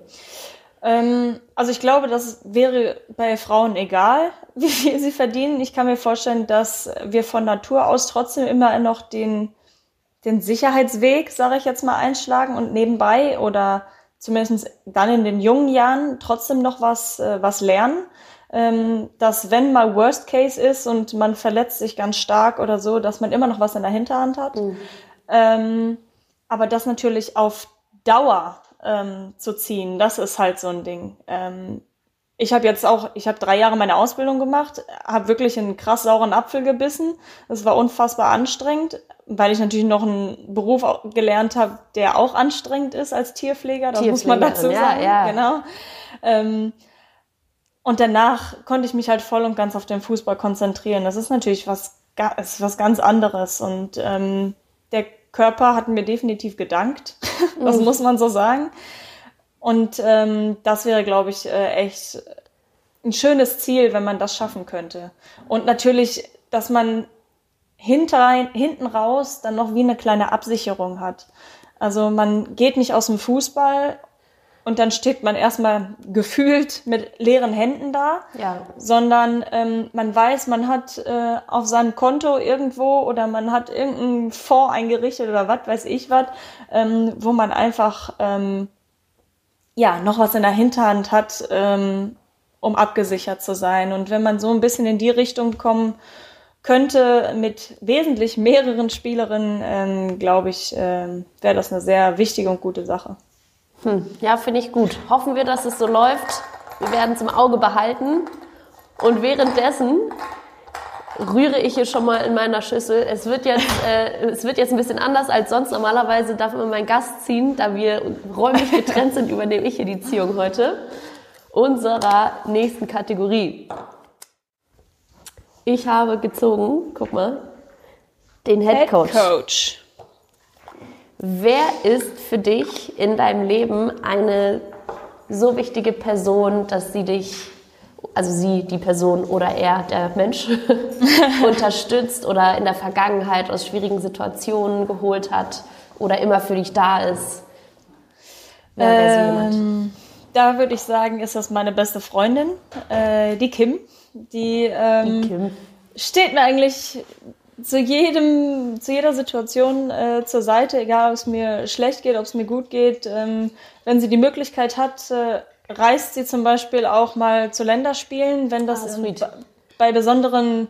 Ähm, 0.82 1.40
also 1.56 1.72
ich 1.72 1.80
glaube, 1.80 2.08
das 2.08 2.42
wäre 2.44 3.02
bei 3.16 3.38
Frauen 3.38 3.76
egal, 3.76 4.32
wie 4.56 4.70
viel 4.70 5.00
sie 5.00 5.12
verdienen. 5.12 5.62
Ich 5.62 5.74
kann 5.74 5.86
mir 5.86 5.98
vorstellen, 5.98 6.48
dass 6.48 6.90
wir 7.06 7.24
von 7.24 7.46
Natur 7.46 7.88
aus 7.88 8.08
trotzdem 8.08 8.48
immer 8.48 8.78
noch 8.80 9.02
den, 9.02 9.54
den 10.26 10.42
Sicherheitsweg, 10.42 11.32
sage 11.32 11.58
ich 11.58 11.66
jetzt 11.66 11.84
mal, 11.84 11.96
einschlagen 11.96 12.56
und 12.56 12.74
nebenbei 12.74 13.40
oder 13.40 13.84
zumindest 14.20 14.70
dann 14.86 15.10
in 15.10 15.24
den 15.24 15.40
jungen 15.40 15.70
Jahren 15.70 16.20
trotzdem 16.20 16.62
noch 16.62 16.82
was, 16.82 17.20
äh, 17.20 17.42
was 17.42 17.62
lernen. 17.62 18.06
Ähm, 18.52 19.10
dass 19.18 19.52
wenn 19.52 19.74
mal 19.74 19.96
Worst 19.96 20.28
Case 20.28 20.62
ist 20.62 20.88
und 20.88 21.14
man 21.14 21.36
verletzt 21.36 21.80
sich 21.80 21.98
ganz 21.98 22.16
stark 22.16 22.60
oder 22.60 22.80
so, 22.80 23.00
dass 23.00 23.20
man 23.20 23.34
immer 23.34 23.48
noch 23.48 23.60
was 23.60 23.76
in 23.76 23.82
der 23.82 23.92
Hinterhand 23.92 24.38
hat. 24.38 24.56
Mhm. 24.56 24.78
Ähm, 25.28 25.98
aber 26.48 26.68
das 26.68 26.86
natürlich 26.86 27.36
auf 27.36 27.68
Dauer 28.06 28.62
ähm, 28.84 29.34
zu 29.38 29.54
ziehen. 29.54 30.00
Das 30.00 30.18
ist 30.18 30.40
halt 30.40 30.60
so 30.60 30.70
ein 30.70 30.84
Ding. 30.84 31.18
Ähm, 31.28 31.82
ich 32.38 32.54
habe 32.54 32.66
jetzt 32.66 32.86
auch, 32.86 33.10
ich 33.16 33.28
habe 33.28 33.40
drei 33.40 33.58
Jahre 33.58 33.76
meine 33.76 33.96
Ausbildung 33.96 34.40
gemacht, 34.40 34.84
habe 35.04 35.28
wirklich 35.28 35.58
einen 35.58 35.76
krass 35.76 36.04
sauren 36.04 36.34
Apfel 36.34 36.64
gebissen. 36.64 37.16
Es 37.50 37.66
war 37.66 37.76
unfassbar 37.76 38.32
anstrengend, 38.32 39.02
weil 39.26 39.52
ich 39.52 39.60
natürlich 39.60 39.88
noch 39.88 40.04
einen 40.04 40.54
Beruf 40.54 40.84
gelernt 41.16 41.56
habe, 41.56 41.80
der 41.96 42.18
auch 42.18 42.36
anstrengend 42.36 42.94
ist 42.94 43.12
als 43.12 43.34
Tierpfleger. 43.34 43.92
Das 43.92 44.06
muss 44.06 44.26
man 44.26 44.40
dazu 44.40 44.72
sagen. 44.72 45.02
Ja, 45.02 45.26
ja. 45.26 45.32
Genau. 45.32 45.60
Ähm, 46.22 46.74
und 47.88 48.02
danach 48.02 48.66
konnte 48.66 48.86
ich 48.86 48.94
mich 48.94 49.08
halt 49.08 49.22
voll 49.22 49.46
und 49.46 49.56
ganz 49.56 49.74
auf 49.74 49.86
den 49.86 50.02
Fußball 50.02 50.36
konzentrieren. 50.36 51.06
Das 51.06 51.16
ist 51.16 51.30
natürlich 51.30 51.68
was, 51.68 51.96
ist 52.36 52.60
was 52.60 52.78
ganz 52.78 53.00
anderes. 53.00 53.62
Und 53.62 53.98
ähm, 53.98 54.56
der 54.92 55.06
Körper 55.32 55.74
hat 55.74 55.88
mir 55.88 56.04
definitiv 56.04 56.58
gedankt. 56.58 57.16
das 57.64 57.80
muss 57.80 58.02
man 58.02 58.18
so 58.18 58.28
sagen. 58.28 58.72
Und 59.62 60.02
ähm, 60.04 60.58
das 60.64 60.86
wäre, 60.86 61.06
glaube 61.06 61.30
ich, 61.30 61.46
äh, 61.46 61.76
echt 61.76 62.22
ein 63.06 63.14
schönes 63.14 63.60
Ziel, 63.60 63.94
wenn 63.94 64.04
man 64.04 64.20
das 64.20 64.36
schaffen 64.36 64.66
könnte. 64.66 65.12
Und 65.48 65.66
natürlich, 65.66 66.30
dass 66.50 66.70
man 66.70 67.08
hinter, 67.78 68.50
hinten 68.52 68.86
raus 68.86 69.40
dann 69.40 69.56
noch 69.56 69.76
wie 69.76 69.80
eine 69.80 69.96
kleine 69.96 70.34
Absicherung 70.34 71.00
hat. 71.00 71.28
Also 71.80 72.10
man 72.10 72.58
geht 72.58 72.76
nicht 72.76 72.94
aus 72.94 73.06
dem 73.06 73.18
Fußball 73.18 73.98
und 74.68 74.80
dann 74.80 74.92
steht 74.92 75.24
man 75.24 75.38
erstmal 75.38 75.96
gefühlt 76.12 76.82
mit 76.86 77.20
leeren 77.20 77.54
Händen 77.54 77.94
da, 77.94 78.20
ja. 78.38 78.68
sondern 78.76 79.46
ähm, 79.54 79.90
man 79.94 80.14
weiß, 80.14 80.48
man 80.48 80.68
hat 80.68 80.98
äh, 80.98 81.38
auf 81.48 81.68
seinem 81.68 81.96
Konto 81.96 82.38
irgendwo 82.38 83.00
oder 83.04 83.28
man 83.28 83.54
hat 83.54 83.70
irgendeinen 83.70 84.34
Fonds 84.34 84.74
eingerichtet 84.74 85.30
oder 85.30 85.48
was 85.48 85.66
weiß 85.68 85.86
ich 85.86 86.10
was, 86.10 86.26
ähm, 86.70 87.14
wo 87.16 87.32
man 87.32 87.54
einfach 87.54 88.16
ähm, 88.20 88.68
ja, 89.76 90.02
noch 90.02 90.20
was 90.20 90.36
in 90.36 90.42
der 90.42 90.52
Hinterhand 90.52 91.14
hat, 91.14 91.48
ähm, 91.50 92.18
um 92.60 92.76
abgesichert 92.76 93.42
zu 93.42 93.56
sein. 93.56 93.94
Und 93.94 94.10
wenn 94.10 94.22
man 94.22 94.38
so 94.38 94.52
ein 94.52 94.60
bisschen 94.60 94.86
in 94.86 94.98
die 94.98 95.12
Richtung 95.12 95.58
kommen 95.58 95.96
könnte 96.62 97.34
mit 97.38 97.78
wesentlich 97.80 98.36
mehreren 98.36 98.90
Spielerinnen, 98.90 99.62
ähm, 99.64 100.20
glaube 100.20 100.50
ich, 100.50 100.76
ähm, 100.76 101.24
wäre 101.40 101.56
das 101.56 101.72
eine 101.72 101.80
sehr 101.80 102.18
wichtige 102.18 102.50
und 102.50 102.60
gute 102.60 102.86
Sache. 102.86 103.16
Hm, 103.84 104.06
ja, 104.22 104.38
finde 104.38 104.60
ich 104.60 104.72
gut. 104.72 104.98
Hoffen 105.10 105.36
wir, 105.36 105.44
dass 105.44 105.66
es 105.66 105.78
so 105.78 105.88
läuft. 105.88 106.44
Wir 106.80 106.92
werden 106.92 107.14
es 107.14 107.22
im 107.22 107.30
Auge 107.30 107.58
behalten. 107.58 108.28
Und 109.02 109.22
währenddessen 109.22 110.00
rühre 111.20 111.60
ich 111.60 111.76
hier 111.76 111.86
schon 111.86 112.06
mal 112.06 112.18
in 112.18 112.34
meiner 112.34 112.62
Schüssel. 112.62 113.04
Es 113.04 113.26
wird 113.26 113.46
jetzt, 113.46 113.66
äh, 113.88 114.30
es 114.30 114.44
wird 114.44 114.58
jetzt 114.58 114.72
ein 114.72 114.78
bisschen 114.78 115.00
anders 115.00 115.30
als 115.30 115.50
sonst. 115.50 115.72
Normalerweise 115.72 116.36
darf 116.36 116.54
immer 116.54 116.66
mein 116.66 116.86
Gast 116.86 117.26
ziehen. 117.26 117.56
Da 117.56 117.76
wir 117.76 118.02
räumlich 118.36 118.72
getrennt 118.72 119.14
sind, 119.14 119.32
übernehme 119.32 119.68
ich 119.68 119.76
hier 119.76 119.86
die 119.86 120.02
Ziehung 120.02 120.36
heute. 120.38 120.88
Unserer 121.52 122.32
nächsten 122.46 122.88
Kategorie. 122.88 123.70
Ich 125.66 125.88
habe 125.88 126.18
gezogen, 126.18 126.94
guck 126.94 127.12
mal, 127.12 127.42
den 128.46 128.62
Head 128.62 128.90
Coach. 128.90 129.12
Head 129.12 129.22
Coach. 129.22 129.87
Wer 131.20 131.64
ist 131.84 132.20
für 132.20 132.38
dich 132.38 132.98
in 133.00 133.18
deinem 133.18 133.48
Leben 133.48 133.92
eine 134.04 134.62
so 135.30 135.58
wichtige 135.58 135.92
Person, 135.92 136.68
dass 136.68 136.94
sie 136.94 137.04
dich 137.04 137.36
also 138.14 138.32
sie, 138.32 138.64
die 138.64 138.78
Person 138.78 139.24
oder 139.24 139.56
er, 139.56 139.84
der 139.84 140.12
Mensch, 140.16 140.48
unterstützt 141.46 142.26
oder 142.26 142.58
in 142.58 142.66
der 142.66 142.74
Vergangenheit 142.74 143.50
aus 143.50 143.68
schwierigen 143.68 144.02
Situationen 144.02 144.88
geholt 144.88 145.32
hat 145.32 145.64
oder 146.00 146.20
immer 146.20 146.40
für 146.40 146.56
dich 146.56 146.74
da 146.74 147.02
ist? 147.02 147.44
Ähm, 148.78 149.92
da 150.34 150.60
würde 150.60 150.76
ich 150.76 150.82
sagen, 150.82 151.20
ist 151.20 151.36
das 151.36 151.50
meine 151.50 151.72
beste 151.72 152.00
Freundin, 152.00 152.50
äh, 152.90 153.36
die 153.38 153.50
Kim. 153.50 153.80
Die, 154.14 154.66
ähm, 154.72 155.22
die 155.22 155.28
Kim. 155.28 155.58
steht 155.96 156.34
mir 156.34 156.42
eigentlich 156.42 157.04
zu 157.62 157.80
jedem, 157.80 158.80
zu 158.80 158.92
jeder 158.92 159.14
Situation 159.14 159.90
äh, 159.90 160.24
zur 160.26 160.42
Seite, 160.42 160.80
egal 160.80 161.10
ob 161.10 161.14
es 161.16 161.26
mir 161.26 161.68
schlecht 161.68 162.04
geht, 162.04 162.16
ob 162.16 162.24
es 162.24 162.34
mir 162.34 162.46
gut 162.46 162.70
geht. 162.70 163.06
Ähm, 163.08 163.52
wenn 163.84 164.00
sie 164.00 164.10
die 164.10 164.18
Möglichkeit 164.18 164.78
hat, 164.78 165.10
äh, 165.10 165.42
reist 165.70 166.14
sie 166.14 166.26
zum 166.26 166.44
Beispiel 166.44 166.86
auch 166.86 167.16
mal 167.16 167.52
zu 167.52 167.64
Länderspielen, 167.64 168.52
wenn 168.52 168.68
das 168.68 168.84
ah, 168.84 169.04
in, 169.04 169.16
bei 169.78 169.92
besonderen 169.92 170.68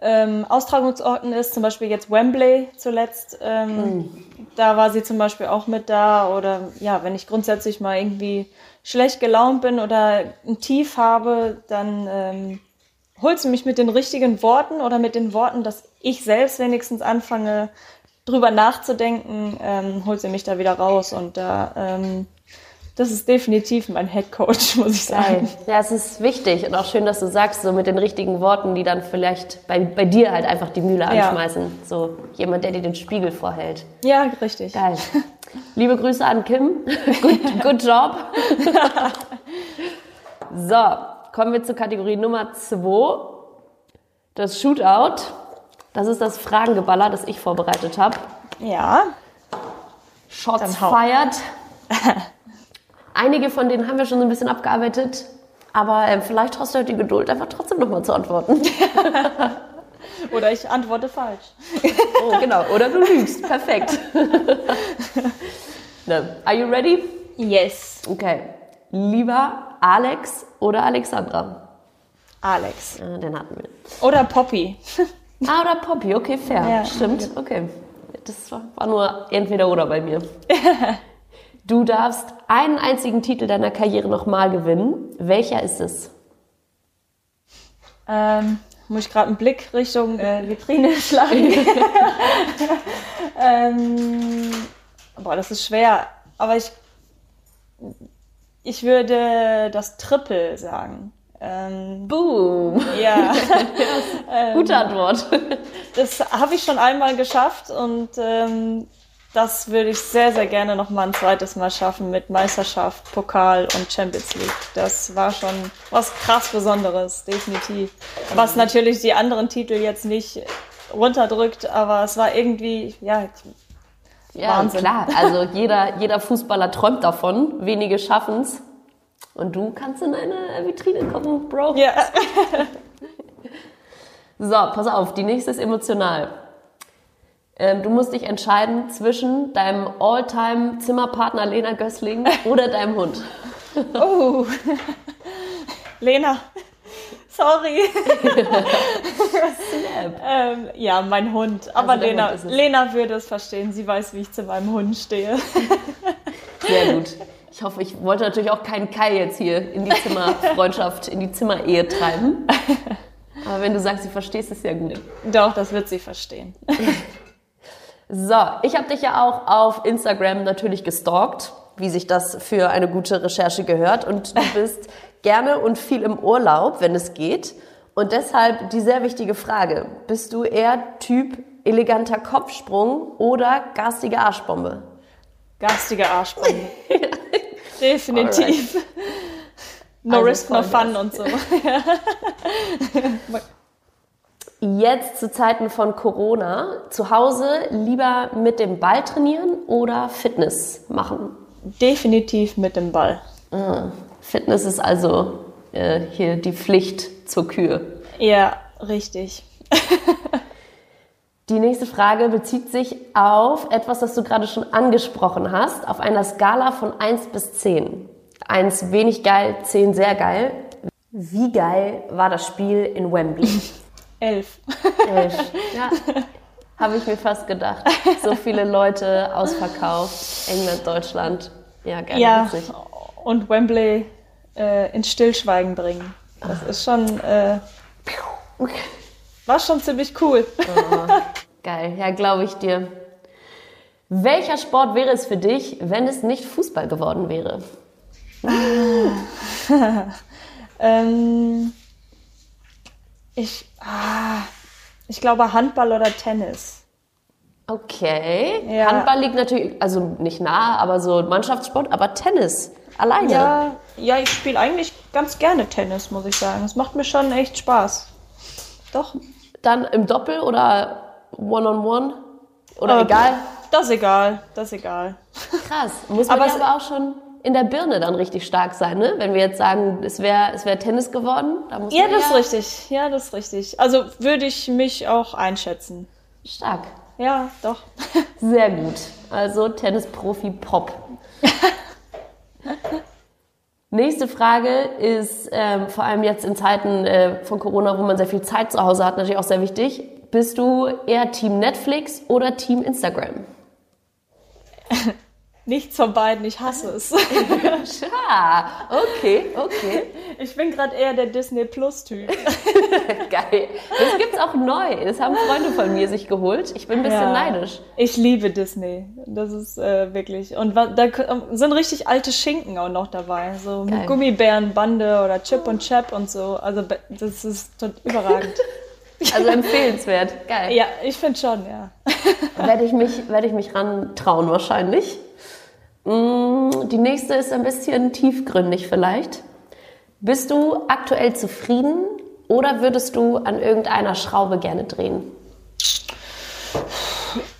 ähm, 0.00 0.46
Austragungsorten 0.48 1.32
ist, 1.32 1.52
zum 1.52 1.62
Beispiel 1.62 1.88
jetzt 1.88 2.10
Wembley 2.10 2.68
zuletzt. 2.76 3.38
Ähm, 3.42 3.76
mhm. 3.76 4.26
Da 4.56 4.76
war 4.76 4.90
sie 4.90 5.02
zum 5.02 5.18
Beispiel 5.18 5.46
auch 5.46 5.66
mit 5.66 5.90
da. 5.90 6.34
Oder 6.36 6.72
ja, 6.80 7.04
wenn 7.04 7.14
ich 7.14 7.26
grundsätzlich 7.26 7.80
mal 7.80 7.98
irgendwie 7.98 8.46
schlecht 8.82 9.20
gelaunt 9.20 9.60
bin 9.60 9.78
oder 9.78 10.24
ein 10.46 10.58
Tief 10.60 10.96
habe, 10.96 11.58
dann 11.68 12.08
ähm, 12.10 12.60
holt 13.22 13.38
sie 13.38 13.48
mich 13.48 13.64
mit 13.64 13.78
den 13.78 13.88
richtigen 13.88 14.42
Worten 14.42 14.80
oder 14.80 14.98
mit 14.98 15.14
den 15.14 15.32
Worten, 15.32 15.62
dass 15.62 15.84
ich 16.00 16.24
selbst 16.24 16.58
wenigstens 16.58 17.02
anfange, 17.02 17.68
drüber 18.24 18.50
nachzudenken, 18.50 19.58
ähm, 19.62 20.06
holt 20.06 20.20
sie 20.20 20.28
mich 20.28 20.44
da 20.44 20.58
wieder 20.58 20.74
raus. 20.74 21.12
Und 21.12 21.36
da 21.36 21.72
ähm, 21.76 22.26
das 23.00 23.10
ist 23.10 23.28
definitiv 23.28 23.88
mein 23.88 24.08
Head 24.08 24.30
Coach, 24.30 24.76
muss 24.76 24.92
ich 24.92 25.04
sagen. 25.04 25.48
Ja, 25.66 25.78
es 25.78 25.90
ist 25.90 26.20
wichtig 26.20 26.66
und 26.66 26.74
auch 26.74 26.84
schön, 26.84 27.06
dass 27.06 27.20
du 27.20 27.28
sagst, 27.28 27.62
so 27.62 27.72
mit 27.72 27.86
den 27.86 27.96
richtigen 27.96 28.40
Worten, 28.40 28.74
die 28.74 28.82
dann 28.82 29.02
vielleicht 29.02 29.66
bei, 29.66 29.78
bei 29.78 30.04
dir 30.04 30.32
halt 30.32 30.44
einfach 30.44 30.68
die 30.68 30.82
Mühle 30.82 31.08
anschmeißen. 31.08 31.62
Ja. 31.62 31.68
So 31.86 32.18
jemand, 32.34 32.62
der 32.62 32.72
dir 32.72 32.82
den 32.82 32.94
Spiegel 32.94 33.32
vorhält. 33.32 33.86
Ja, 34.04 34.30
richtig. 34.42 34.74
Geil. 34.74 34.96
Liebe 35.76 35.96
Grüße 35.96 36.22
an 36.22 36.44
Kim. 36.44 36.84
good, 37.22 37.62
good 37.62 37.82
job. 37.82 38.16
so, 40.54 40.84
kommen 41.32 41.52
wir 41.52 41.62
zur 41.62 41.74
Kategorie 41.74 42.16
Nummer 42.16 42.52
2. 42.52 43.28
Das 44.34 44.60
Shootout. 44.60 45.22
Das 45.92 46.06
ist 46.06 46.20
das 46.20 46.38
Fragengeballer, 46.38 47.10
das 47.10 47.24
ich 47.24 47.40
vorbereitet 47.40 47.98
habe. 47.98 48.16
Ja. 48.60 49.06
Shots 50.28 50.76
feiert. 50.76 51.36
Einige 53.14 53.50
von 53.50 53.68
denen 53.68 53.88
haben 53.88 53.98
wir 53.98 54.06
schon 54.06 54.18
so 54.18 54.24
ein 54.24 54.28
bisschen 54.28 54.48
abgearbeitet, 54.48 55.26
aber 55.72 56.06
äh, 56.06 56.20
vielleicht 56.20 56.58
hast 56.60 56.74
du 56.74 56.78
halt 56.78 56.88
die 56.88 56.96
Geduld, 56.96 57.28
einfach 57.28 57.48
trotzdem 57.48 57.78
nochmal 57.78 58.04
zu 58.04 58.12
antworten. 58.12 58.62
Oder 60.32 60.52
ich 60.52 60.68
antworte 60.68 61.08
falsch. 61.08 61.52
oh, 62.22 62.38
genau. 62.38 62.64
Oder 62.74 62.88
du 62.88 62.98
lügst. 62.98 63.42
Perfekt. 63.42 63.98
ne. 66.06 66.36
Are 66.44 66.56
you 66.56 66.66
ready? 66.66 67.04
Yes. 67.36 68.02
Okay. 68.08 68.40
Lieber 68.90 69.76
Alex 69.80 70.46
oder 70.58 70.82
Alexandra? 70.84 71.68
Alex. 72.40 72.96
Den 72.96 73.38
hatten 73.38 73.56
wir. 73.56 73.68
Oder 74.00 74.24
Poppy. 74.24 74.76
ah, 75.46 75.60
oder 75.60 75.76
Poppy. 75.76 76.14
Okay, 76.14 76.38
fair. 76.38 76.66
Ja, 76.68 76.84
Stimmt. 76.84 77.30
Okay. 77.36 77.68
Das 78.24 78.50
war 78.50 78.86
nur 78.86 79.26
entweder 79.30 79.68
oder 79.68 79.86
bei 79.86 80.00
mir. 80.00 80.20
Du 81.62 81.84
darfst 81.84 82.26
einen 82.48 82.78
einzigen 82.78 83.22
Titel 83.22 83.46
deiner 83.46 83.70
Karriere 83.70 84.08
nochmal 84.08 84.50
gewinnen. 84.50 85.14
Welcher 85.18 85.62
ist 85.62 85.80
es? 85.80 86.10
Ähm, 88.08 88.58
muss 88.88 89.06
ich 89.06 89.12
gerade 89.12 89.28
einen 89.28 89.36
Blick 89.36 89.72
Richtung 89.72 90.18
äh, 90.18 90.48
Vitrine 90.48 90.96
schlagen? 90.96 91.52
ähm, 93.38 94.50
boah, 95.22 95.36
das 95.36 95.52
ist 95.52 95.64
schwer. 95.64 96.08
Aber 96.38 96.56
ich, 96.56 96.72
ich 98.62 98.82
würde 98.82 99.70
das 99.70 99.96
Triple 99.96 100.56
sagen. 100.58 101.12
Ähm, 101.40 102.06
Boom! 102.06 102.84
Ja. 103.00 103.32
ähm, 104.30 104.54
Gute 104.54 104.76
Antwort. 104.76 105.26
Das 105.96 106.20
habe 106.30 106.54
ich 106.54 106.62
schon 106.62 106.78
einmal 106.78 107.16
geschafft 107.16 107.68
und 107.68 108.10
ähm, 108.16 108.86
das 109.32 109.70
würde 109.70 109.90
ich 109.90 109.98
sehr, 109.98 110.32
sehr 110.32 110.46
gerne 110.46 110.76
noch 110.76 110.88
mal 110.88 111.08
ein 111.08 111.14
zweites 111.14 111.56
Mal 111.56 111.70
schaffen 111.70 112.10
mit 112.10 112.30
Meisterschaft, 112.30 113.10
Pokal 113.12 113.66
und 113.76 113.92
Champions 113.92 114.34
League. 114.36 114.54
Das 114.74 115.16
war 115.16 115.32
schon 115.32 115.70
was 115.90 116.14
krass 116.14 116.48
Besonderes, 116.48 117.24
definitiv. 117.24 117.90
Was 118.34 118.54
natürlich 118.54 119.00
die 119.00 119.12
anderen 119.12 119.48
Titel 119.48 119.74
jetzt 119.74 120.04
nicht 120.04 120.42
runterdrückt, 120.92 121.66
aber 121.66 122.04
es 122.04 122.16
war 122.16 122.34
irgendwie, 122.34 122.94
ja, 123.00 123.28
ja, 124.34 124.58
Wahnsinn. 124.58 124.80
klar. 124.80 125.06
Also 125.16 125.42
jeder, 125.52 125.98
jeder 125.98 126.20
Fußballer 126.20 126.70
träumt 126.70 127.04
davon, 127.04 127.64
wenige 127.64 127.98
schaffen 127.98 128.42
es. 128.42 128.62
Und 129.34 129.54
du 129.54 129.72
kannst 129.72 130.02
in 130.02 130.14
eine 130.14 130.66
Vitrine 130.66 131.04
kommen, 131.04 131.48
Bro. 131.48 131.76
Ja. 131.76 131.92
so, 134.38 134.50
pass 134.50 134.86
auf, 134.86 135.14
die 135.14 135.22
nächste 135.22 135.50
ist 135.50 135.58
emotional. 135.58 136.28
Ähm, 137.58 137.82
du 137.82 137.90
musst 137.90 138.12
dich 138.12 138.22
entscheiden 138.22 138.88
zwischen 138.88 139.52
deinem 139.52 139.88
All-Time-Zimmerpartner 140.00 141.46
Lena 141.46 141.72
Gößling 141.72 142.26
oder 142.44 142.68
deinem 142.68 142.96
Hund. 142.96 143.22
Oh, 143.94 144.46
Lena. 146.00 146.38
Sorry. 147.40 147.80
ähm, 150.26 150.68
ja, 150.74 151.00
mein 151.00 151.32
Hund. 151.32 151.74
Aber 151.74 151.92
also 151.92 152.04
Lena, 152.04 152.32
Hund 152.32 152.44
Lena 152.44 152.92
würde 152.92 153.14
es 153.14 153.26
verstehen. 153.26 153.72
Sie 153.72 153.86
weiß, 153.86 154.12
wie 154.12 154.20
ich 154.20 154.32
zu 154.32 154.42
meinem 154.42 154.70
Hund 154.70 154.94
stehe. 154.94 155.38
Sehr 156.66 156.92
gut. 156.92 157.16
Ich 157.50 157.62
hoffe, 157.62 157.80
ich 157.80 158.02
wollte 158.02 158.24
natürlich 158.24 158.50
auch 158.50 158.62
keinen 158.62 158.90
Kai 158.90 159.16
jetzt 159.16 159.38
hier 159.38 159.72
in 159.72 159.86
die 159.86 159.90
Zimmerfreundschaft, 159.90 161.08
in 161.08 161.20
die 161.20 161.32
Zimmerehe 161.32 161.88
treiben. 161.88 162.46
Aber 163.46 163.62
wenn 163.62 163.72
du 163.72 163.80
sagst, 163.80 164.04
sie 164.04 164.10
verstehst 164.10 164.52
es 164.52 164.62
ja 164.62 164.74
gut. 164.74 165.00
Doch, 165.24 165.54
das 165.54 165.72
wird 165.72 165.88
sie 165.88 165.98
verstehen. 165.98 166.54
So, 168.08 168.36
ich 168.62 168.76
habe 168.76 168.88
dich 168.88 169.02
ja 169.02 169.24
auch 169.24 169.46
auf 169.46 169.84
Instagram 169.84 170.44
natürlich 170.44 170.84
gestalkt, 170.84 171.52
wie 171.76 171.88
sich 171.88 172.06
das 172.06 172.36
für 172.40 172.70
eine 172.70 172.88
gute 172.88 173.22
Recherche 173.22 173.64
gehört. 173.64 174.04
Und 174.04 174.36
du 174.36 174.42
bist 174.54 174.88
gerne 175.22 175.58
und 175.58 175.78
viel 175.78 176.02
im 176.02 176.18
Urlaub, 176.18 176.80
wenn 176.80 176.94
es 176.94 177.14
geht. 177.14 177.54
Und 177.94 178.12
deshalb 178.12 178.70
die 178.70 178.80
sehr 178.80 179.02
wichtige 179.02 179.34
Frage. 179.34 179.86
Bist 180.06 180.32
du 180.32 180.44
eher 180.44 180.98
Typ 181.00 181.38
eleganter 181.64 182.18
Kopfsprung 182.18 183.12
oder 183.18 183.64
garstige 183.74 184.18
Arschbombe? 184.18 184.82
Garstige 185.58 186.08
Arschbombe. 186.08 186.70
Definitiv. 187.80 188.84
No 190.02 190.16
also 190.16 190.26
risk, 190.26 190.50
no 190.50 190.62
fun 190.62 190.96
und 190.96 191.14
so. 191.14 191.24
Jetzt 194.60 195.18
zu 195.18 195.30
Zeiten 195.30 195.70
von 195.70 195.96
Corona, 195.96 196.82
zu 196.90 197.10
Hause 197.10 197.46
lieber 197.70 198.30
mit 198.34 198.60
dem 198.60 198.78
Ball 198.78 199.02
trainieren 199.04 199.54
oder 199.66 200.10
Fitness 200.10 200.84
machen? 200.88 201.36
Definitiv 201.62 202.56
mit 202.58 202.76
dem 202.76 202.92
Ball. 202.92 203.20
Ah, 203.50 203.90
Fitness 204.30 204.64
ist 204.64 204.78
also 204.78 205.40
äh, 205.72 206.02
hier 206.12 206.36
die 206.36 206.52
Pflicht 206.52 207.28
zur 207.28 207.48
Kür. 207.48 207.80
Ja, 208.20 208.56
richtig. 208.80 209.42
Die 211.48 211.58
nächste 211.58 211.84
Frage 211.84 212.28
bezieht 212.28 212.70
sich 212.70 212.94
auf 213.12 213.72
etwas, 213.72 213.98
das 213.98 214.14
du 214.14 214.22
gerade 214.22 214.46
schon 214.46 214.72
angesprochen 214.72 215.50
hast, 215.50 215.88
auf 215.88 215.98
einer 215.98 216.22
Skala 216.22 216.70
von 216.70 216.92
1 217.00 217.26
bis 217.32 217.54
10. 217.54 218.08
1 218.46 218.92
wenig 218.92 219.24
geil, 219.24 219.56
10 219.64 219.94
sehr 219.94 220.14
geil. 220.14 220.52
Wie 221.10 221.50
geil 221.50 222.04
war 222.10 222.30
das 222.30 222.46
Spiel 222.46 222.84
in 222.84 223.10
Wembley? 223.10 223.48
11. 224.20 224.60
11. 225.12 225.52
Ja, 225.74 225.90
habe 226.76 226.98
ich 226.98 227.06
mir 227.08 227.16
fast 227.16 227.48
gedacht. 227.48 227.84
So 228.22 228.36
viele 228.36 228.62
Leute 228.62 229.34
ausverkauft. 229.34 230.48
England, 230.48 230.86
Deutschland. 230.86 231.50
Ja, 231.82 232.00
geil. 232.00 232.20
Ja, 232.20 232.44
witzig. 232.44 232.72
und 233.24 233.48
Wembley 233.48 234.06
äh, 234.60 234.94
ins 234.94 235.10
Stillschweigen 235.10 235.74
bringen. 235.74 236.14
Das 236.40 236.62
ist 236.62 236.84
schon. 236.84 237.18
Äh, 237.20 237.58
war 239.46 239.58
schon 239.58 239.80
ziemlich 239.80 240.20
cool. 240.20 240.46
Oh, 240.58 241.06
geil, 241.62 241.94
ja, 241.98 242.10
glaube 242.10 242.44
ich 242.44 242.54
dir. 242.54 242.88
Welcher 244.08 244.58
Sport 244.58 244.94
wäre 244.94 245.10
es 245.10 245.26
für 245.26 245.36
dich, 245.36 245.78
wenn 245.80 246.06
es 246.06 246.22
nicht 246.22 246.44
Fußball 246.44 246.88
geworden 246.88 247.28
wäre? 247.28 247.62
ähm, 250.78 251.72
ich, 253.34 253.68
ah, 253.80 254.42
ich 255.08 255.20
glaube 255.20 255.52
Handball 255.52 255.92
oder 255.92 256.16
Tennis. 256.16 256.82
Okay. 257.66 258.62
Ja. 258.68 258.90
Handball 258.90 259.20
liegt 259.20 259.34
natürlich, 259.34 259.80
also 259.80 260.16
nicht 260.18 260.40
nah, 260.40 260.76
aber 260.78 261.00
so 261.00 261.22
Mannschaftssport, 261.22 261.92
aber 261.92 262.14
Tennis. 262.14 262.72
Alleine. 262.98 263.32
Ja, 263.32 263.76
ja 263.96 264.18
ich 264.18 264.28
spiele 264.28 264.58
eigentlich 264.58 264.92
ganz 265.12 265.38
gerne 265.38 265.66
Tennis, 265.66 266.10
muss 266.10 266.26
ich 266.26 266.36
sagen. 266.36 266.64
Es 266.64 266.76
macht 266.76 266.94
mir 266.94 267.04
schon 267.04 267.32
echt 267.32 267.58
Spaß. 267.58 268.08
Doch. 268.92 269.14
Dann 269.62 269.84
im 269.84 270.06
Doppel 270.06 270.40
oder 270.40 271.02
One-on-One? 271.32 272.06
-on 272.06 272.12
-one? 272.12 272.14
Oder 272.80 272.98
äh, 272.98 273.02
egal? 273.02 273.34
Das 273.70 273.82
ist 273.82 273.90
egal, 273.90 274.42
das 274.54 274.66
ist 274.66 274.72
egal. 274.72 275.14
Krass. 275.68 275.92
Muss 276.08 276.26
man 276.28 276.40
aber, 276.40 276.48
ja 276.48 276.54
aber 276.56 276.76
auch 276.76 276.80
schon 276.80 277.14
in 277.42 277.54
der 277.54 277.64
Birne 277.64 278.00
dann 278.00 278.14
richtig 278.14 278.46
stark 278.46 278.74
sein, 278.74 278.98
ne? 278.98 279.14
Wenn 279.18 279.32
wir 279.32 279.40
jetzt 279.40 279.58
sagen, 279.58 280.02
es 280.02 280.18
wäre 280.20 280.52
es 280.54 280.64
wär 280.64 280.78
Tennis 280.78 281.10
geworden, 281.12 281.58
da 281.70 281.78
muss 281.78 281.94
Ja, 281.94 282.08
das 282.08 282.22
ja 282.30 282.36
ist 282.36 282.52
richtig. 282.52 282.90
Ja, 282.90 283.08
das 283.08 283.26
ist 283.26 283.34
richtig. 283.34 283.80
Also 283.80 284.04
würde 284.18 284.46
ich 284.46 284.68
mich 284.68 285.08
auch 285.08 285.34
einschätzen. 285.34 286.08
Stark. 286.44 286.86
Ja, 287.18 287.50
doch. 287.62 287.82
Sehr 288.40 288.70
gut. 288.70 288.94
Also 289.30 289.68
Tennisprofi 289.68 290.50
Pop. 290.50 290.92
Nächste 293.92 294.28
Frage 294.28 294.68
ist 295.00 295.48
ähm, 295.50 295.88
vor 295.88 296.04
allem 296.04 296.22
jetzt 296.22 296.44
in 296.44 296.54
Zeiten 296.54 297.04
äh, 297.06 297.44
von 297.44 297.58
Corona, 297.58 297.98
wo 297.98 298.02
man 298.02 298.16
sehr 298.16 298.28
viel 298.28 298.42
Zeit 298.42 298.70
zu 298.70 298.80
Hause 298.80 299.04
hat, 299.04 299.16
natürlich 299.16 299.38
auch 299.38 299.42
sehr 299.42 299.60
wichtig. 299.60 300.04
Bist 300.30 300.58
du 300.58 300.86
eher 301.06 301.32
Team 301.32 301.58
Netflix 301.58 302.22
oder 302.28 302.56
Team 302.56 302.82
Instagram? 302.82 303.44
Nichts 305.70 305.94
von 305.94 306.12
beiden, 306.14 306.44
ich 306.44 306.58
hasse 306.58 306.88
es. 306.96 307.10
ja, 307.10 308.70
okay, 308.90 309.50
okay. 309.54 310.02
Ich 310.40 310.56
bin 310.56 310.72
gerade 310.72 310.96
eher 310.96 311.14
der 311.14 311.26
Disney 311.26 311.64
Plus 311.64 312.02
Typ. 312.02 312.26
Geil. 313.30 313.68
Das 313.88 314.18
gibt's 314.18 314.36
auch 314.40 314.54
neu. 314.54 315.04
Das 315.04 315.20
haben 315.20 315.36
Freunde 315.36 315.70
von 315.70 315.94
mir 315.94 316.08
sich 316.08 316.26
geholt. 316.26 316.72
Ich 316.74 316.88
bin 316.88 316.98
ein 316.98 317.02
bisschen 317.04 317.20
ja, 317.20 317.32
neidisch. 317.32 317.78
Ich 317.96 318.16
liebe 318.16 318.50
Disney. 318.50 319.06
Das 319.26 319.52
ist 319.52 319.78
äh, 319.78 320.12
wirklich. 320.12 320.56
Und 320.56 320.74
da 320.74 321.06
sind 321.52 321.72
richtig 321.72 322.08
alte 322.08 322.32
Schinken 322.32 322.76
auch 322.76 322.88
noch 322.88 323.06
dabei. 323.06 323.54
So 323.62 323.86
Geil. 323.88 324.06
Gummibärenbande 324.06 325.22
oder 325.24 325.40
Chip 325.40 325.68
und 325.68 325.82
Chap 325.86 326.12
und 326.12 326.28
so. 326.28 326.56
Also 326.56 326.82
das 327.10 327.44
ist 327.44 327.70
überragend. 328.02 328.54
Also 329.34 329.48
empfehlenswert. 329.50 330.48
Geil. 330.48 330.72
Ja, 330.72 330.86
ich 331.04 331.14
finde 331.14 331.38
schon, 331.38 331.66
ja. 331.66 331.90
Werde 332.56 332.84
ich 332.84 332.92
mich, 332.92 333.28
werde 333.28 333.48
ich 333.48 333.52
mich 333.52 333.74
ran 333.74 334.16
trauen 334.16 334.48
wahrscheinlich. 334.48 335.18
Mm, 336.04 336.88
die 336.88 336.98
nächste 336.98 337.34
ist 337.34 337.52
ein 337.52 337.62
bisschen 337.62 338.12
tiefgründig 338.12 338.88
vielleicht. 338.88 339.42
Bist 340.20 340.50
du 340.50 340.86
aktuell 340.88 341.34
zufrieden 341.34 342.04
oder 342.48 342.80
würdest 342.80 343.16
du 343.16 343.36
an 343.36 343.60
irgendeiner 343.60 344.14
Schraube 344.14 344.58
gerne 344.58 344.84
drehen? 344.84 345.22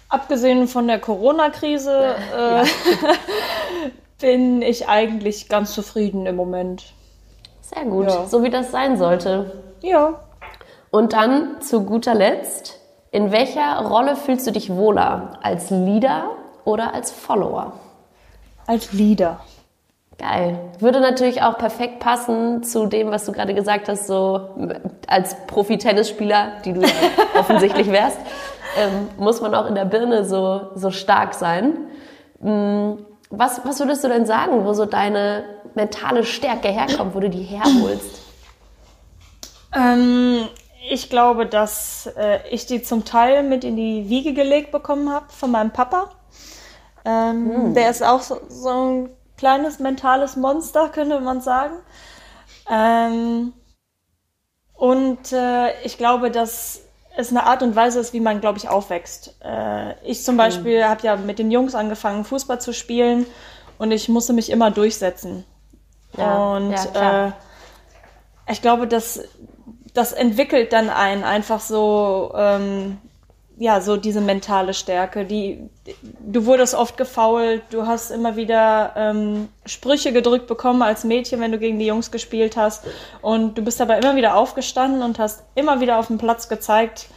Abgesehen 0.08 0.66
von 0.66 0.88
der 0.88 0.98
Corona-Krise 0.98 2.16
äh, 2.36 2.64
bin 4.20 4.62
ich 4.62 4.88
eigentlich 4.88 5.48
ganz 5.48 5.72
zufrieden 5.74 6.26
im 6.26 6.36
Moment. 6.36 6.92
Sehr 7.60 7.84
gut, 7.84 8.08
ja. 8.08 8.26
so 8.26 8.42
wie 8.42 8.50
das 8.50 8.72
sein 8.72 8.98
sollte. 8.98 9.62
Ja. 9.80 10.20
Und 10.90 11.12
dann 11.12 11.60
zu 11.60 11.84
guter 11.84 12.14
Letzt, 12.14 12.80
in 13.12 13.30
welcher 13.30 13.86
Rolle 13.86 14.16
fühlst 14.16 14.46
du 14.46 14.50
dich 14.50 14.74
wohler? 14.74 15.38
Als 15.42 15.70
Leader 15.70 16.30
oder 16.64 16.92
als 16.92 17.12
Follower? 17.12 17.74
Als 18.70 18.92
Leader. 18.92 19.40
Geil. 20.16 20.56
Würde 20.78 21.00
natürlich 21.00 21.42
auch 21.42 21.58
perfekt 21.58 21.98
passen 21.98 22.62
zu 22.62 22.86
dem, 22.86 23.10
was 23.10 23.26
du 23.26 23.32
gerade 23.32 23.52
gesagt 23.52 23.88
hast, 23.88 24.06
so 24.06 24.50
als 25.08 25.34
Profi-Tennisspieler, 25.48 26.60
die 26.64 26.74
du 26.74 26.82
ja 26.82 26.88
offensichtlich 27.38 27.90
wärst, 27.90 28.18
ähm, 28.78 29.08
muss 29.18 29.40
man 29.40 29.56
auch 29.56 29.66
in 29.66 29.74
der 29.74 29.86
Birne 29.86 30.24
so, 30.24 30.68
so 30.76 30.92
stark 30.92 31.34
sein. 31.34 31.78
Mm, 32.38 32.92
was, 33.30 33.64
was 33.64 33.80
würdest 33.80 34.04
du 34.04 34.08
denn 34.08 34.24
sagen, 34.24 34.64
wo 34.64 34.72
so 34.72 34.86
deine 34.86 35.44
mentale 35.74 36.22
Stärke 36.22 36.68
herkommt, 36.68 37.14
wo 37.16 37.20
du 37.20 37.28
die 37.28 37.42
herholst? 37.42 38.20
Ähm, 39.74 40.46
ich 40.88 41.10
glaube, 41.10 41.46
dass 41.46 42.06
äh, 42.16 42.38
ich 42.50 42.66
die 42.66 42.82
zum 42.82 43.04
Teil 43.04 43.42
mit 43.42 43.64
in 43.64 43.74
die 43.74 44.08
Wiege 44.08 44.32
gelegt 44.32 44.70
bekommen 44.70 45.10
habe 45.10 45.26
von 45.30 45.50
meinem 45.50 45.72
Papa. 45.72 46.10
Ähm, 47.04 47.50
hm. 47.54 47.74
Der 47.74 47.90
ist 47.90 48.02
auch 48.02 48.22
so, 48.22 48.40
so, 48.48 48.68
ein 48.68 49.10
kleines 49.36 49.78
mentales 49.78 50.36
Monster, 50.36 50.88
könnte 50.88 51.20
man 51.20 51.40
sagen. 51.40 51.76
Ähm, 52.70 53.52
und 54.74 55.32
äh, 55.32 55.80
ich 55.82 55.98
glaube, 55.98 56.30
dass 56.30 56.82
es 57.16 57.30
eine 57.30 57.44
Art 57.44 57.62
und 57.62 57.74
Weise 57.74 58.00
ist, 58.00 58.12
wie 58.12 58.20
man, 58.20 58.40
glaube 58.40 58.58
ich, 58.58 58.68
aufwächst. 58.68 59.36
Äh, 59.42 59.94
ich 60.04 60.24
zum 60.24 60.32
hm. 60.32 60.38
Beispiel 60.38 60.84
habe 60.84 61.02
ja 61.02 61.16
mit 61.16 61.38
den 61.38 61.50
Jungs 61.50 61.74
angefangen, 61.74 62.24
Fußball 62.24 62.60
zu 62.60 62.72
spielen 62.72 63.26
und 63.78 63.92
ich 63.92 64.08
musste 64.08 64.32
mich 64.32 64.50
immer 64.50 64.70
durchsetzen. 64.70 65.44
Ja, 66.16 66.54
und 66.56 66.72
ja, 66.72 67.28
äh, 67.28 67.32
ich 68.50 68.62
glaube, 68.62 68.86
dass 68.86 69.20
das 69.94 70.12
entwickelt 70.12 70.72
dann 70.72 70.90
einen 70.90 71.24
einfach 71.24 71.60
so 71.60 72.32
ähm, 72.36 72.98
ja, 73.60 73.82
so 73.82 73.98
diese 73.98 74.22
mentale 74.22 74.72
Stärke. 74.72 75.26
Die, 75.26 75.68
du 76.18 76.46
wurdest 76.46 76.74
oft 76.74 76.96
gefault, 76.96 77.62
du 77.68 77.86
hast 77.86 78.10
immer 78.10 78.34
wieder 78.34 78.94
ähm, 78.96 79.50
Sprüche 79.66 80.14
gedrückt 80.14 80.46
bekommen 80.46 80.80
als 80.80 81.04
Mädchen, 81.04 81.40
wenn 81.40 81.52
du 81.52 81.58
gegen 81.58 81.78
die 81.78 81.84
Jungs 81.84 82.10
gespielt 82.10 82.56
hast. 82.56 82.84
Und 83.20 83.58
du 83.58 83.62
bist 83.62 83.82
aber 83.82 83.98
immer 83.98 84.16
wieder 84.16 84.34
aufgestanden 84.34 85.02
und 85.02 85.18
hast 85.18 85.42
immer 85.56 85.82
wieder 85.82 85.98
auf 85.98 86.06
dem 86.06 86.16
Platz 86.16 86.48
gezeigt, 86.48 87.08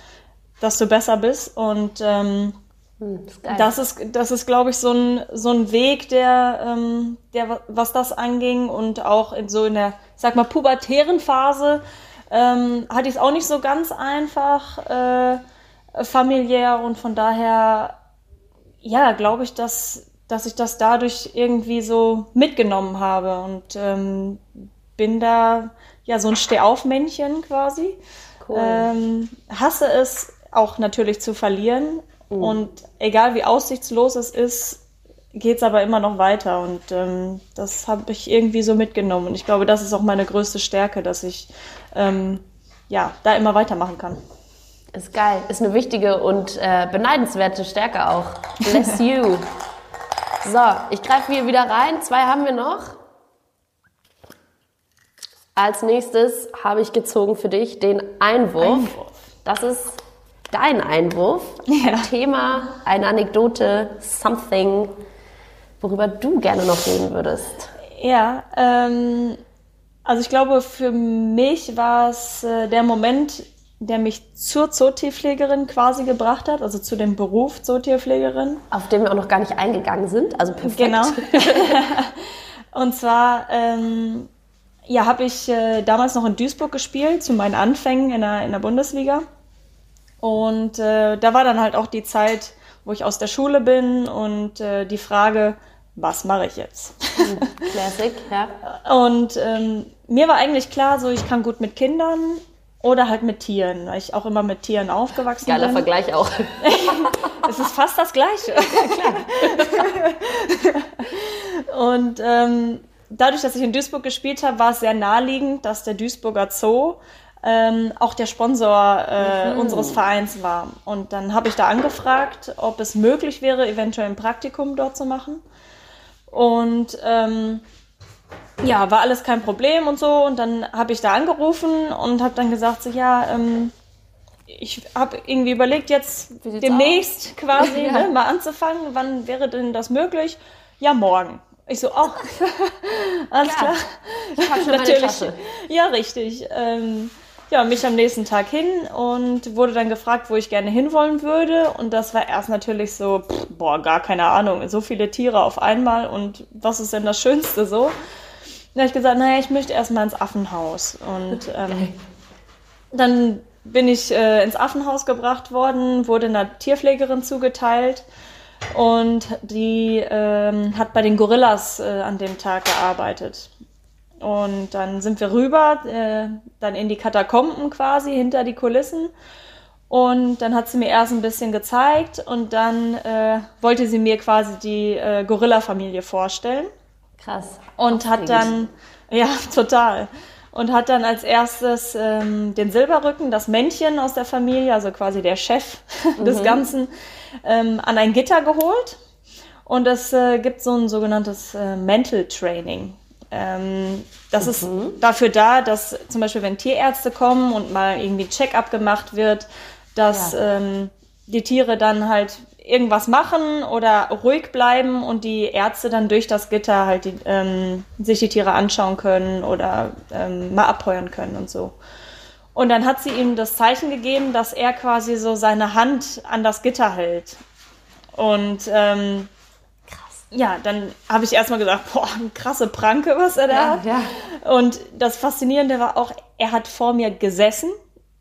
dass 0.59 0.77
du 0.77 0.85
besser 0.85 1.15
bist. 1.15 1.55
Und 1.55 2.01
ähm, 2.01 2.51
hm, 2.99 3.25
das 3.57 3.77
ist, 3.77 3.99
das 4.11 4.31
ist, 4.31 4.45
glaube 4.45 4.71
ich, 4.71 4.75
so 4.75 4.91
ein, 4.91 5.21
so 5.31 5.49
ein 5.49 5.71
Weg, 5.71 6.09
der, 6.09 6.75
ähm, 6.75 7.15
der, 7.33 7.61
was 7.69 7.93
das 7.93 8.11
anging 8.11 8.67
und 8.67 9.05
auch 9.05 9.31
in 9.31 9.47
so 9.47 9.63
in 9.63 9.75
der, 9.75 9.93
sag 10.17 10.35
mal, 10.35 10.43
pubertären 10.43 11.21
Phase 11.21 11.81
ähm, 12.29 12.85
hatte 12.89 13.07
ich 13.07 13.15
es 13.15 13.21
auch 13.21 13.31
nicht 13.31 13.47
so 13.47 13.59
ganz 13.59 13.93
einfach. 13.93 14.79
Äh, 14.89 15.37
familiär 16.01 16.79
und 16.79 16.97
von 16.97 17.15
daher, 17.15 17.97
ja, 18.81 19.11
glaube 19.11 19.43
ich, 19.43 19.53
dass, 19.53 20.07
dass 20.27 20.45
ich 20.45 20.55
das 20.55 20.77
dadurch 20.77 21.31
irgendwie 21.33 21.81
so 21.81 22.27
mitgenommen 22.33 22.99
habe 22.99 23.41
und 23.41 23.75
ähm, 23.75 24.39
bin 24.97 25.19
da 25.19 25.69
ja 26.03 26.19
so 26.19 26.29
ein 26.29 26.35
Stehaufmännchen 26.35 27.41
quasi. 27.43 27.95
Cool. 28.47 28.57
Ähm, 28.59 29.29
hasse 29.49 29.85
es 29.85 30.33
auch 30.51 30.77
natürlich 30.77 31.21
zu 31.21 31.33
verlieren 31.33 32.01
mhm. 32.29 32.43
und 32.43 32.69
egal 32.99 33.35
wie 33.35 33.43
aussichtslos 33.43 34.15
es 34.15 34.31
ist, 34.31 34.79
geht 35.33 35.57
es 35.57 35.63
aber 35.63 35.81
immer 35.81 35.99
noch 35.99 36.17
weiter 36.17 36.61
und 36.61 36.91
ähm, 36.91 37.39
das 37.55 37.87
habe 37.87 38.11
ich 38.11 38.29
irgendwie 38.29 38.61
so 38.61 38.75
mitgenommen 38.75 39.27
und 39.27 39.35
ich 39.35 39.45
glaube, 39.45 39.65
das 39.65 39.81
ist 39.81 39.93
auch 39.93 40.01
meine 40.01 40.25
größte 40.25 40.59
Stärke, 40.59 41.01
dass 41.01 41.23
ich 41.23 41.47
ähm, 41.95 42.39
ja 42.87 43.13
da 43.23 43.35
immer 43.35 43.55
weitermachen 43.55 43.97
kann. 43.97 44.17
Ist 44.93 45.11
geil, 45.11 45.41
ist 45.49 45.59
eine 45.61 45.73
wichtige 45.73 46.21
und 46.21 46.55
äh, 46.61 46.87
beneidenswerte 46.91 47.65
Stärke 47.65 48.09
auch. 48.09 48.25
Bless 48.59 48.99
you. 48.99 49.37
So, 50.45 50.59
ich 50.91 51.01
greife 51.01 51.31
hier 51.33 51.47
wieder 51.47 51.67
rein. 51.67 52.01
Zwei 52.03 52.21
haben 52.21 52.45
wir 52.45 52.51
noch. 52.51 52.81
Als 55.55 55.81
nächstes 55.81 56.47
habe 56.63 56.81
ich 56.81 56.93
gezogen 56.93 57.35
für 57.35 57.49
dich 57.49 57.79
den 57.79 58.03
Einwurf. 58.19 58.65
Einwurf. 58.65 59.11
Das 59.43 59.63
ist 59.63 60.03
dein 60.51 60.79
Einwurf. 60.79 61.43
Ja. 61.65 61.93
Ein 61.93 62.03
Thema, 62.03 62.67
eine 62.85 63.07
Anekdote, 63.07 63.97
something, 63.99 64.89
worüber 65.81 66.07
du 66.07 66.39
gerne 66.39 66.65
noch 66.65 66.85
reden 66.85 67.11
würdest. 67.11 67.69
Ja, 67.99 68.43
ähm, 68.55 69.37
also 70.03 70.21
ich 70.21 70.29
glaube, 70.29 70.61
für 70.61 70.91
mich 70.91 71.75
war 71.77 72.09
es 72.09 72.43
äh, 72.43 72.67
der 72.67 72.83
Moment, 72.83 73.43
der 73.87 73.99
mich 73.99 74.35
zur 74.35 74.71
Zootierpflegerin 74.71 75.67
quasi 75.67 76.03
gebracht 76.03 76.47
hat, 76.47 76.61
also 76.61 76.79
zu 76.79 76.95
dem 76.95 77.15
Beruf 77.15 77.61
Zootierpflegerin. 77.61 78.57
Auf 78.69 78.89
den 78.89 79.03
wir 79.03 79.11
auch 79.11 79.15
noch 79.15 79.27
gar 79.27 79.39
nicht 79.39 79.57
eingegangen 79.57 80.07
sind, 80.07 80.39
also 80.39 80.53
perfekt. 80.53 80.77
Genau. 80.77 81.03
Und 82.71 82.95
zwar, 82.95 83.47
ähm, 83.51 84.27
ja, 84.85 85.05
habe 85.05 85.23
ich 85.23 85.47
äh, 85.49 85.81
damals 85.83 86.15
noch 86.15 86.25
in 86.25 86.35
Duisburg 86.35 86.71
gespielt, 86.71 87.23
zu 87.23 87.33
meinen 87.33 87.55
Anfängen 87.55 88.11
in 88.11 88.21
der, 88.21 88.43
in 88.43 88.51
der 88.51 88.59
Bundesliga. 88.59 89.21
Und 90.19 90.79
äh, 90.79 91.17
da 91.17 91.33
war 91.33 91.43
dann 91.43 91.59
halt 91.59 91.75
auch 91.75 91.87
die 91.87 92.03
Zeit, 92.03 92.53
wo 92.85 92.91
ich 92.91 93.03
aus 93.03 93.17
der 93.17 93.27
Schule 93.27 93.61
bin 93.61 94.07
und 94.07 94.59
äh, 94.59 94.85
die 94.85 94.97
Frage, 94.97 95.55
was 95.95 96.25
mache 96.25 96.47
ich 96.47 96.57
jetzt? 96.57 96.95
Classic, 97.71 98.13
ja. 98.31 98.47
Und 98.91 99.37
ähm, 99.37 99.85
mir 100.07 100.27
war 100.27 100.35
eigentlich 100.35 100.69
klar, 100.69 100.99
so 100.99 101.09
ich 101.09 101.27
kann 101.27 101.43
gut 101.43 101.61
mit 101.61 101.75
Kindern, 101.75 102.19
oder 102.83 103.09
halt 103.09 103.23
mit 103.23 103.39
Tieren, 103.39 103.87
weil 103.87 103.97
ich 103.97 104.13
auch 104.13 104.27
immer 104.27 104.43
mit 104.43 104.61
Tieren 104.61 104.91
aufgewachsen 104.91 105.47
Geiler 105.47 105.67
bin. 105.67 105.75
Geiler 105.85 106.03
Vergleich 106.03 106.13
auch. 106.13 106.29
es 107.49 107.57
ist 107.57 107.71
fast 107.71 107.97
das 107.97 108.11
Gleiche. 108.13 108.53
Ja, 111.71 111.79
und 111.89 112.21
ähm, 112.23 112.81
dadurch, 113.09 113.41
dass 113.41 113.55
ich 113.55 113.63
in 113.63 113.71
Duisburg 113.71 114.03
gespielt 114.03 114.43
habe, 114.43 114.59
war 114.59 114.71
es 114.71 114.81
sehr 114.81 114.93
naheliegend, 114.93 115.63
dass 115.65 115.85
der 115.85 115.93
Duisburger 115.93 116.49
Zoo 116.51 116.95
ähm, 117.41 117.93
auch 117.99 118.13
der 118.15 118.25
Sponsor 118.25 119.05
äh, 119.07 119.53
mhm. 119.53 119.61
unseres 119.61 119.91
Vereins 119.91 120.43
war. 120.43 120.67
Und 120.83 121.13
dann 121.13 121.33
habe 121.33 121.47
ich 121.47 121.55
da 121.55 121.67
angefragt, 121.67 122.53
ob 122.57 122.81
es 122.81 122.95
möglich 122.95 123.41
wäre, 123.41 123.65
eventuell 123.65 124.07
ein 124.07 124.17
Praktikum 124.17 124.75
dort 124.75 124.97
zu 124.97 125.05
machen. 125.05 125.41
Und 126.25 126.97
ähm, 127.01 127.61
ja, 128.63 128.89
war 128.91 129.01
alles 129.01 129.23
kein 129.23 129.41
Problem 129.41 129.87
und 129.87 129.99
so. 129.99 130.25
Und 130.25 130.37
dann 130.37 130.69
habe 130.71 130.93
ich 130.93 131.01
da 131.01 131.13
angerufen 131.13 131.87
und 131.91 132.21
habe 132.21 132.33
dann 132.35 132.49
gesagt, 132.49 132.83
so, 132.83 132.89
ja, 132.89 133.27
ähm, 133.29 133.71
ich 134.45 134.83
habe 134.95 135.21
irgendwie 135.25 135.51
überlegt, 135.51 135.89
jetzt 135.89 136.33
demnächst 136.43 137.27
aus? 137.27 137.35
quasi 137.35 137.81
ja. 137.85 137.91
ne, 137.91 138.09
mal 138.09 138.25
anzufangen. 138.25 138.93
Wann 138.93 139.27
wäre 139.27 139.49
denn 139.49 139.73
das 139.73 139.89
möglich? 139.89 140.37
Ja, 140.79 140.93
morgen. 140.93 141.41
Ich 141.67 141.79
so, 141.79 141.89
oh, 141.89 142.09
alles 143.29 143.53
ja, 143.53 143.59
klar. 143.59 143.75
Ich 144.35 144.49
habe 144.49 144.61
schon 144.61 144.71
Natürlich. 144.71 145.33
Ja, 145.69 145.85
richtig. 145.85 146.45
Ähm, 146.51 147.09
ja, 147.49 147.63
mich 147.63 147.85
am 147.85 147.95
nächsten 147.95 148.25
Tag 148.25 148.47
hin 148.47 148.65
und 148.95 149.55
wurde 149.55 149.73
dann 149.73 149.87
gefragt, 149.87 150.29
wo 150.29 150.35
ich 150.35 150.49
gerne 150.49 150.71
hinwollen 150.71 151.21
würde. 151.21 151.69
Und 151.77 151.93
das 151.93 152.13
war 152.13 152.27
erst 152.27 152.49
natürlich 152.49 152.95
so, 152.95 153.19
pff, 153.19 153.47
boah, 153.49 153.81
gar 153.81 154.01
keine 154.01 154.25
Ahnung, 154.25 154.67
so 154.69 154.81
viele 154.81 155.11
Tiere 155.11 155.43
auf 155.43 155.61
einmal 155.61 156.07
und 156.07 156.45
was 156.51 156.79
ist 156.79 156.93
denn 156.93 157.05
das 157.05 157.21
Schönste 157.21 157.65
so? 157.65 157.91
Dann 158.73 158.81
habe 158.81 158.87
ich 158.87 158.93
gesagt, 158.93 159.17
naja, 159.17 159.39
ich 159.39 159.49
möchte 159.49 159.73
erstmal 159.73 160.03
ins 160.03 160.19
Affenhaus. 160.19 160.97
Und 161.05 161.51
ähm, 161.55 161.93
dann 162.91 163.39
bin 163.63 163.87
ich 163.87 164.11
äh, 164.11 164.43
ins 164.43 164.55
Affenhaus 164.55 165.05
gebracht 165.05 165.51
worden, 165.51 166.07
wurde 166.07 166.27
einer 166.27 166.57
Tierpflegerin 166.59 167.23
zugeteilt 167.23 168.03
und 168.75 169.27
die 169.41 170.03
ähm, 170.09 170.77
hat 170.77 170.93
bei 170.93 171.01
den 171.01 171.17
Gorillas 171.17 171.79
äh, 171.79 171.83
an 171.83 172.17
dem 172.17 172.37
Tag 172.37 172.65
gearbeitet. 172.65 173.49
Und 174.19 174.73
dann 174.73 175.01
sind 175.01 175.19
wir 175.19 175.31
rüber, 175.31 175.83
äh, 175.85 176.29
dann 176.59 176.75
in 176.75 176.87
die 176.87 176.95
Katakomben 176.95 177.69
quasi, 177.69 178.13
hinter 178.13 178.43
die 178.43 178.53
Kulissen. 178.53 179.09
Und 179.89 180.41
dann 180.41 180.55
hat 180.55 180.69
sie 180.69 180.77
mir 180.77 180.87
erst 180.87 181.11
ein 181.11 181.21
bisschen 181.21 181.51
gezeigt 181.51 182.23
und 182.25 182.53
dann 182.53 182.95
äh, 182.95 183.41
wollte 183.61 183.87
sie 183.87 183.99
mir 183.99 184.17
quasi 184.17 184.57
die 184.57 184.93
äh, 184.93 185.23
Gorilla-Familie 185.23 186.01
vorstellen. 186.01 186.65
Krass. 187.23 187.59
Und 187.77 188.05
hat 188.05 188.29
dann, 188.29 188.69
ja, 189.09 189.27
total. 189.55 190.07
Und 190.51 190.71
hat 190.71 190.89
dann 190.89 191.03
als 191.03 191.23
erstes 191.23 191.95
ähm, 191.95 192.53
den 192.53 192.71
Silberrücken, 192.71 193.31
das 193.31 193.47
Männchen 193.47 193.97
aus 193.97 194.13
der 194.13 194.25
Familie, 194.25 194.73
also 194.73 194.91
quasi 194.91 195.21
der 195.21 195.35
Chef 195.35 195.77
mhm. 196.19 196.25
des 196.25 196.43
Ganzen, 196.43 196.87
ähm, 197.43 197.81
an 197.83 197.97
ein 197.97 198.13
Gitter 198.13 198.41
geholt. 198.41 198.97
Und 199.65 199.87
es 199.87 200.13
äh, 200.13 200.39
gibt 200.39 200.61
so 200.61 200.75
ein 200.75 200.89
sogenanntes 200.89 201.55
äh, 201.55 201.75
Mental 201.75 202.25
Training. 202.25 202.93
Ähm, 203.31 204.03
das 204.29 204.45
mhm. 204.45 204.51
ist 204.51 204.67
dafür 204.99 205.29
da, 205.29 205.61
dass 205.61 205.97
zum 206.09 206.21
Beispiel, 206.21 206.43
wenn 206.43 206.57
Tierärzte 206.57 207.09
kommen 207.09 207.53
und 207.53 207.73
mal 207.73 207.99
irgendwie 207.99 208.27
Check-up 208.27 208.69
gemacht 208.69 209.15
wird, 209.15 209.47
dass 209.95 210.33
ja. 210.33 210.57
ähm, 210.57 210.89
die 211.25 211.41
Tiere 211.41 211.77
dann 211.77 212.09
halt 212.09 212.37
irgendwas 212.63 213.07
machen 213.07 213.63
oder 213.63 214.07
ruhig 214.23 214.51
bleiben 214.51 215.03
und 215.03 215.23
die 215.25 215.43
Ärzte 215.43 215.89
dann 215.89 216.07
durch 216.07 216.27
das 216.27 216.49
Gitter 216.49 216.85
halt 216.85 217.05
die, 217.05 217.15
ähm, 217.25 217.83
sich 217.99 218.19
die 218.19 218.29
Tiere 218.29 218.53
anschauen 218.53 218.95
können 218.95 219.43
oder 219.43 219.91
ähm, 220.11 220.55
mal 220.55 220.65
abheuern 220.65 221.11
können 221.11 221.35
und 221.35 221.49
so. 221.49 221.73
Und 222.53 222.69
dann 222.69 222.85
hat 222.85 223.01
sie 223.01 223.09
ihm 223.09 223.35
das 223.35 223.55
Zeichen 223.55 223.89
gegeben, 223.89 224.31
dass 224.31 224.53
er 224.53 224.73
quasi 224.73 225.17
so 225.17 225.35
seine 225.35 225.73
Hand 225.73 226.21
an 226.29 226.43
das 226.43 226.61
Gitter 226.61 226.93
hält. 226.95 227.35
Und 228.15 228.69
ähm, 228.71 229.27
Krass. 229.87 230.25
ja, 230.29 230.57
dann 230.63 230.91
habe 231.09 231.25
ich 231.25 231.33
erstmal 231.33 231.59
gesagt, 231.59 231.91
boah, 231.93 232.07
eine 232.15 232.29
krasse 232.29 232.67
Pranke, 232.67 233.15
was 233.17 233.37
er 233.37 233.47
da 233.47 233.53
ja, 233.53 233.69
hat. 233.71 233.85
Ja. 233.85 234.01
Und 234.53 234.79
das 234.97 235.17
Faszinierende 235.17 235.79
war 235.79 235.97
auch, 235.97 236.11
er 236.37 236.51
hat 236.51 236.67
vor 236.67 236.93
mir 236.93 237.09
gesessen 237.11 237.71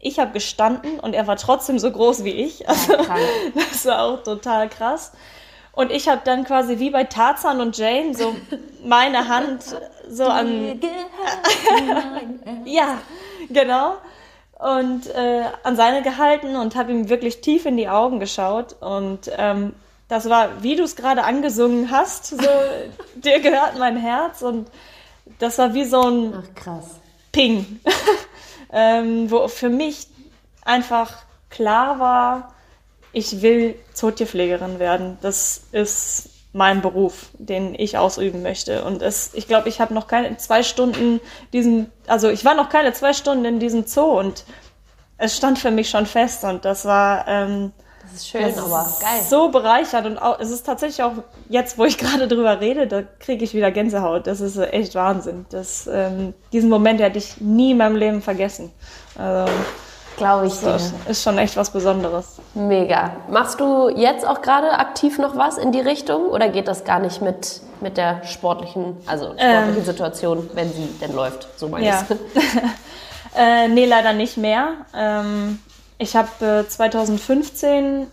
ich 0.03 0.18
habe 0.18 0.32
gestanden 0.32 0.98
und 1.00 1.14
er 1.14 1.26
war 1.28 1.36
trotzdem 1.36 1.78
so 1.78 1.90
groß 1.90 2.24
wie 2.24 2.32
ich. 2.32 2.68
Also, 2.68 2.93
ja, 2.93 3.16
das 3.55 3.86
war 3.86 4.02
auch 4.02 4.22
total 4.22 4.68
krass. 4.68 5.12
Und 5.70 5.90
ich 5.90 6.09
habe 6.09 6.20
dann 6.24 6.44
quasi 6.44 6.81
wie 6.81 6.90
bei 6.90 7.05
Tarzan 7.05 7.60
und 7.60 7.78
Jane 7.78 8.14
so 8.14 8.35
meine 8.85 9.28
Hand 9.28 9.64
so 10.09 10.24
an. 10.24 10.81
ja, 12.66 12.98
genau. 13.48 13.94
Und 14.59 15.06
äh, 15.14 15.44
an 15.62 15.77
seine 15.77 16.02
gehalten 16.02 16.56
und 16.56 16.74
habe 16.74 16.93
ihm 16.93 17.09
wirklich 17.09 17.40
tief 17.40 17.64
in 17.64 17.77
die 17.77 17.89
Augen 17.89 18.18
geschaut. 18.18 18.74
Und 18.81 19.31
ähm, 19.36 19.72
das 20.09 20.28
war, 20.28 20.62
wie 20.62 20.74
du 20.74 20.82
es 20.82 20.97
gerade 20.97 21.22
angesungen 21.22 21.93
hast, 21.93 22.27
so 22.27 22.48
dir 23.14 23.39
gehört 23.39 23.78
mein 23.78 23.97
Herz. 23.97 24.43
Und 24.43 24.68
das 25.39 25.59
war 25.59 25.74
wie 25.74 25.85
so 25.85 26.02
ein 26.02 26.35
Ach, 26.36 26.55
krass. 26.60 27.01
Ping 27.31 27.81
ähm, 28.73 29.31
wo 29.31 29.47
für 29.49 29.69
mich 29.69 30.09
einfach 30.65 31.24
klar 31.51 31.99
war, 31.99 32.55
ich 33.12 33.43
will 33.43 33.74
Zootierpflegerin 33.93 34.78
werden. 34.78 35.19
Das 35.20 35.65
ist 35.73 36.31
mein 36.53 36.82
Beruf, 36.82 37.31
den 37.35 37.74
ich 37.74 37.97
ausüben 37.97 38.43
möchte. 38.43 38.85
Und 38.85 39.03
es, 39.03 39.32
ich 39.35 39.49
glaube, 39.49 39.69
ich 39.69 39.81
habe 39.81 39.94
noch 39.94 40.07
keine 40.07 40.36
zwei 40.36 40.62
Stunden 40.62 41.20
diesen, 41.53 41.90
also 42.07 42.28
ich 42.28 42.44
war 42.44 42.55
noch 42.55 42.69
keine 42.69 42.93
zwei 42.93 43.12
Stunden 43.12 43.44
in 43.44 43.59
diesem 43.59 43.86
Zoo 43.86 44.19
und 44.19 44.44
es 45.16 45.36
stand 45.36 45.59
für 45.59 45.70
mich 45.70 45.89
schon 45.89 46.07
fest 46.07 46.44
und 46.44 46.65
das 46.65 46.85
war 46.85 47.27
ähm, 47.28 47.73
das 48.12 48.20
ist 48.20 48.28
schön, 48.28 48.43
das 48.43 48.59
aber 48.59 48.86
ist 48.86 49.01
geil. 49.01 49.20
So 49.28 49.48
bereichert 49.48 50.06
und 50.06 50.18
auch, 50.18 50.39
es 50.39 50.51
ist 50.51 50.64
tatsächlich 50.64 51.02
auch 51.02 51.12
jetzt, 51.48 51.78
wo 51.78 51.84
ich 51.84 51.98
gerade 51.98 52.28
drüber 52.28 52.60
rede, 52.60 52.86
da 52.86 53.02
kriege 53.20 53.44
ich 53.44 53.55
wieder 53.55 53.70
Gänsehaut. 53.70 54.26
Das 54.26 54.40
ist 54.40 54.59
echt 54.59 54.94
Wahnsinn. 54.94 55.47
Das, 55.51 55.89
ähm, 55.93 56.34
diesen 56.52 56.68
Moment 56.68 57.01
hätte 57.01 57.18
ich 57.18 57.40
nie 57.40 57.72
in 57.72 57.78
meinem 57.78 57.97
Leben 57.97 58.22
vergessen. 58.22 58.72
Also, 59.18 59.51
Glaube 60.16 60.47
ich 60.47 60.55
dir. 60.60 60.78
Ist 61.09 61.22
schon 61.22 61.39
echt 61.39 61.56
was 61.56 61.70
Besonderes. 61.70 62.36
Mega. 62.55 63.12
Machst 63.30 63.60
du 63.60 63.89
jetzt 63.89 64.26
auch 64.26 64.43
gerade 64.43 64.72
aktiv 64.72 65.18
noch 65.18 65.36
was 65.36 65.59
in 65.59 65.72
die 65.72 65.80
Richtung 65.80 66.26
oder 66.26 66.48
geht 66.48 66.68
das 66.68 66.84
gar 66.84 67.01
nicht 67.01 67.22
mit, 67.22 67.60
mit 67.80 67.97
der 67.97 68.22
sportlichen, 68.24 68.97
also 69.06 69.32
sportlichen 69.32 69.78
ähm, 69.78 69.84
Situation, 69.84 70.51
wenn 70.55 70.72
sie 70.72 70.89
denn 71.01 71.14
läuft? 71.14 71.48
So 71.56 71.68
meine 71.68 71.86
ja. 71.86 72.06
ich 72.09 72.16
äh, 73.36 73.68
nee, 73.68 73.86
leider 73.86 74.12
nicht 74.12 74.36
mehr. 74.36 74.72
Ähm, 74.94 75.59
ich 76.03 76.16
habe 76.16 76.65
äh, 76.65 76.69
2015 76.69 78.09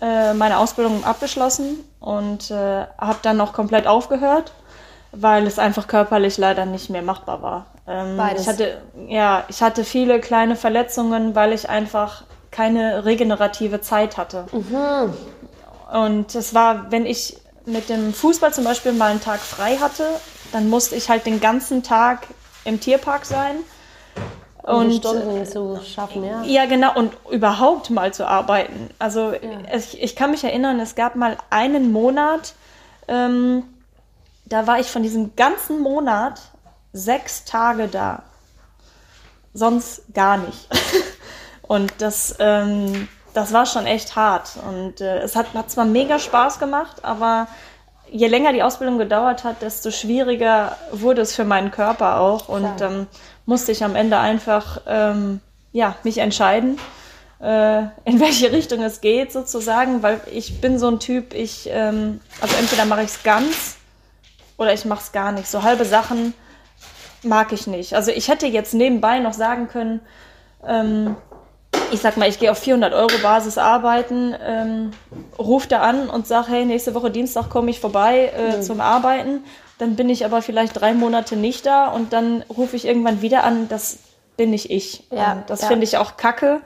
äh, 0.00 0.34
meine 0.34 0.58
Ausbildung 0.58 1.04
abgeschlossen 1.04 1.78
und 2.00 2.50
äh, 2.50 2.86
habe 2.98 3.18
dann 3.22 3.36
noch 3.36 3.52
komplett 3.52 3.86
aufgehört, 3.86 4.52
weil 5.12 5.46
es 5.46 5.58
einfach 5.58 5.86
körperlich 5.86 6.38
leider 6.38 6.66
nicht 6.66 6.90
mehr 6.90 7.02
machbar 7.02 7.42
war. 7.42 7.66
Ähm, 7.86 8.16
Beides. 8.16 8.42
Ich 8.42 8.48
hatte, 8.48 8.82
ja, 9.08 9.44
ich 9.48 9.62
hatte 9.62 9.84
viele 9.84 10.20
kleine 10.20 10.56
Verletzungen, 10.56 11.34
weil 11.34 11.52
ich 11.52 11.68
einfach 11.68 12.24
keine 12.50 13.04
regenerative 13.04 13.80
Zeit 13.80 14.16
hatte. 14.16 14.46
Und 15.92 16.34
es 16.34 16.54
war, 16.54 16.90
wenn 16.90 17.04
ich 17.04 17.36
mit 17.66 17.88
dem 17.88 18.12
Fußball 18.12 18.52
zum 18.52 18.64
Beispiel 18.64 18.92
mal 18.92 19.10
einen 19.10 19.20
Tag 19.20 19.40
frei 19.40 19.76
hatte, 19.76 20.06
dann 20.52 20.68
musste 20.68 20.94
ich 20.94 21.08
halt 21.08 21.26
den 21.26 21.40
ganzen 21.40 21.82
Tag 21.82 22.26
im 22.64 22.80
Tierpark 22.80 23.26
sein. 23.26 23.56
Und 24.64 24.94
Stunden 24.94 25.44
zu 25.44 25.78
schaffen, 25.84 26.24
ja. 26.24 26.42
ja, 26.42 26.64
genau, 26.64 26.94
und 26.94 27.12
überhaupt 27.30 27.90
mal 27.90 28.14
zu 28.14 28.26
arbeiten. 28.26 28.88
Also 28.98 29.34
ich, 29.74 30.02
ich 30.02 30.16
kann 30.16 30.30
mich 30.30 30.42
erinnern, 30.42 30.80
es 30.80 30.94
gab 30.94 31.16
mal 31.16 31.36
einen 31.50 31.92
Monat, 31.92 32.54
ähm, 33.06 33.64
da 34.46 34.66
war 34.66 34.80
ich 34.80 34.86
von 34.86 35.02
diesem 35.02 35.36
ganzen 35.36 35.80
Monat 35.80 36.40
sechs 36.94 37.44
Tage 37.44 37.88
da. 37.88 38.22
Sonst 39.52 40.02
gar 40.14 40.38
nicht. 40.38 40.66
und 41.62 41.92
das, 41.98 42.34
ähm, 42.38 43.08
das 43.34 43.52
war 43.52 43.66
schon 43.66 43.84
echt 43.84 44.16
hart. 44.16 44.52
Und 44.66 45.02
äh, 45.02 45.18
es 45.18 45.36
hat, 45.36 45.52
hat 45.52 45.70
zwar 45.70 45.84
mega 45.84 46.18
Spaß 46.18 46.58
gemacht, 46.58 47.04
aber 47.04 47.48
je 48.10 48.28
länger 48.28 48.52
die 48.52 48.62
Ausbildung 48.62 48.98
gedauert 48.98 49.44
hat, 49.44 49.60
desto 49.60 49.90
schwieriger 49.90 50.76
wurde 50.92 51.22
es 51.22 51.34
für 51.34 51.44
meinen 51.44 51.70
Körper 51.70 52.20
auch. 52.20 52.48
Und 52.48 52.80
ähm, 52.80 53.06
musste 53.46 53.72
ich 53.72 53.84
am 53.84 53.96
Ende 53.96 54.18
einfach 54.18 54.80
ähm, 54.86 55.40
ja, 55.72 55.96
mich 56.04 56.18
entscheiden, 56.18 56.78
äh, 57.40 57.80
in 58.04 58.20
welche 58.20 58.52
Richtung 58.52 58.82
es 58.82 59.00
geht 59.00 59.32
sozusagen, 59.32 60.02
weil 60.02 60.20
ich 60.32 60.60
bin 60.60 60.78
so 60.78 60.88
ein 60.88 61.00
Typ, 61.00 61.34
ich, 61.34 61.68
ähm, 61.70 62.20
also 62.40 62.56
entweder 62.56 62.84
mache 62.86 63.02
ich 63.02 63.10
es 63.10 63.22
ganz 63.22 63.76
oder 64.56 64.72
ich 64.72 64.84
mache 64.84 65.00
es 65.00 65.12
gar 65.12 65.32
nicht. 65.32 65.48
So 65.48 65.62
halbe 65.62 65.84
Sachen 65.84 66.32
mag 67.22 67.52
ich 67.52 67.66
nicht. 67.66 67.94
Also 67.94 68.10
ich 68.10 68.28
hätte 68.28 68.46
jetzt 68.46 68.74
nebenbei 68.74 69.18
noch 69.18 69.32
sagen 69.32 69.68
können, 69.68 70.00
ähm, 70.66 71.16
ich 71.90 72.00
sag 72.00 72.16
mal, 72.16 72.28
ich 72.28 72.38
gehe 72.38 72.50
auf 72.50 72.58
400 72.58 72.92
Euro 72.92 73.18
Basis 73.22 73.58
arbeiten, 73.58 74.34
ähm, 74.44 74.90
ruf 75.38 75.66
da 75.66 75.80
an 75.80 76.08
und 76.08 76.26
sag, 76.26 76.48
hey, 76.48 76.64
nächste 76.64 76.94
Woche 76.94 77.10
Dienstag 77.10 77.50
komme 77.50 77.70
ich 77.70 77.80
vorbei 77.80 78.32
äh, 78.36 78.60
zum 78.60 78.80
Arbeiten. 78.80 79.44
Dann 79.78 79.96
bin 79.96 80.08
ich 80.08 80.24
aber 80.24 80.42
vielleicht 80.42 80.80
drei 80.80 80.94
Monate 80.94 81.36
nicht 81.36 81.66
da 81.66 81.88
und 81.88 82.12
dann 82.12 82.44
rufe 82.48 82.76
ich 82.76 82.86
irgendwann 82.86 83.22
wieder 83.22 83.44
an. 83.44 83.68
Das 83.68 83.98
bin 84.36 84.50
nicht 84.50 84.70
ich. 84.70 85.04
Ja, 85.10 85.32
und 85.32 85.50
das 85.50 85.62
ja. 85.62 85.68
finde 85.68 85.84
ich 85.84 85.96
auch 85.96 86.16
kacke. 86.16 86.60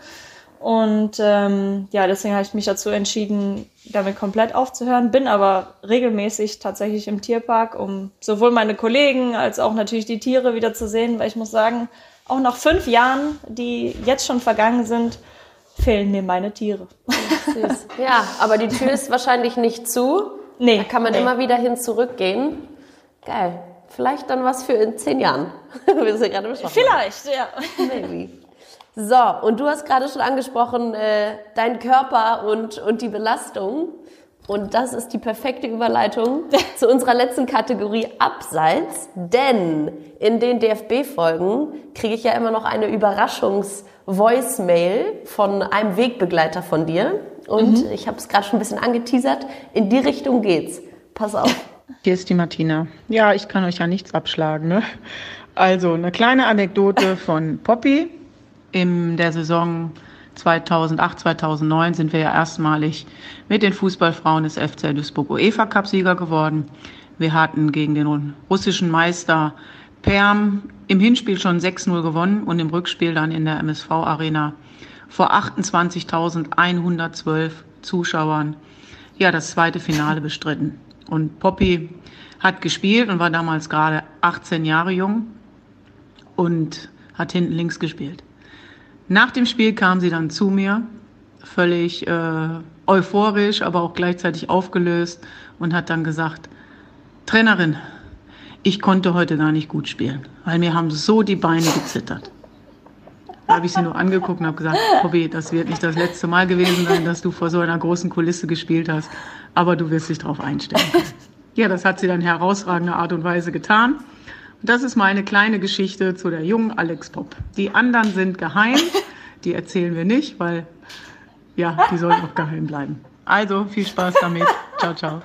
Und 0.61 1.19
ähm, 1.21 1.87
ja, 1.93 2.07
deswegen 2.07 2.35
habe 2.35 2.43
ich 2.43 2.53
mich 2.53 2.65
dazu 2.65 2.91
entschieden, 2.91 3.71
damit 3.85 4.19
komplett 4.19 4.55
aufzuhören. 4.55 5.11
Bin 5.11 5.29
aber 5.29 5.75
regelmäßig 5.89 6.59
tatsächlich 6.59 7.07
im 7.07 7.21
Tierpark, 7.21 7.79
um 7.79 8.11
sowohl 8.21 8.51
meine 8.51 8.75
Kollegen 8.75 9.37
als 9.37 9.61
auch 9.61 9.73
natürlich 9.75 10.07
die 10.07 10.19
Tiere 10.19 10.55
wieder 10.55 10.75
zu 10.75 10.89
sehen, 10.89 11.19
weil 11.19 11.29
ich 11.29 11.37
muss 11.37 11.51
sagen, 11.51 11.89
auch 12.27 12.41
nach 12.41 12.57
fünf 12.57 12.87
Jahren, 12.89 13.39
die 13.47 13.95
jetzt 14.05 14.27
schon 14.27 14.41
vergangen 14.41 14.85
sind, 14.85 15.19
fehlen 15.81 16.11
mir 16.11 16.23
meine 16.23 16.53
Tiere. 16.53 16.89
Süß. 17.47 17.87
Ja, 17.99 18.25
aber 18.41 18.59
die 18.59 18.69
Tür 18.69 18.91
ist 18.91 19.11
wahrscheinlich 19.11 19.57
nicht 19.57 19.89
zu. 19.89 20.33
Nee, 20.59 20.79
Da 20.79 20.85
kann 20.85 21.05
man 21.05 21.13
nee. 21.13 21.21
immer 21.21 21.39
wieder 21.39 21.57
hin 21.57 21.77
zurückgehen. 21.77 22.69
Geil. 23.29 23.63
Vielleicht 23.89 24.31
dann 24.31 24.43
was 24.43 24.63
für 24.63 24.73
in 24.73 24.97
zehn 24.97 25.21
Jahren. 25.21 25.53
Wir 25.87 26.17
sind 26.17 26.33
ja 26.33 26.41
gerade 26.41 26.49
besprochen. 26.49 26.73
Vielleicht, 26.75 27.27
ja. 27.27 27.49
Maybe. 27.77 28.31
So, 28.97 29.19
und 29.47 29.61
du 29.61 29.67
hast 29.67 29.85
gerade 29.85 30.09
schon 30.09 30.23
angesprochen, 30.23 30.95
äh, 30.95 31.37
dein 31.55 31.79
Körper 31.79 32.47
und, 32.47 32.79
und 32.79 33.03
die 33.03 33.11
Belastung. 33.11 33.91
Und 34.47 34.73
das 34.73 34.95
ist 34.95 35.09
die 35.09 35.19
perfekte 35.19 35.67
Überleitung 35.67 36.45
zu 36.77 36.89
unserer 36.89 37.13
letzten 37.13 37.45
Kategorie 37.45 38.09
Abseits. 38.19 39.11
Denn 39.15 39.93
in 40.21 40.41
den 40.41 40.59
DFB-Folgen 40.59 41.75
kriege 41.95 42.15
ich 42.15 42.25
ja 42.25 42.33
immer 42.33 42.51
noch 42.51 42.65
eine 42.65 42.87
Überraschungs-Voicemail 42.87 45.27
von 45.27 45.63
einem 45.63 45.99
Wegbegleiter 45.99 46.63
von 46.63 46.87
dir. 46.87 47.21
Und 47.47 47.85
ich 47.93 48.09
habe 48.09 48.17
es 48.17 48.29
gerade 48.29 48.45
schon 48.45 48.57
ein 48.57 48.61
bisschen 48.61 48.79
angeteasert. 48.79 49.45
In 49.75 49.91
die 49.91 49.99
Richtung 49.99 50.41
geht's. 50.41 50.81
Pass 51.13 51.35
auf. 51.35 51.55
Hier 52.03 52.15
ist 52.15 52.29
die 52.29 52.35
Martina. 52.35 52.87
Ja, 53.09 53.33
ich 53.33 53.49
kann 53.49 53.65
euch 53.65 53.79
ja 53.79 53.87
nichts 53.87 54.13
abschlagen. 54.13 54.69
Ne? 54.69 54.83
Also 55.55 55.95
eine 55.95 56.13
kleine 56.13 56.47
Anekdote 56.47 57.17
von 57.27 57.59
Poppy. 57.59 58.11
In 58.71 59.17
der 59.17 59.33
Saison 59.33 59.93
2008, 60.35 61.21
2009 61.21 61.95
sind 61.95 62.13
wir 62.13 62.21
ja 62.21 62.35
erstmalig 62.35 63.07
mit 63.49 63.63
den 63.63 63.73
Fußballfrauen 63.73 64.45
des 64.45 64.59
FC 64.59 64.95
Duisburg 64.95 65.31
UEFA 65.31 65.65
Cup 65.65 65.87
Sieger 65.87 66.15
geworden. 66.15 66.69
Wir 67.17 67.33
hatten 67.33 67.73
gegen 67.73 67.95
den 67.95 68.35
russischen 68.51 68.91
Meister 68.91 69.55
Perm 70.03 70.65
im 70.87 71.01
Hinspiel 71.01 71.41
schon 71.41 71.59
6-0 71.59 72.03
gewonnen 72.03 72.45
und 72.45 72.59
im 72.59 72.69
Rückspiel 72.69 73.15
dann 73.15 73.33
in 73.33 73.47
der 73.47 73.59
MSV 73.61 73.91
Arena 73.91 74.53
vor 75.09 75.33
28.112 75.33 77.51
Zuschauern 77.81 78.57
ja 79.17 79.33
das 79.33 79.53
zweite 79.53 79.81
Finale 79.81 80.21
bestritten. 80.21 80.79
Und 81.09 81.39
Poppy 81.41 81.89
hat 82.41 82.61
gespielt 82.61 83.09
und 83.09 83.19
war 83.19 83.31
damals 83.31 83.69
gerade 83.69 84.05
18 84.21 84.65
Jahre 84.65 84.93
jung 84.93 85.27
und 86.37 86.89
hat 87.15 87.33
hinten 87.33 87.53
links 87.53 87.81
gespielt. 87.81 88.23
Nach 89.09 89.31
dem 89.31 89.47
Spiel 89.47 89.75
kam 89.75 90.01
sie 90.01 90.11
dann 90.11 90.31
zu 90.31 90.51
mir, 90.51 90.83
völlig 91.43 92.07
äh, 92.07 92.49
euphorisch, 92.87 93.63
aber 93.63 93.83
auch 93.83 93.95
gleichzeitig 93.95 94.51
aufgelöst 94.51 95.27
und 95.59 95.75
hat 95.75 95.91
dann 95.91 96.05
gesagt, 96.05 96.49
Trainerin, 97.27 97.77
ich 98.63 98.81
konnte 98.81 99.15
heute 99.15 99.37
gar 99.37 99.53
nicht 99.53 99.69
gut 99.69 99.89
spielen, 99.89 100.27
weil 100.45 100.59
mir 100.59 100.75
haben 100.75 100.91
so 100.91 101.23
die 101.23 101.37
Beine 101.37 101.67
gezittert. 101.67 102.31
Da 103.47 103.55
habe 103.55 103.67
ich 103.67 103.73
sie 103.73 103.81
nur 103.81 103.97
angeguckt 103.97 104.41
und 104.41 104.47
habe 104.47 104.59
gesagt, 104.59 104.79
Poppy, 105.01 105.29
das 105.29 105.53
wird 105.53 105.71
nicht 105.71 105.83
das 105.83 105.97
letzte 105.97 106.27
Mal 106.27 106.47
gewesen 106.47 106.85
sein, 106.87 107.07
dass 107.07 107.23
du 107.23 107.31
vor 107.31 107.49
so 107.49 107.61
einer 107.61 107.79
großen 107.79 108.11
Kulisse 108.11 108.47
gespielt 108.47 108.91
hast, 108.91 109.11
aber 109.59 109.75
du 109.75 109.91
wirst 109.91 110.09
dich 110.09 110.19
darauf 110.19 110.39
einstellen. 110.41 110.85
Ja, 111.57 111.67
das 111.67 111.85
hat 111.85 111.99
sie 111.99 112.07
dann 112.07 112.21
herausragende 112.21 112.93
Art 112.95 113.13
und 113.13 113.25
Weise 113.25 113.51
getan. 113.51 113.95
Und 113.97 114.71
das 114.71 114.85
ist 114.85 114.95
meine 114.95 115.25
kleine 115.25 115.59
Geschichte 115.59 116.15
zu 116.15 116.31
der 116.31 116.45
jungen 116.45 116.79
Alex 116.79 117.11
Pop. 117.11 117.35
Die 117.57 117.75
anderen 117.75 118.15
sind 118.15 118.39
geheim, 118.39 118.79
die 119.43 119.55
erzählen 119.55 119.97
wir 119.97 120.05
nicht, 120.05 120.39
weil 120.39 120.65
ja, 121.57 121.77
die 121.91 121.99
sollen 121.99 122.23
auch 122.23 122.37
geheim 122.37 122.69
bleiben. 122.69 123.05
Also 123.25 123.65
viel 123.65 123.85
Spaß 123.85 124.15
damit. 124.21 124.47
Ciao, 124.79 124.95
ciao. 124.95 125.23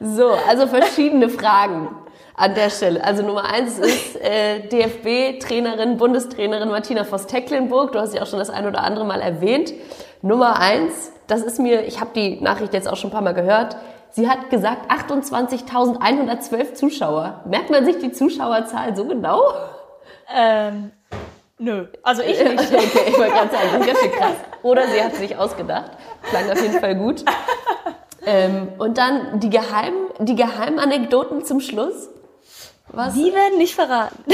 So, 0.00 0.30
also 0.48 0.66
verschiedene 0.68 1.28
Fragen 1.28 1.90
an 2.34 2.54
der 2.54 2.70
Stelle. 2.70 3.04
Also 3.04 3.22
Nummer 3.26 3.44
eins 3.44 3.78
ist 3.78 4.16
äh, 4.22 4.66
DFB-Trainerin, 4.68 5.98
Bundestrainerin 5.98 6.70
Martina 6.70 7.04
Voss-Tecklenburg. 7.04 7.92
Du 7.92 7.98
hast 7.98 8.12
sie 8.12 8.20
auch 8.22 8.26
schon 8.26 8.38
das 8.38 8.48
ein 8.48 8.66
oder 8.66 8.82
andere 8.84 9.04
Mal 9.04 9.20
erwähnt. 9.20 9.74
Nummer 10.22 10.58
eins, 10.58 11.12
das 11.26 11.42
ist 11.42 11.58
mir, 11.58 11.86
ich 11.86 12.00
habe 12.00 12.10
die 12.14 12.40
Nachricht 12.40 12.72
jetzt 12.72 12.88
auch 12.88 12.96
schon 12.96 13.10
ein 13.10 13.12
paar 13.12 13.22
Mal 13.22 13.34
gehört. 13.34 13.76
Sie 14.10 14.28
hat 14.28 14.50
gesagt 14.50 14.90
28.112 14.90 16.74
Zuschauer. 16.74 17.42
Merkt 17.46 17.70
man 17.70 17.84
sich 17.84 17.98
die 17.98 18.12
Zuschauerzahl 18.12 18.96
so 18.96 19.04
genau? 19.04 19.42
Ähm, 20.34 20.92
nö, 21.58 21.86
also 22.02 22.22
ich 22.22 22.38
nicht. 22.42 22.72
Okay, 22.72 23.02
ich 23.08 23.18
wollte 23.18 23.32
gerade 23.32 23.50
sagen, 23.50 23.68
das 23.72 23.86
ist 23.86 23.86
ganz 23.86 24.14
krass. 24.16 24.36
Oder 24.62 24.88
sie 24.88 25.02
hat 25.02 25.14
sich 25.14 25.36
ausgedacht. 25.36 25.90
Klang 26.22 26.50
auf 26.50 26.60
jeden 26.60 26.80
Fall 26.80 26.96
gut. 26.96 27.24
Ähm, 28.26 28.68
und 28.78 28.98
dann 28.98 29.40
die 29.40 29.50
Geheim, 29.50 29.94
die 30.18 30.34
Geheimanekdoten 30.34 31.44
zum 31.44 31.60
Schluss. 31.60 32.08
Was? 32.88 33.14
Die 33.14 33.32
werden 33.32 33.58
nicht 33.58 33.74
verraten. 33.74 34.24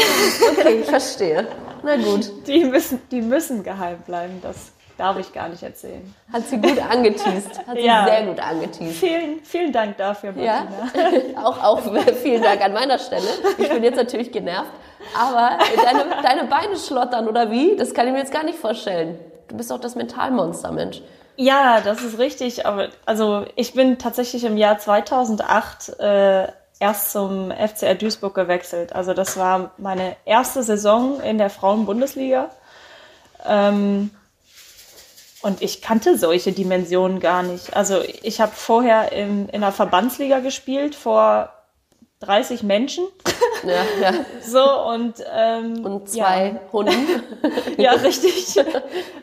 Okay, 0.52 0.80
ich 0.80 0.86
verstehe. 0.86 1.46
Na 1.82 1.96
gut. 1.96 2.30
Die 2.46 2.64
müssen, 2.64 3.02
die 3.10 3.20
müssen 3.20 3.62
geheim 3.62 3.98
bleiben. 4.06 4.40
Das 4.42 4.72
darf 4.96 5.18
ich 5.18 5.32
gar 5.32 5.48
nicht 5.48 5.62
erzählen. 5.62 6.14
Hat 6.32 6.46
sie 6.46 6.58
gut 6.58 6.78
angeteased. 6.78 7.66
Hat 7.66 7.76
sie 7.76 7.84
Ja. 7.84 8.06
sehr 8.06 8.26
gut 8.26 8.40
angeteased. 8.40 8.96
Vielen, 8.98 9.40
vielen 9.44 9.72
Dank 9.72 9.96
dafür, 9.96 10.32
Ja, 10.36 10.66
Martina. 10.94 11.44
auch, 11.46 11.62
auch 11.62 11.80
vielen 12.22 12.42
Dank 12.42 12.62
an 12.64 12.72
meiner 12.72 12.98
Stelle. 12.98 13.26
Ich 13.58 13.68
bin 13.68 13.82
jetzt 13.82 13.96
natürlich 13.96 14.30
genervt. 14.32 14.70
Aber 15.18 15.58
deine, 15.84 16.04
deine 16.22 16.44
Beine 16.44 16.76
schlottern 16.76 17.28
oder 17.28 17.50
wie? 17.50 17.76
Das 17.76 17.92
kann 17.94 18.06
ich 18.06 18.12
mir 18.12 18.20
jetzt 18.20 18.32
gar 18.32 18.44
nicht 18.44 18.58
vorstellen. 18.58 19.18
Du 19.48 19.56
bist 19.56 19.70
doch 19.70 19.78
das 19.80 19.94
Mentalmonster, 19.94 20.72
Mensch. 20.72 21.02
Ja, 21.36 21.80
das 21.80 22.02
ist 22.02 22.18
richtig. 22.18 22.64
Aber 22.66 22.88
also 23.04 23.44
ich 23.56 23.74
bin 23.74 23.98
tatsächlich 23.98 24.44
im 24.44 24.56
Jahr 24.56 24.78
2008 24.78 25.98
äh, 25.98 26.46
erst 26.78 27.12
zum 27.12 27.50
FCR 27.50 27.94
Duisburg 27.96 28.34
gewechselt. 28.34 28.94
Also 28.94 29.14
das 29.14 29.36
war 29.36 29.72
meine 29.76 30.16
erste 30.24 30.62
Saison 30.62 31.20
in 31.20 31.38
der 31.38 31.50
Frauenbundesliga. 31.50 32.50
Ähm, 33.46 34.10
und 35.44 35.60
ich 35.60 35.82
kannte 35.82 36.16
solche 36.16 36.52
Dimensionen 36.52 37.20
gar 37.20 37.42
nicht. 37.42 37.76
Also 37.76 38.00
ich 38.22 38.40
habe 38.40 38.52
vorher 38.52 39.12
in, 39.12 39.50
in 39.50 39.60
der 39.60 39.72
Verbandsliga 39.72 40.38
gespielt 40.40 40.94
vor 40.94 41.50
30 42.20 42.62
Menschen. 42.62 43.06
Ja, 43.66 43.82
ja. 43.98 44.12
So 44.42 44.62
und 44.90 45.14
ähm, 45.34 45.86
Und 45.86 46.10
zwei 46.10 46.48
ja. 46.48 46.60
Hunden. 46.70 47.22
ja, 47.78 47.92
richtig. 47.92 48.62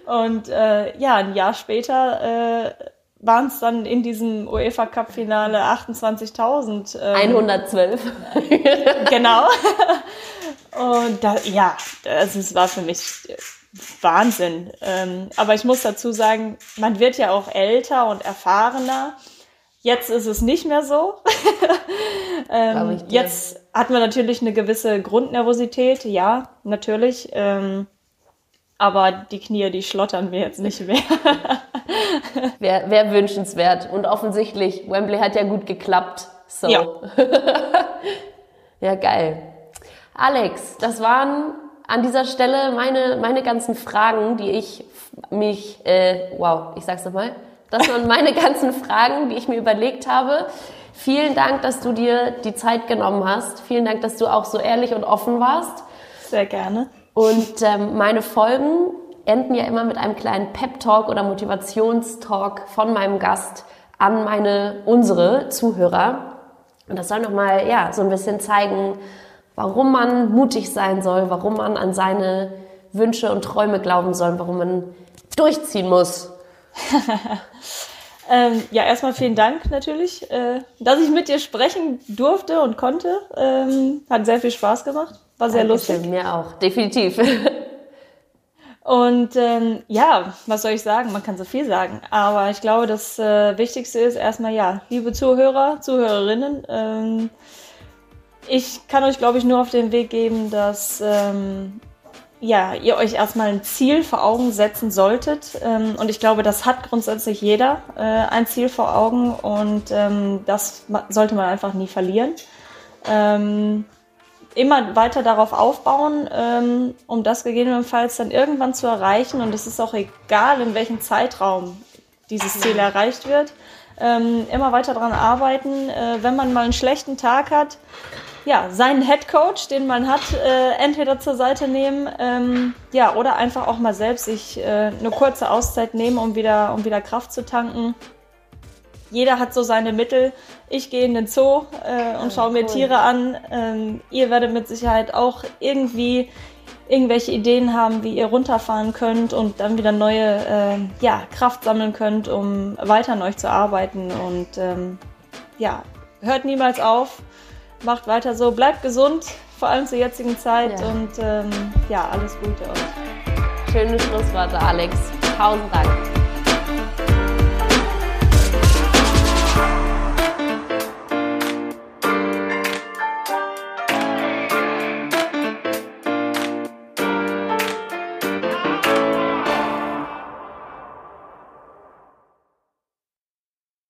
Und 0.07 0.49
äh, 0.49 0.97
ja, 0.97 1.17
ein 1.17 1.35
Jahr 1.35 1.53
später 1.53 2.71
äh, 2.71 2.73
waren 3.19 3.47
es 3.47 3.59
dann 3.59 3.85
in 3.85 4.01
diesem 4.01 4.47
UEFA 4.47 4.87
Cup 4.87 5.11
Finale 5.11 5.59
28.000. 5.59 6.97
Ähm, 6.99 7.35
112. 7.35 8.01
Genau. 9.11 9.43
Und 11.05 11.23
da, 11.23 11.35
ja, 11.43 11.77
also 12.03 12.39
es 12.39 12.55
war 12.55 12.67
für 12.67 12.81
mich 12.81 12.99
Wahnsinn. 14.01 14.71
Ähm, 14.81 15.29
aber 15.37 15.53
ich 15.53 15.63
muss 15.63 15.81
dazu 15.81 16.11
sagen, 16.11 16.57
man 16.77 16.99
wird 16.99 17.17
ja 17.17 17.31
auch 17.31 17.47
älter 17.53 18.07
und 18.07 18.23
erfahrener. 18.23 19.15
Jetzt 19.81 20.09
ist 20.09 20.27
es 20.27 20.41
nicht 20.41 20.65
mehr 20.65 20.83
so. 20.83 21.15
Ähm, 22.53 23.01
jetzt 23.07 23.61
hat 23.73 23.91
man 23.91 24.01
natürlich 24.01 24.41
eine 24.41 24.51
gewisse 24.51 25.01
Grundnervosität, 25.01 26.03
ja, 26.03 26.49
natürlich. 26.63 27.29
Ähm, 27.31 27.87
aber 28.77 29.11
die 29.11 29.39
Knie, 29.39 29.69
die 29.69 29.83
schlottern 29.83 30.31
mir 30.31 30.41
jetzt 30.41 30.59
nicht 30.59 30.81
mehr. 30.81 30.97
Wäre 32.59 32.89
wär 32.89 33.11
wünschenswert. 33.11 33.89
Und 33.89 34.05
offensichtlich, 34.05 34.89
Wembley 34.89 35.19
hat 35.19 35.35
ja 35.35 35.43
gut 35.43 35.65
geklappt. 35.65 36.27
So. 36.47 36.67
Ja. 36.67 36.85
Ja, 38.81 38.95
geil. 38.95 39.39
Alex, 40.15 40.77
das 40.79 40.99
waren 41.01 41.53
an 41.91 42.03
dieser 42.03 42.23
Stelle 42.23 42.71
meine, 42.71 43.17
meine 43.17 43.43
ganzen 43.43 43.75
Fragen, 43.75 44.37
die 44.37 44.49
ich 44.51 44.85
mich, 45.29 45.85
äh, 45.85 46.31
wow, 46.37 46.73
ich 46.77 46.85
sag's 46.85 47.03
nochmal. 47.03 47.35
Das 47.69 47.89
waren 47.89 48.07
meine 48.07 48.33
ganzen 48.41 48.71
Fragen, 48.71 49.29
die 49.29 49.35
ich 49.35 49.49
mir 49.49 49.57
überlegt 49.57 50.07
habe. 50.07 50.45
Vielen 50.93 51.35
Dank, 51.35 51.63
dass 51.63 51.81
du 51.81 51.91
dir 51.91 52.31
die 52.45 52.55
Zeit 52.55 52.87
genommen 52.87 53.27
hast. 53.27 53.59
Vielen 53.59 53.83
Dank, 53.83 54.01
dass 54.01 54.15
du 54.15 54.27
auch 54.27 54.45
so 54.45 54.57
ehrlich 54.57 54.93
und 54.93 55.03
offen 55.03 55.41
warst. 55.41 55.83
Sehr 56.29 56.45
gerne. 56.45 56.89
Und 57.13 57.61
ähm, 57.61 57.97
meine 57.97 58.21
Folgen 58.21 58.91
enden 59.25 59.53
ja 59.53 59.65
immer 59.65 59.83
mit 59.83 59.97
einem 59.97 60.15
kleinen 60.15 60.53
Pep-Talk 60.53 61.09
oder 61.09 61.23
Motivationstalk 61.23 62.69
von 62.69 62.93
meinem 62.93 63.19
Gast 63.19 63.65
an 63.97 64.23
meine, 64.23 64.81
unsere 64.85 65.49
Zuhörer. 65.49 66.37
Und 66.87 66.97
das 66.97 67.09
soll 67.09 67.19
nochmal, 67.19 67.67
ja, 67.67 67.91
so 67.91 68.01
ein 68.01 68.09
bisschen 68.09 68.39
zeigen, 68.39 68.97
warum 69.61 69.91
man 69.91 70.31
mutig 70.31 70.71
sein 70.71 71.01
soll, 71.01 71.29
warum 71.29 71.55
man 71.55 71.77
an 71.77 71.93
seine 71.93 72.51
Wünsche 72.93 73.31
und 73.31 73.43
Träume 73.43 73.79
glauben 73.79 74.13
soll, 74.13 74.39
warum 74.39 74.57
man 74.57 74.83
durchziehen 75.35 75.89
muss. 75.89 76.31
Ähm, 78.33 78.63
ja, 78.71 78.85
erstmal 78.85 79.13
vielen 79.13 79.35
Dank 79.35 79.69
natürlich, 79.69 80.31
äh, 80.31 80.61
dass 80.79 81.01
ich 81.01 81.09
mit 81.09 81.27
dir 81.27 81.37
sprechen 81.37 81.99
durfte 82.07 82.61
und 82.61 82.77
konnte. 82.77 83.19
Ähm, 83.35 84.03
hat 84.09 84.25
sehr 84.25 84.39
viel 84.39 84.51
Spaß 84.51 84.85
gemacht, 84.85 85.15
war 85.37 85.49
sehr 85.49 85.65
lustig. 85.65 85.95
Dankeschön, 85.95 86.11
Mir 86.11 86.33
auch, 86.33 86.53
definitiv. 86.53 87.19
Und 88.83 89.35
ähm, 89.35 89.83
ja, 89.87 90.33
was 90.47 90.63
soll 90.63 90.71
ich 90.71 90.81
sagen? 90.81 91.11
Man 91.11 91.21
kann 91.21 91.37
so 91.37 91.43
viel 91.43 91.65
sagen. 91.65 92.01
Aber 92.09 92.49
ich 92.49 92.61
glaube, 92.61 92.87
das 92.87 93.19
äh, 93.19 93.57
Wichtigste 93.57 93.99
ist 93.99 94.15
erstmal, 94.15 94.53
ja, 94.53 94.81
liebe 94.89 95.11
Zuhörer, 95.11 95.81
Zuhörerinnen, 95.81 96.65
ähm, 96.67 97.29
ich 98.51 98.87
kann 98.89 99.03
euch, 99.05 99.17
glaube 99.17 99.37
ich, 99.37 99.45
nur 99.45 99.61
auf 99.61 99.69
den 99.69 99.93
Weg 99.93 100.09
geben, 100.09 100.51
dass 100.51 101.01
ähm, 101.01 101.79
ja, 102.41 102.73
ihr 102.73 102.97
euch 102.97 103.13
erstmal 103.13 103.47
ein 103.47 103.63
Ziel 103.63 104.03
vor 104.03 104.23
Augen 104.23 104.51
setzen 104.51 104.91
solltet. 104.91 105.59
Ähm, 105.63 105.95
und 105.97 106.09
ich 106.09 106.19
glaube, 106.19 106.43
das 106.43 106.65
hat 106.65 106.89
grundsätzlich 106.89 107.39
jeder 107.39 107.81
äh, 107.95 108.01
ein 108.01 108.45
Ziel 108.47 108.67
vor 108.67 108.95
Augen 108.95 109.33
und 109.33 109.91
ähm, 109.91 110.41
das 110.45 110.83
sollte 111.07 111.33
man 111.33 111.45
einfach 111.45 111.73
nie 111.73 111.87
verlieren. 111.87 112.33
Ähm, 113.05 113.85
immer 114.53 114.97
weiter 114.97 115.23
darauf 115.23 115.53
aufbauen, 115.53 116.29
ähm, 116.29 116.95
um 117.07 117.23
das 117.23 117.45
gegebenenfalls 117.45 118.17
dann 118.17 118.31
irgendwann 118.31 118.73
zu 118.73 118.85
erreichen. 118.85 119.39
Und 119.39 119.55
es 119.55 119.65
ist 119.65 119.79
auch 119.79 119.93
egal, 119.93 120.59
in 120.59 120.73
welchem 120.73 120.99
Zeitraum 120.99 121.81
dieses 122.29 122.59
Ziel 122.59 122.77
erreicht 122.77 123.29
wird. 123.29 123.53
Ähm, 123.97 124.45
immer 124.51 124.73
weiter 124.73 124.93
daran 124.93 125.13
arbeiten. 125.13 125.89
Äh, 125.89 126.17
wenn 126.21 126.35
man 126.35 126.51
mal 126.51 126.65
einen 126.65 126.73
schlechten 126.73 127.15
Tag 127.15 127.49
hat, 127.51 127.77
ja, 128.45 128.69
seinen 128.71 129.01
Headcoach, 129.01 129.67
den 129.69 129.87
man 129.87 130.07
hat, 130.07 130.21
äh, 130.33 130.71
entweder 130.83 131.19
zur 131.19 131.35
Seite 131.35 131.67
nehmen, 131.67 132.09
ähm, 132.19 132.73
ja, 132.91 133.15
oder 133.15 133.35
einfach 133.35 133.67
auch 133.67 133.77
mal 133.77 133.93
selbst 133.93 134.25
sich 134.25 134.57
äh, 134.59 134.91
eine 134.99 135.11
kurze 135.11 135.51
Auszeit 135.51 135.93
nehmen, 135.93 136.17
um 136.17 136.35
wieder, 136.35 136.73
um 136.73 136.83
wieder 136.83 137.01
Kraft 137.01 137.31
zu 137.33 137.45
tanken. 137.45 137.93
Jeder 139.11 139.39
hat 139.39 139.53
so 139.53 139.61
seine 139.61 139.91
Mittel. 139.91 140.31
Ich 140.69 140.89
gehe 140.89 141.03
in 141.03 141.13
den 141.13 141.27
Zoo 141.27 141.65
äh, 141.83 142.17
und 142.21 142.31
schaue 142.31 142.51
mir 142.51 142.61
cool. 142.61 142.67
Tiere 142.67 142.97
an. 142.99 143.37
Ähm, 143.51 144.01
ihr 144.09 144.29
werdet 144.29 144.53
mit 144.53 144.69
Sicherheit 144.69 145.13
auch 145.13 145.43
irgendwie 145.59 146.29
irgendwelche 146.87 147.31
Ideen 147.31 147.73
haben, 147.73 148.03
wie 148.03 148.15
ihr 148.15 148.27
runterfahren 148.27 148.93
könnt 148.93 149.33
und 149.33 149.59
dann 149.59 149.77
wieder 149.77 149.91
neue 149.91 150.45
äh, 150.45 150.77
ja, 151.01 151.23
Kraft 151.33 151.63
sammeln 151.63 151.93
könnt, 151.93 152.27
um 152.27 152.77
weiter 152.81 153.13
an 153.13 153.21
euch 153.21 153.37
zu 153.37 153.49
arbeiten. 153.49 154.11
Und 154.11 154.57
ähm, 154.57 154.97
ja, 155.57 155.83
hört 156.21 156.45
niemals 156.45 156.79
auf, 156.79 157.21
macht 157.83 158.07
weiter 158.07 158.35
so, 158.35 158.51
bleibt 158.51 158.81
gesund, 158.81 159.25
vor 159.59 159.69
allem 159.69 159.85
zur 159.87 159.97
jetzigen 159.97 160.37
Zeit 160.37 160.79
Ja. 160.79 160.87
und 160.87 161.09
ähm, 161.19 161.49
ja, 161.89 162.09
alles 162.11 162.37
Gute 162.39 162.69
euch. 162.69 163.71
Schöne 163.71 163.99
Schlussworte, 163.99 164.59
Alex. 164.59 164.95
Tausend 165.37 165.73
Dank. 165.73 166.20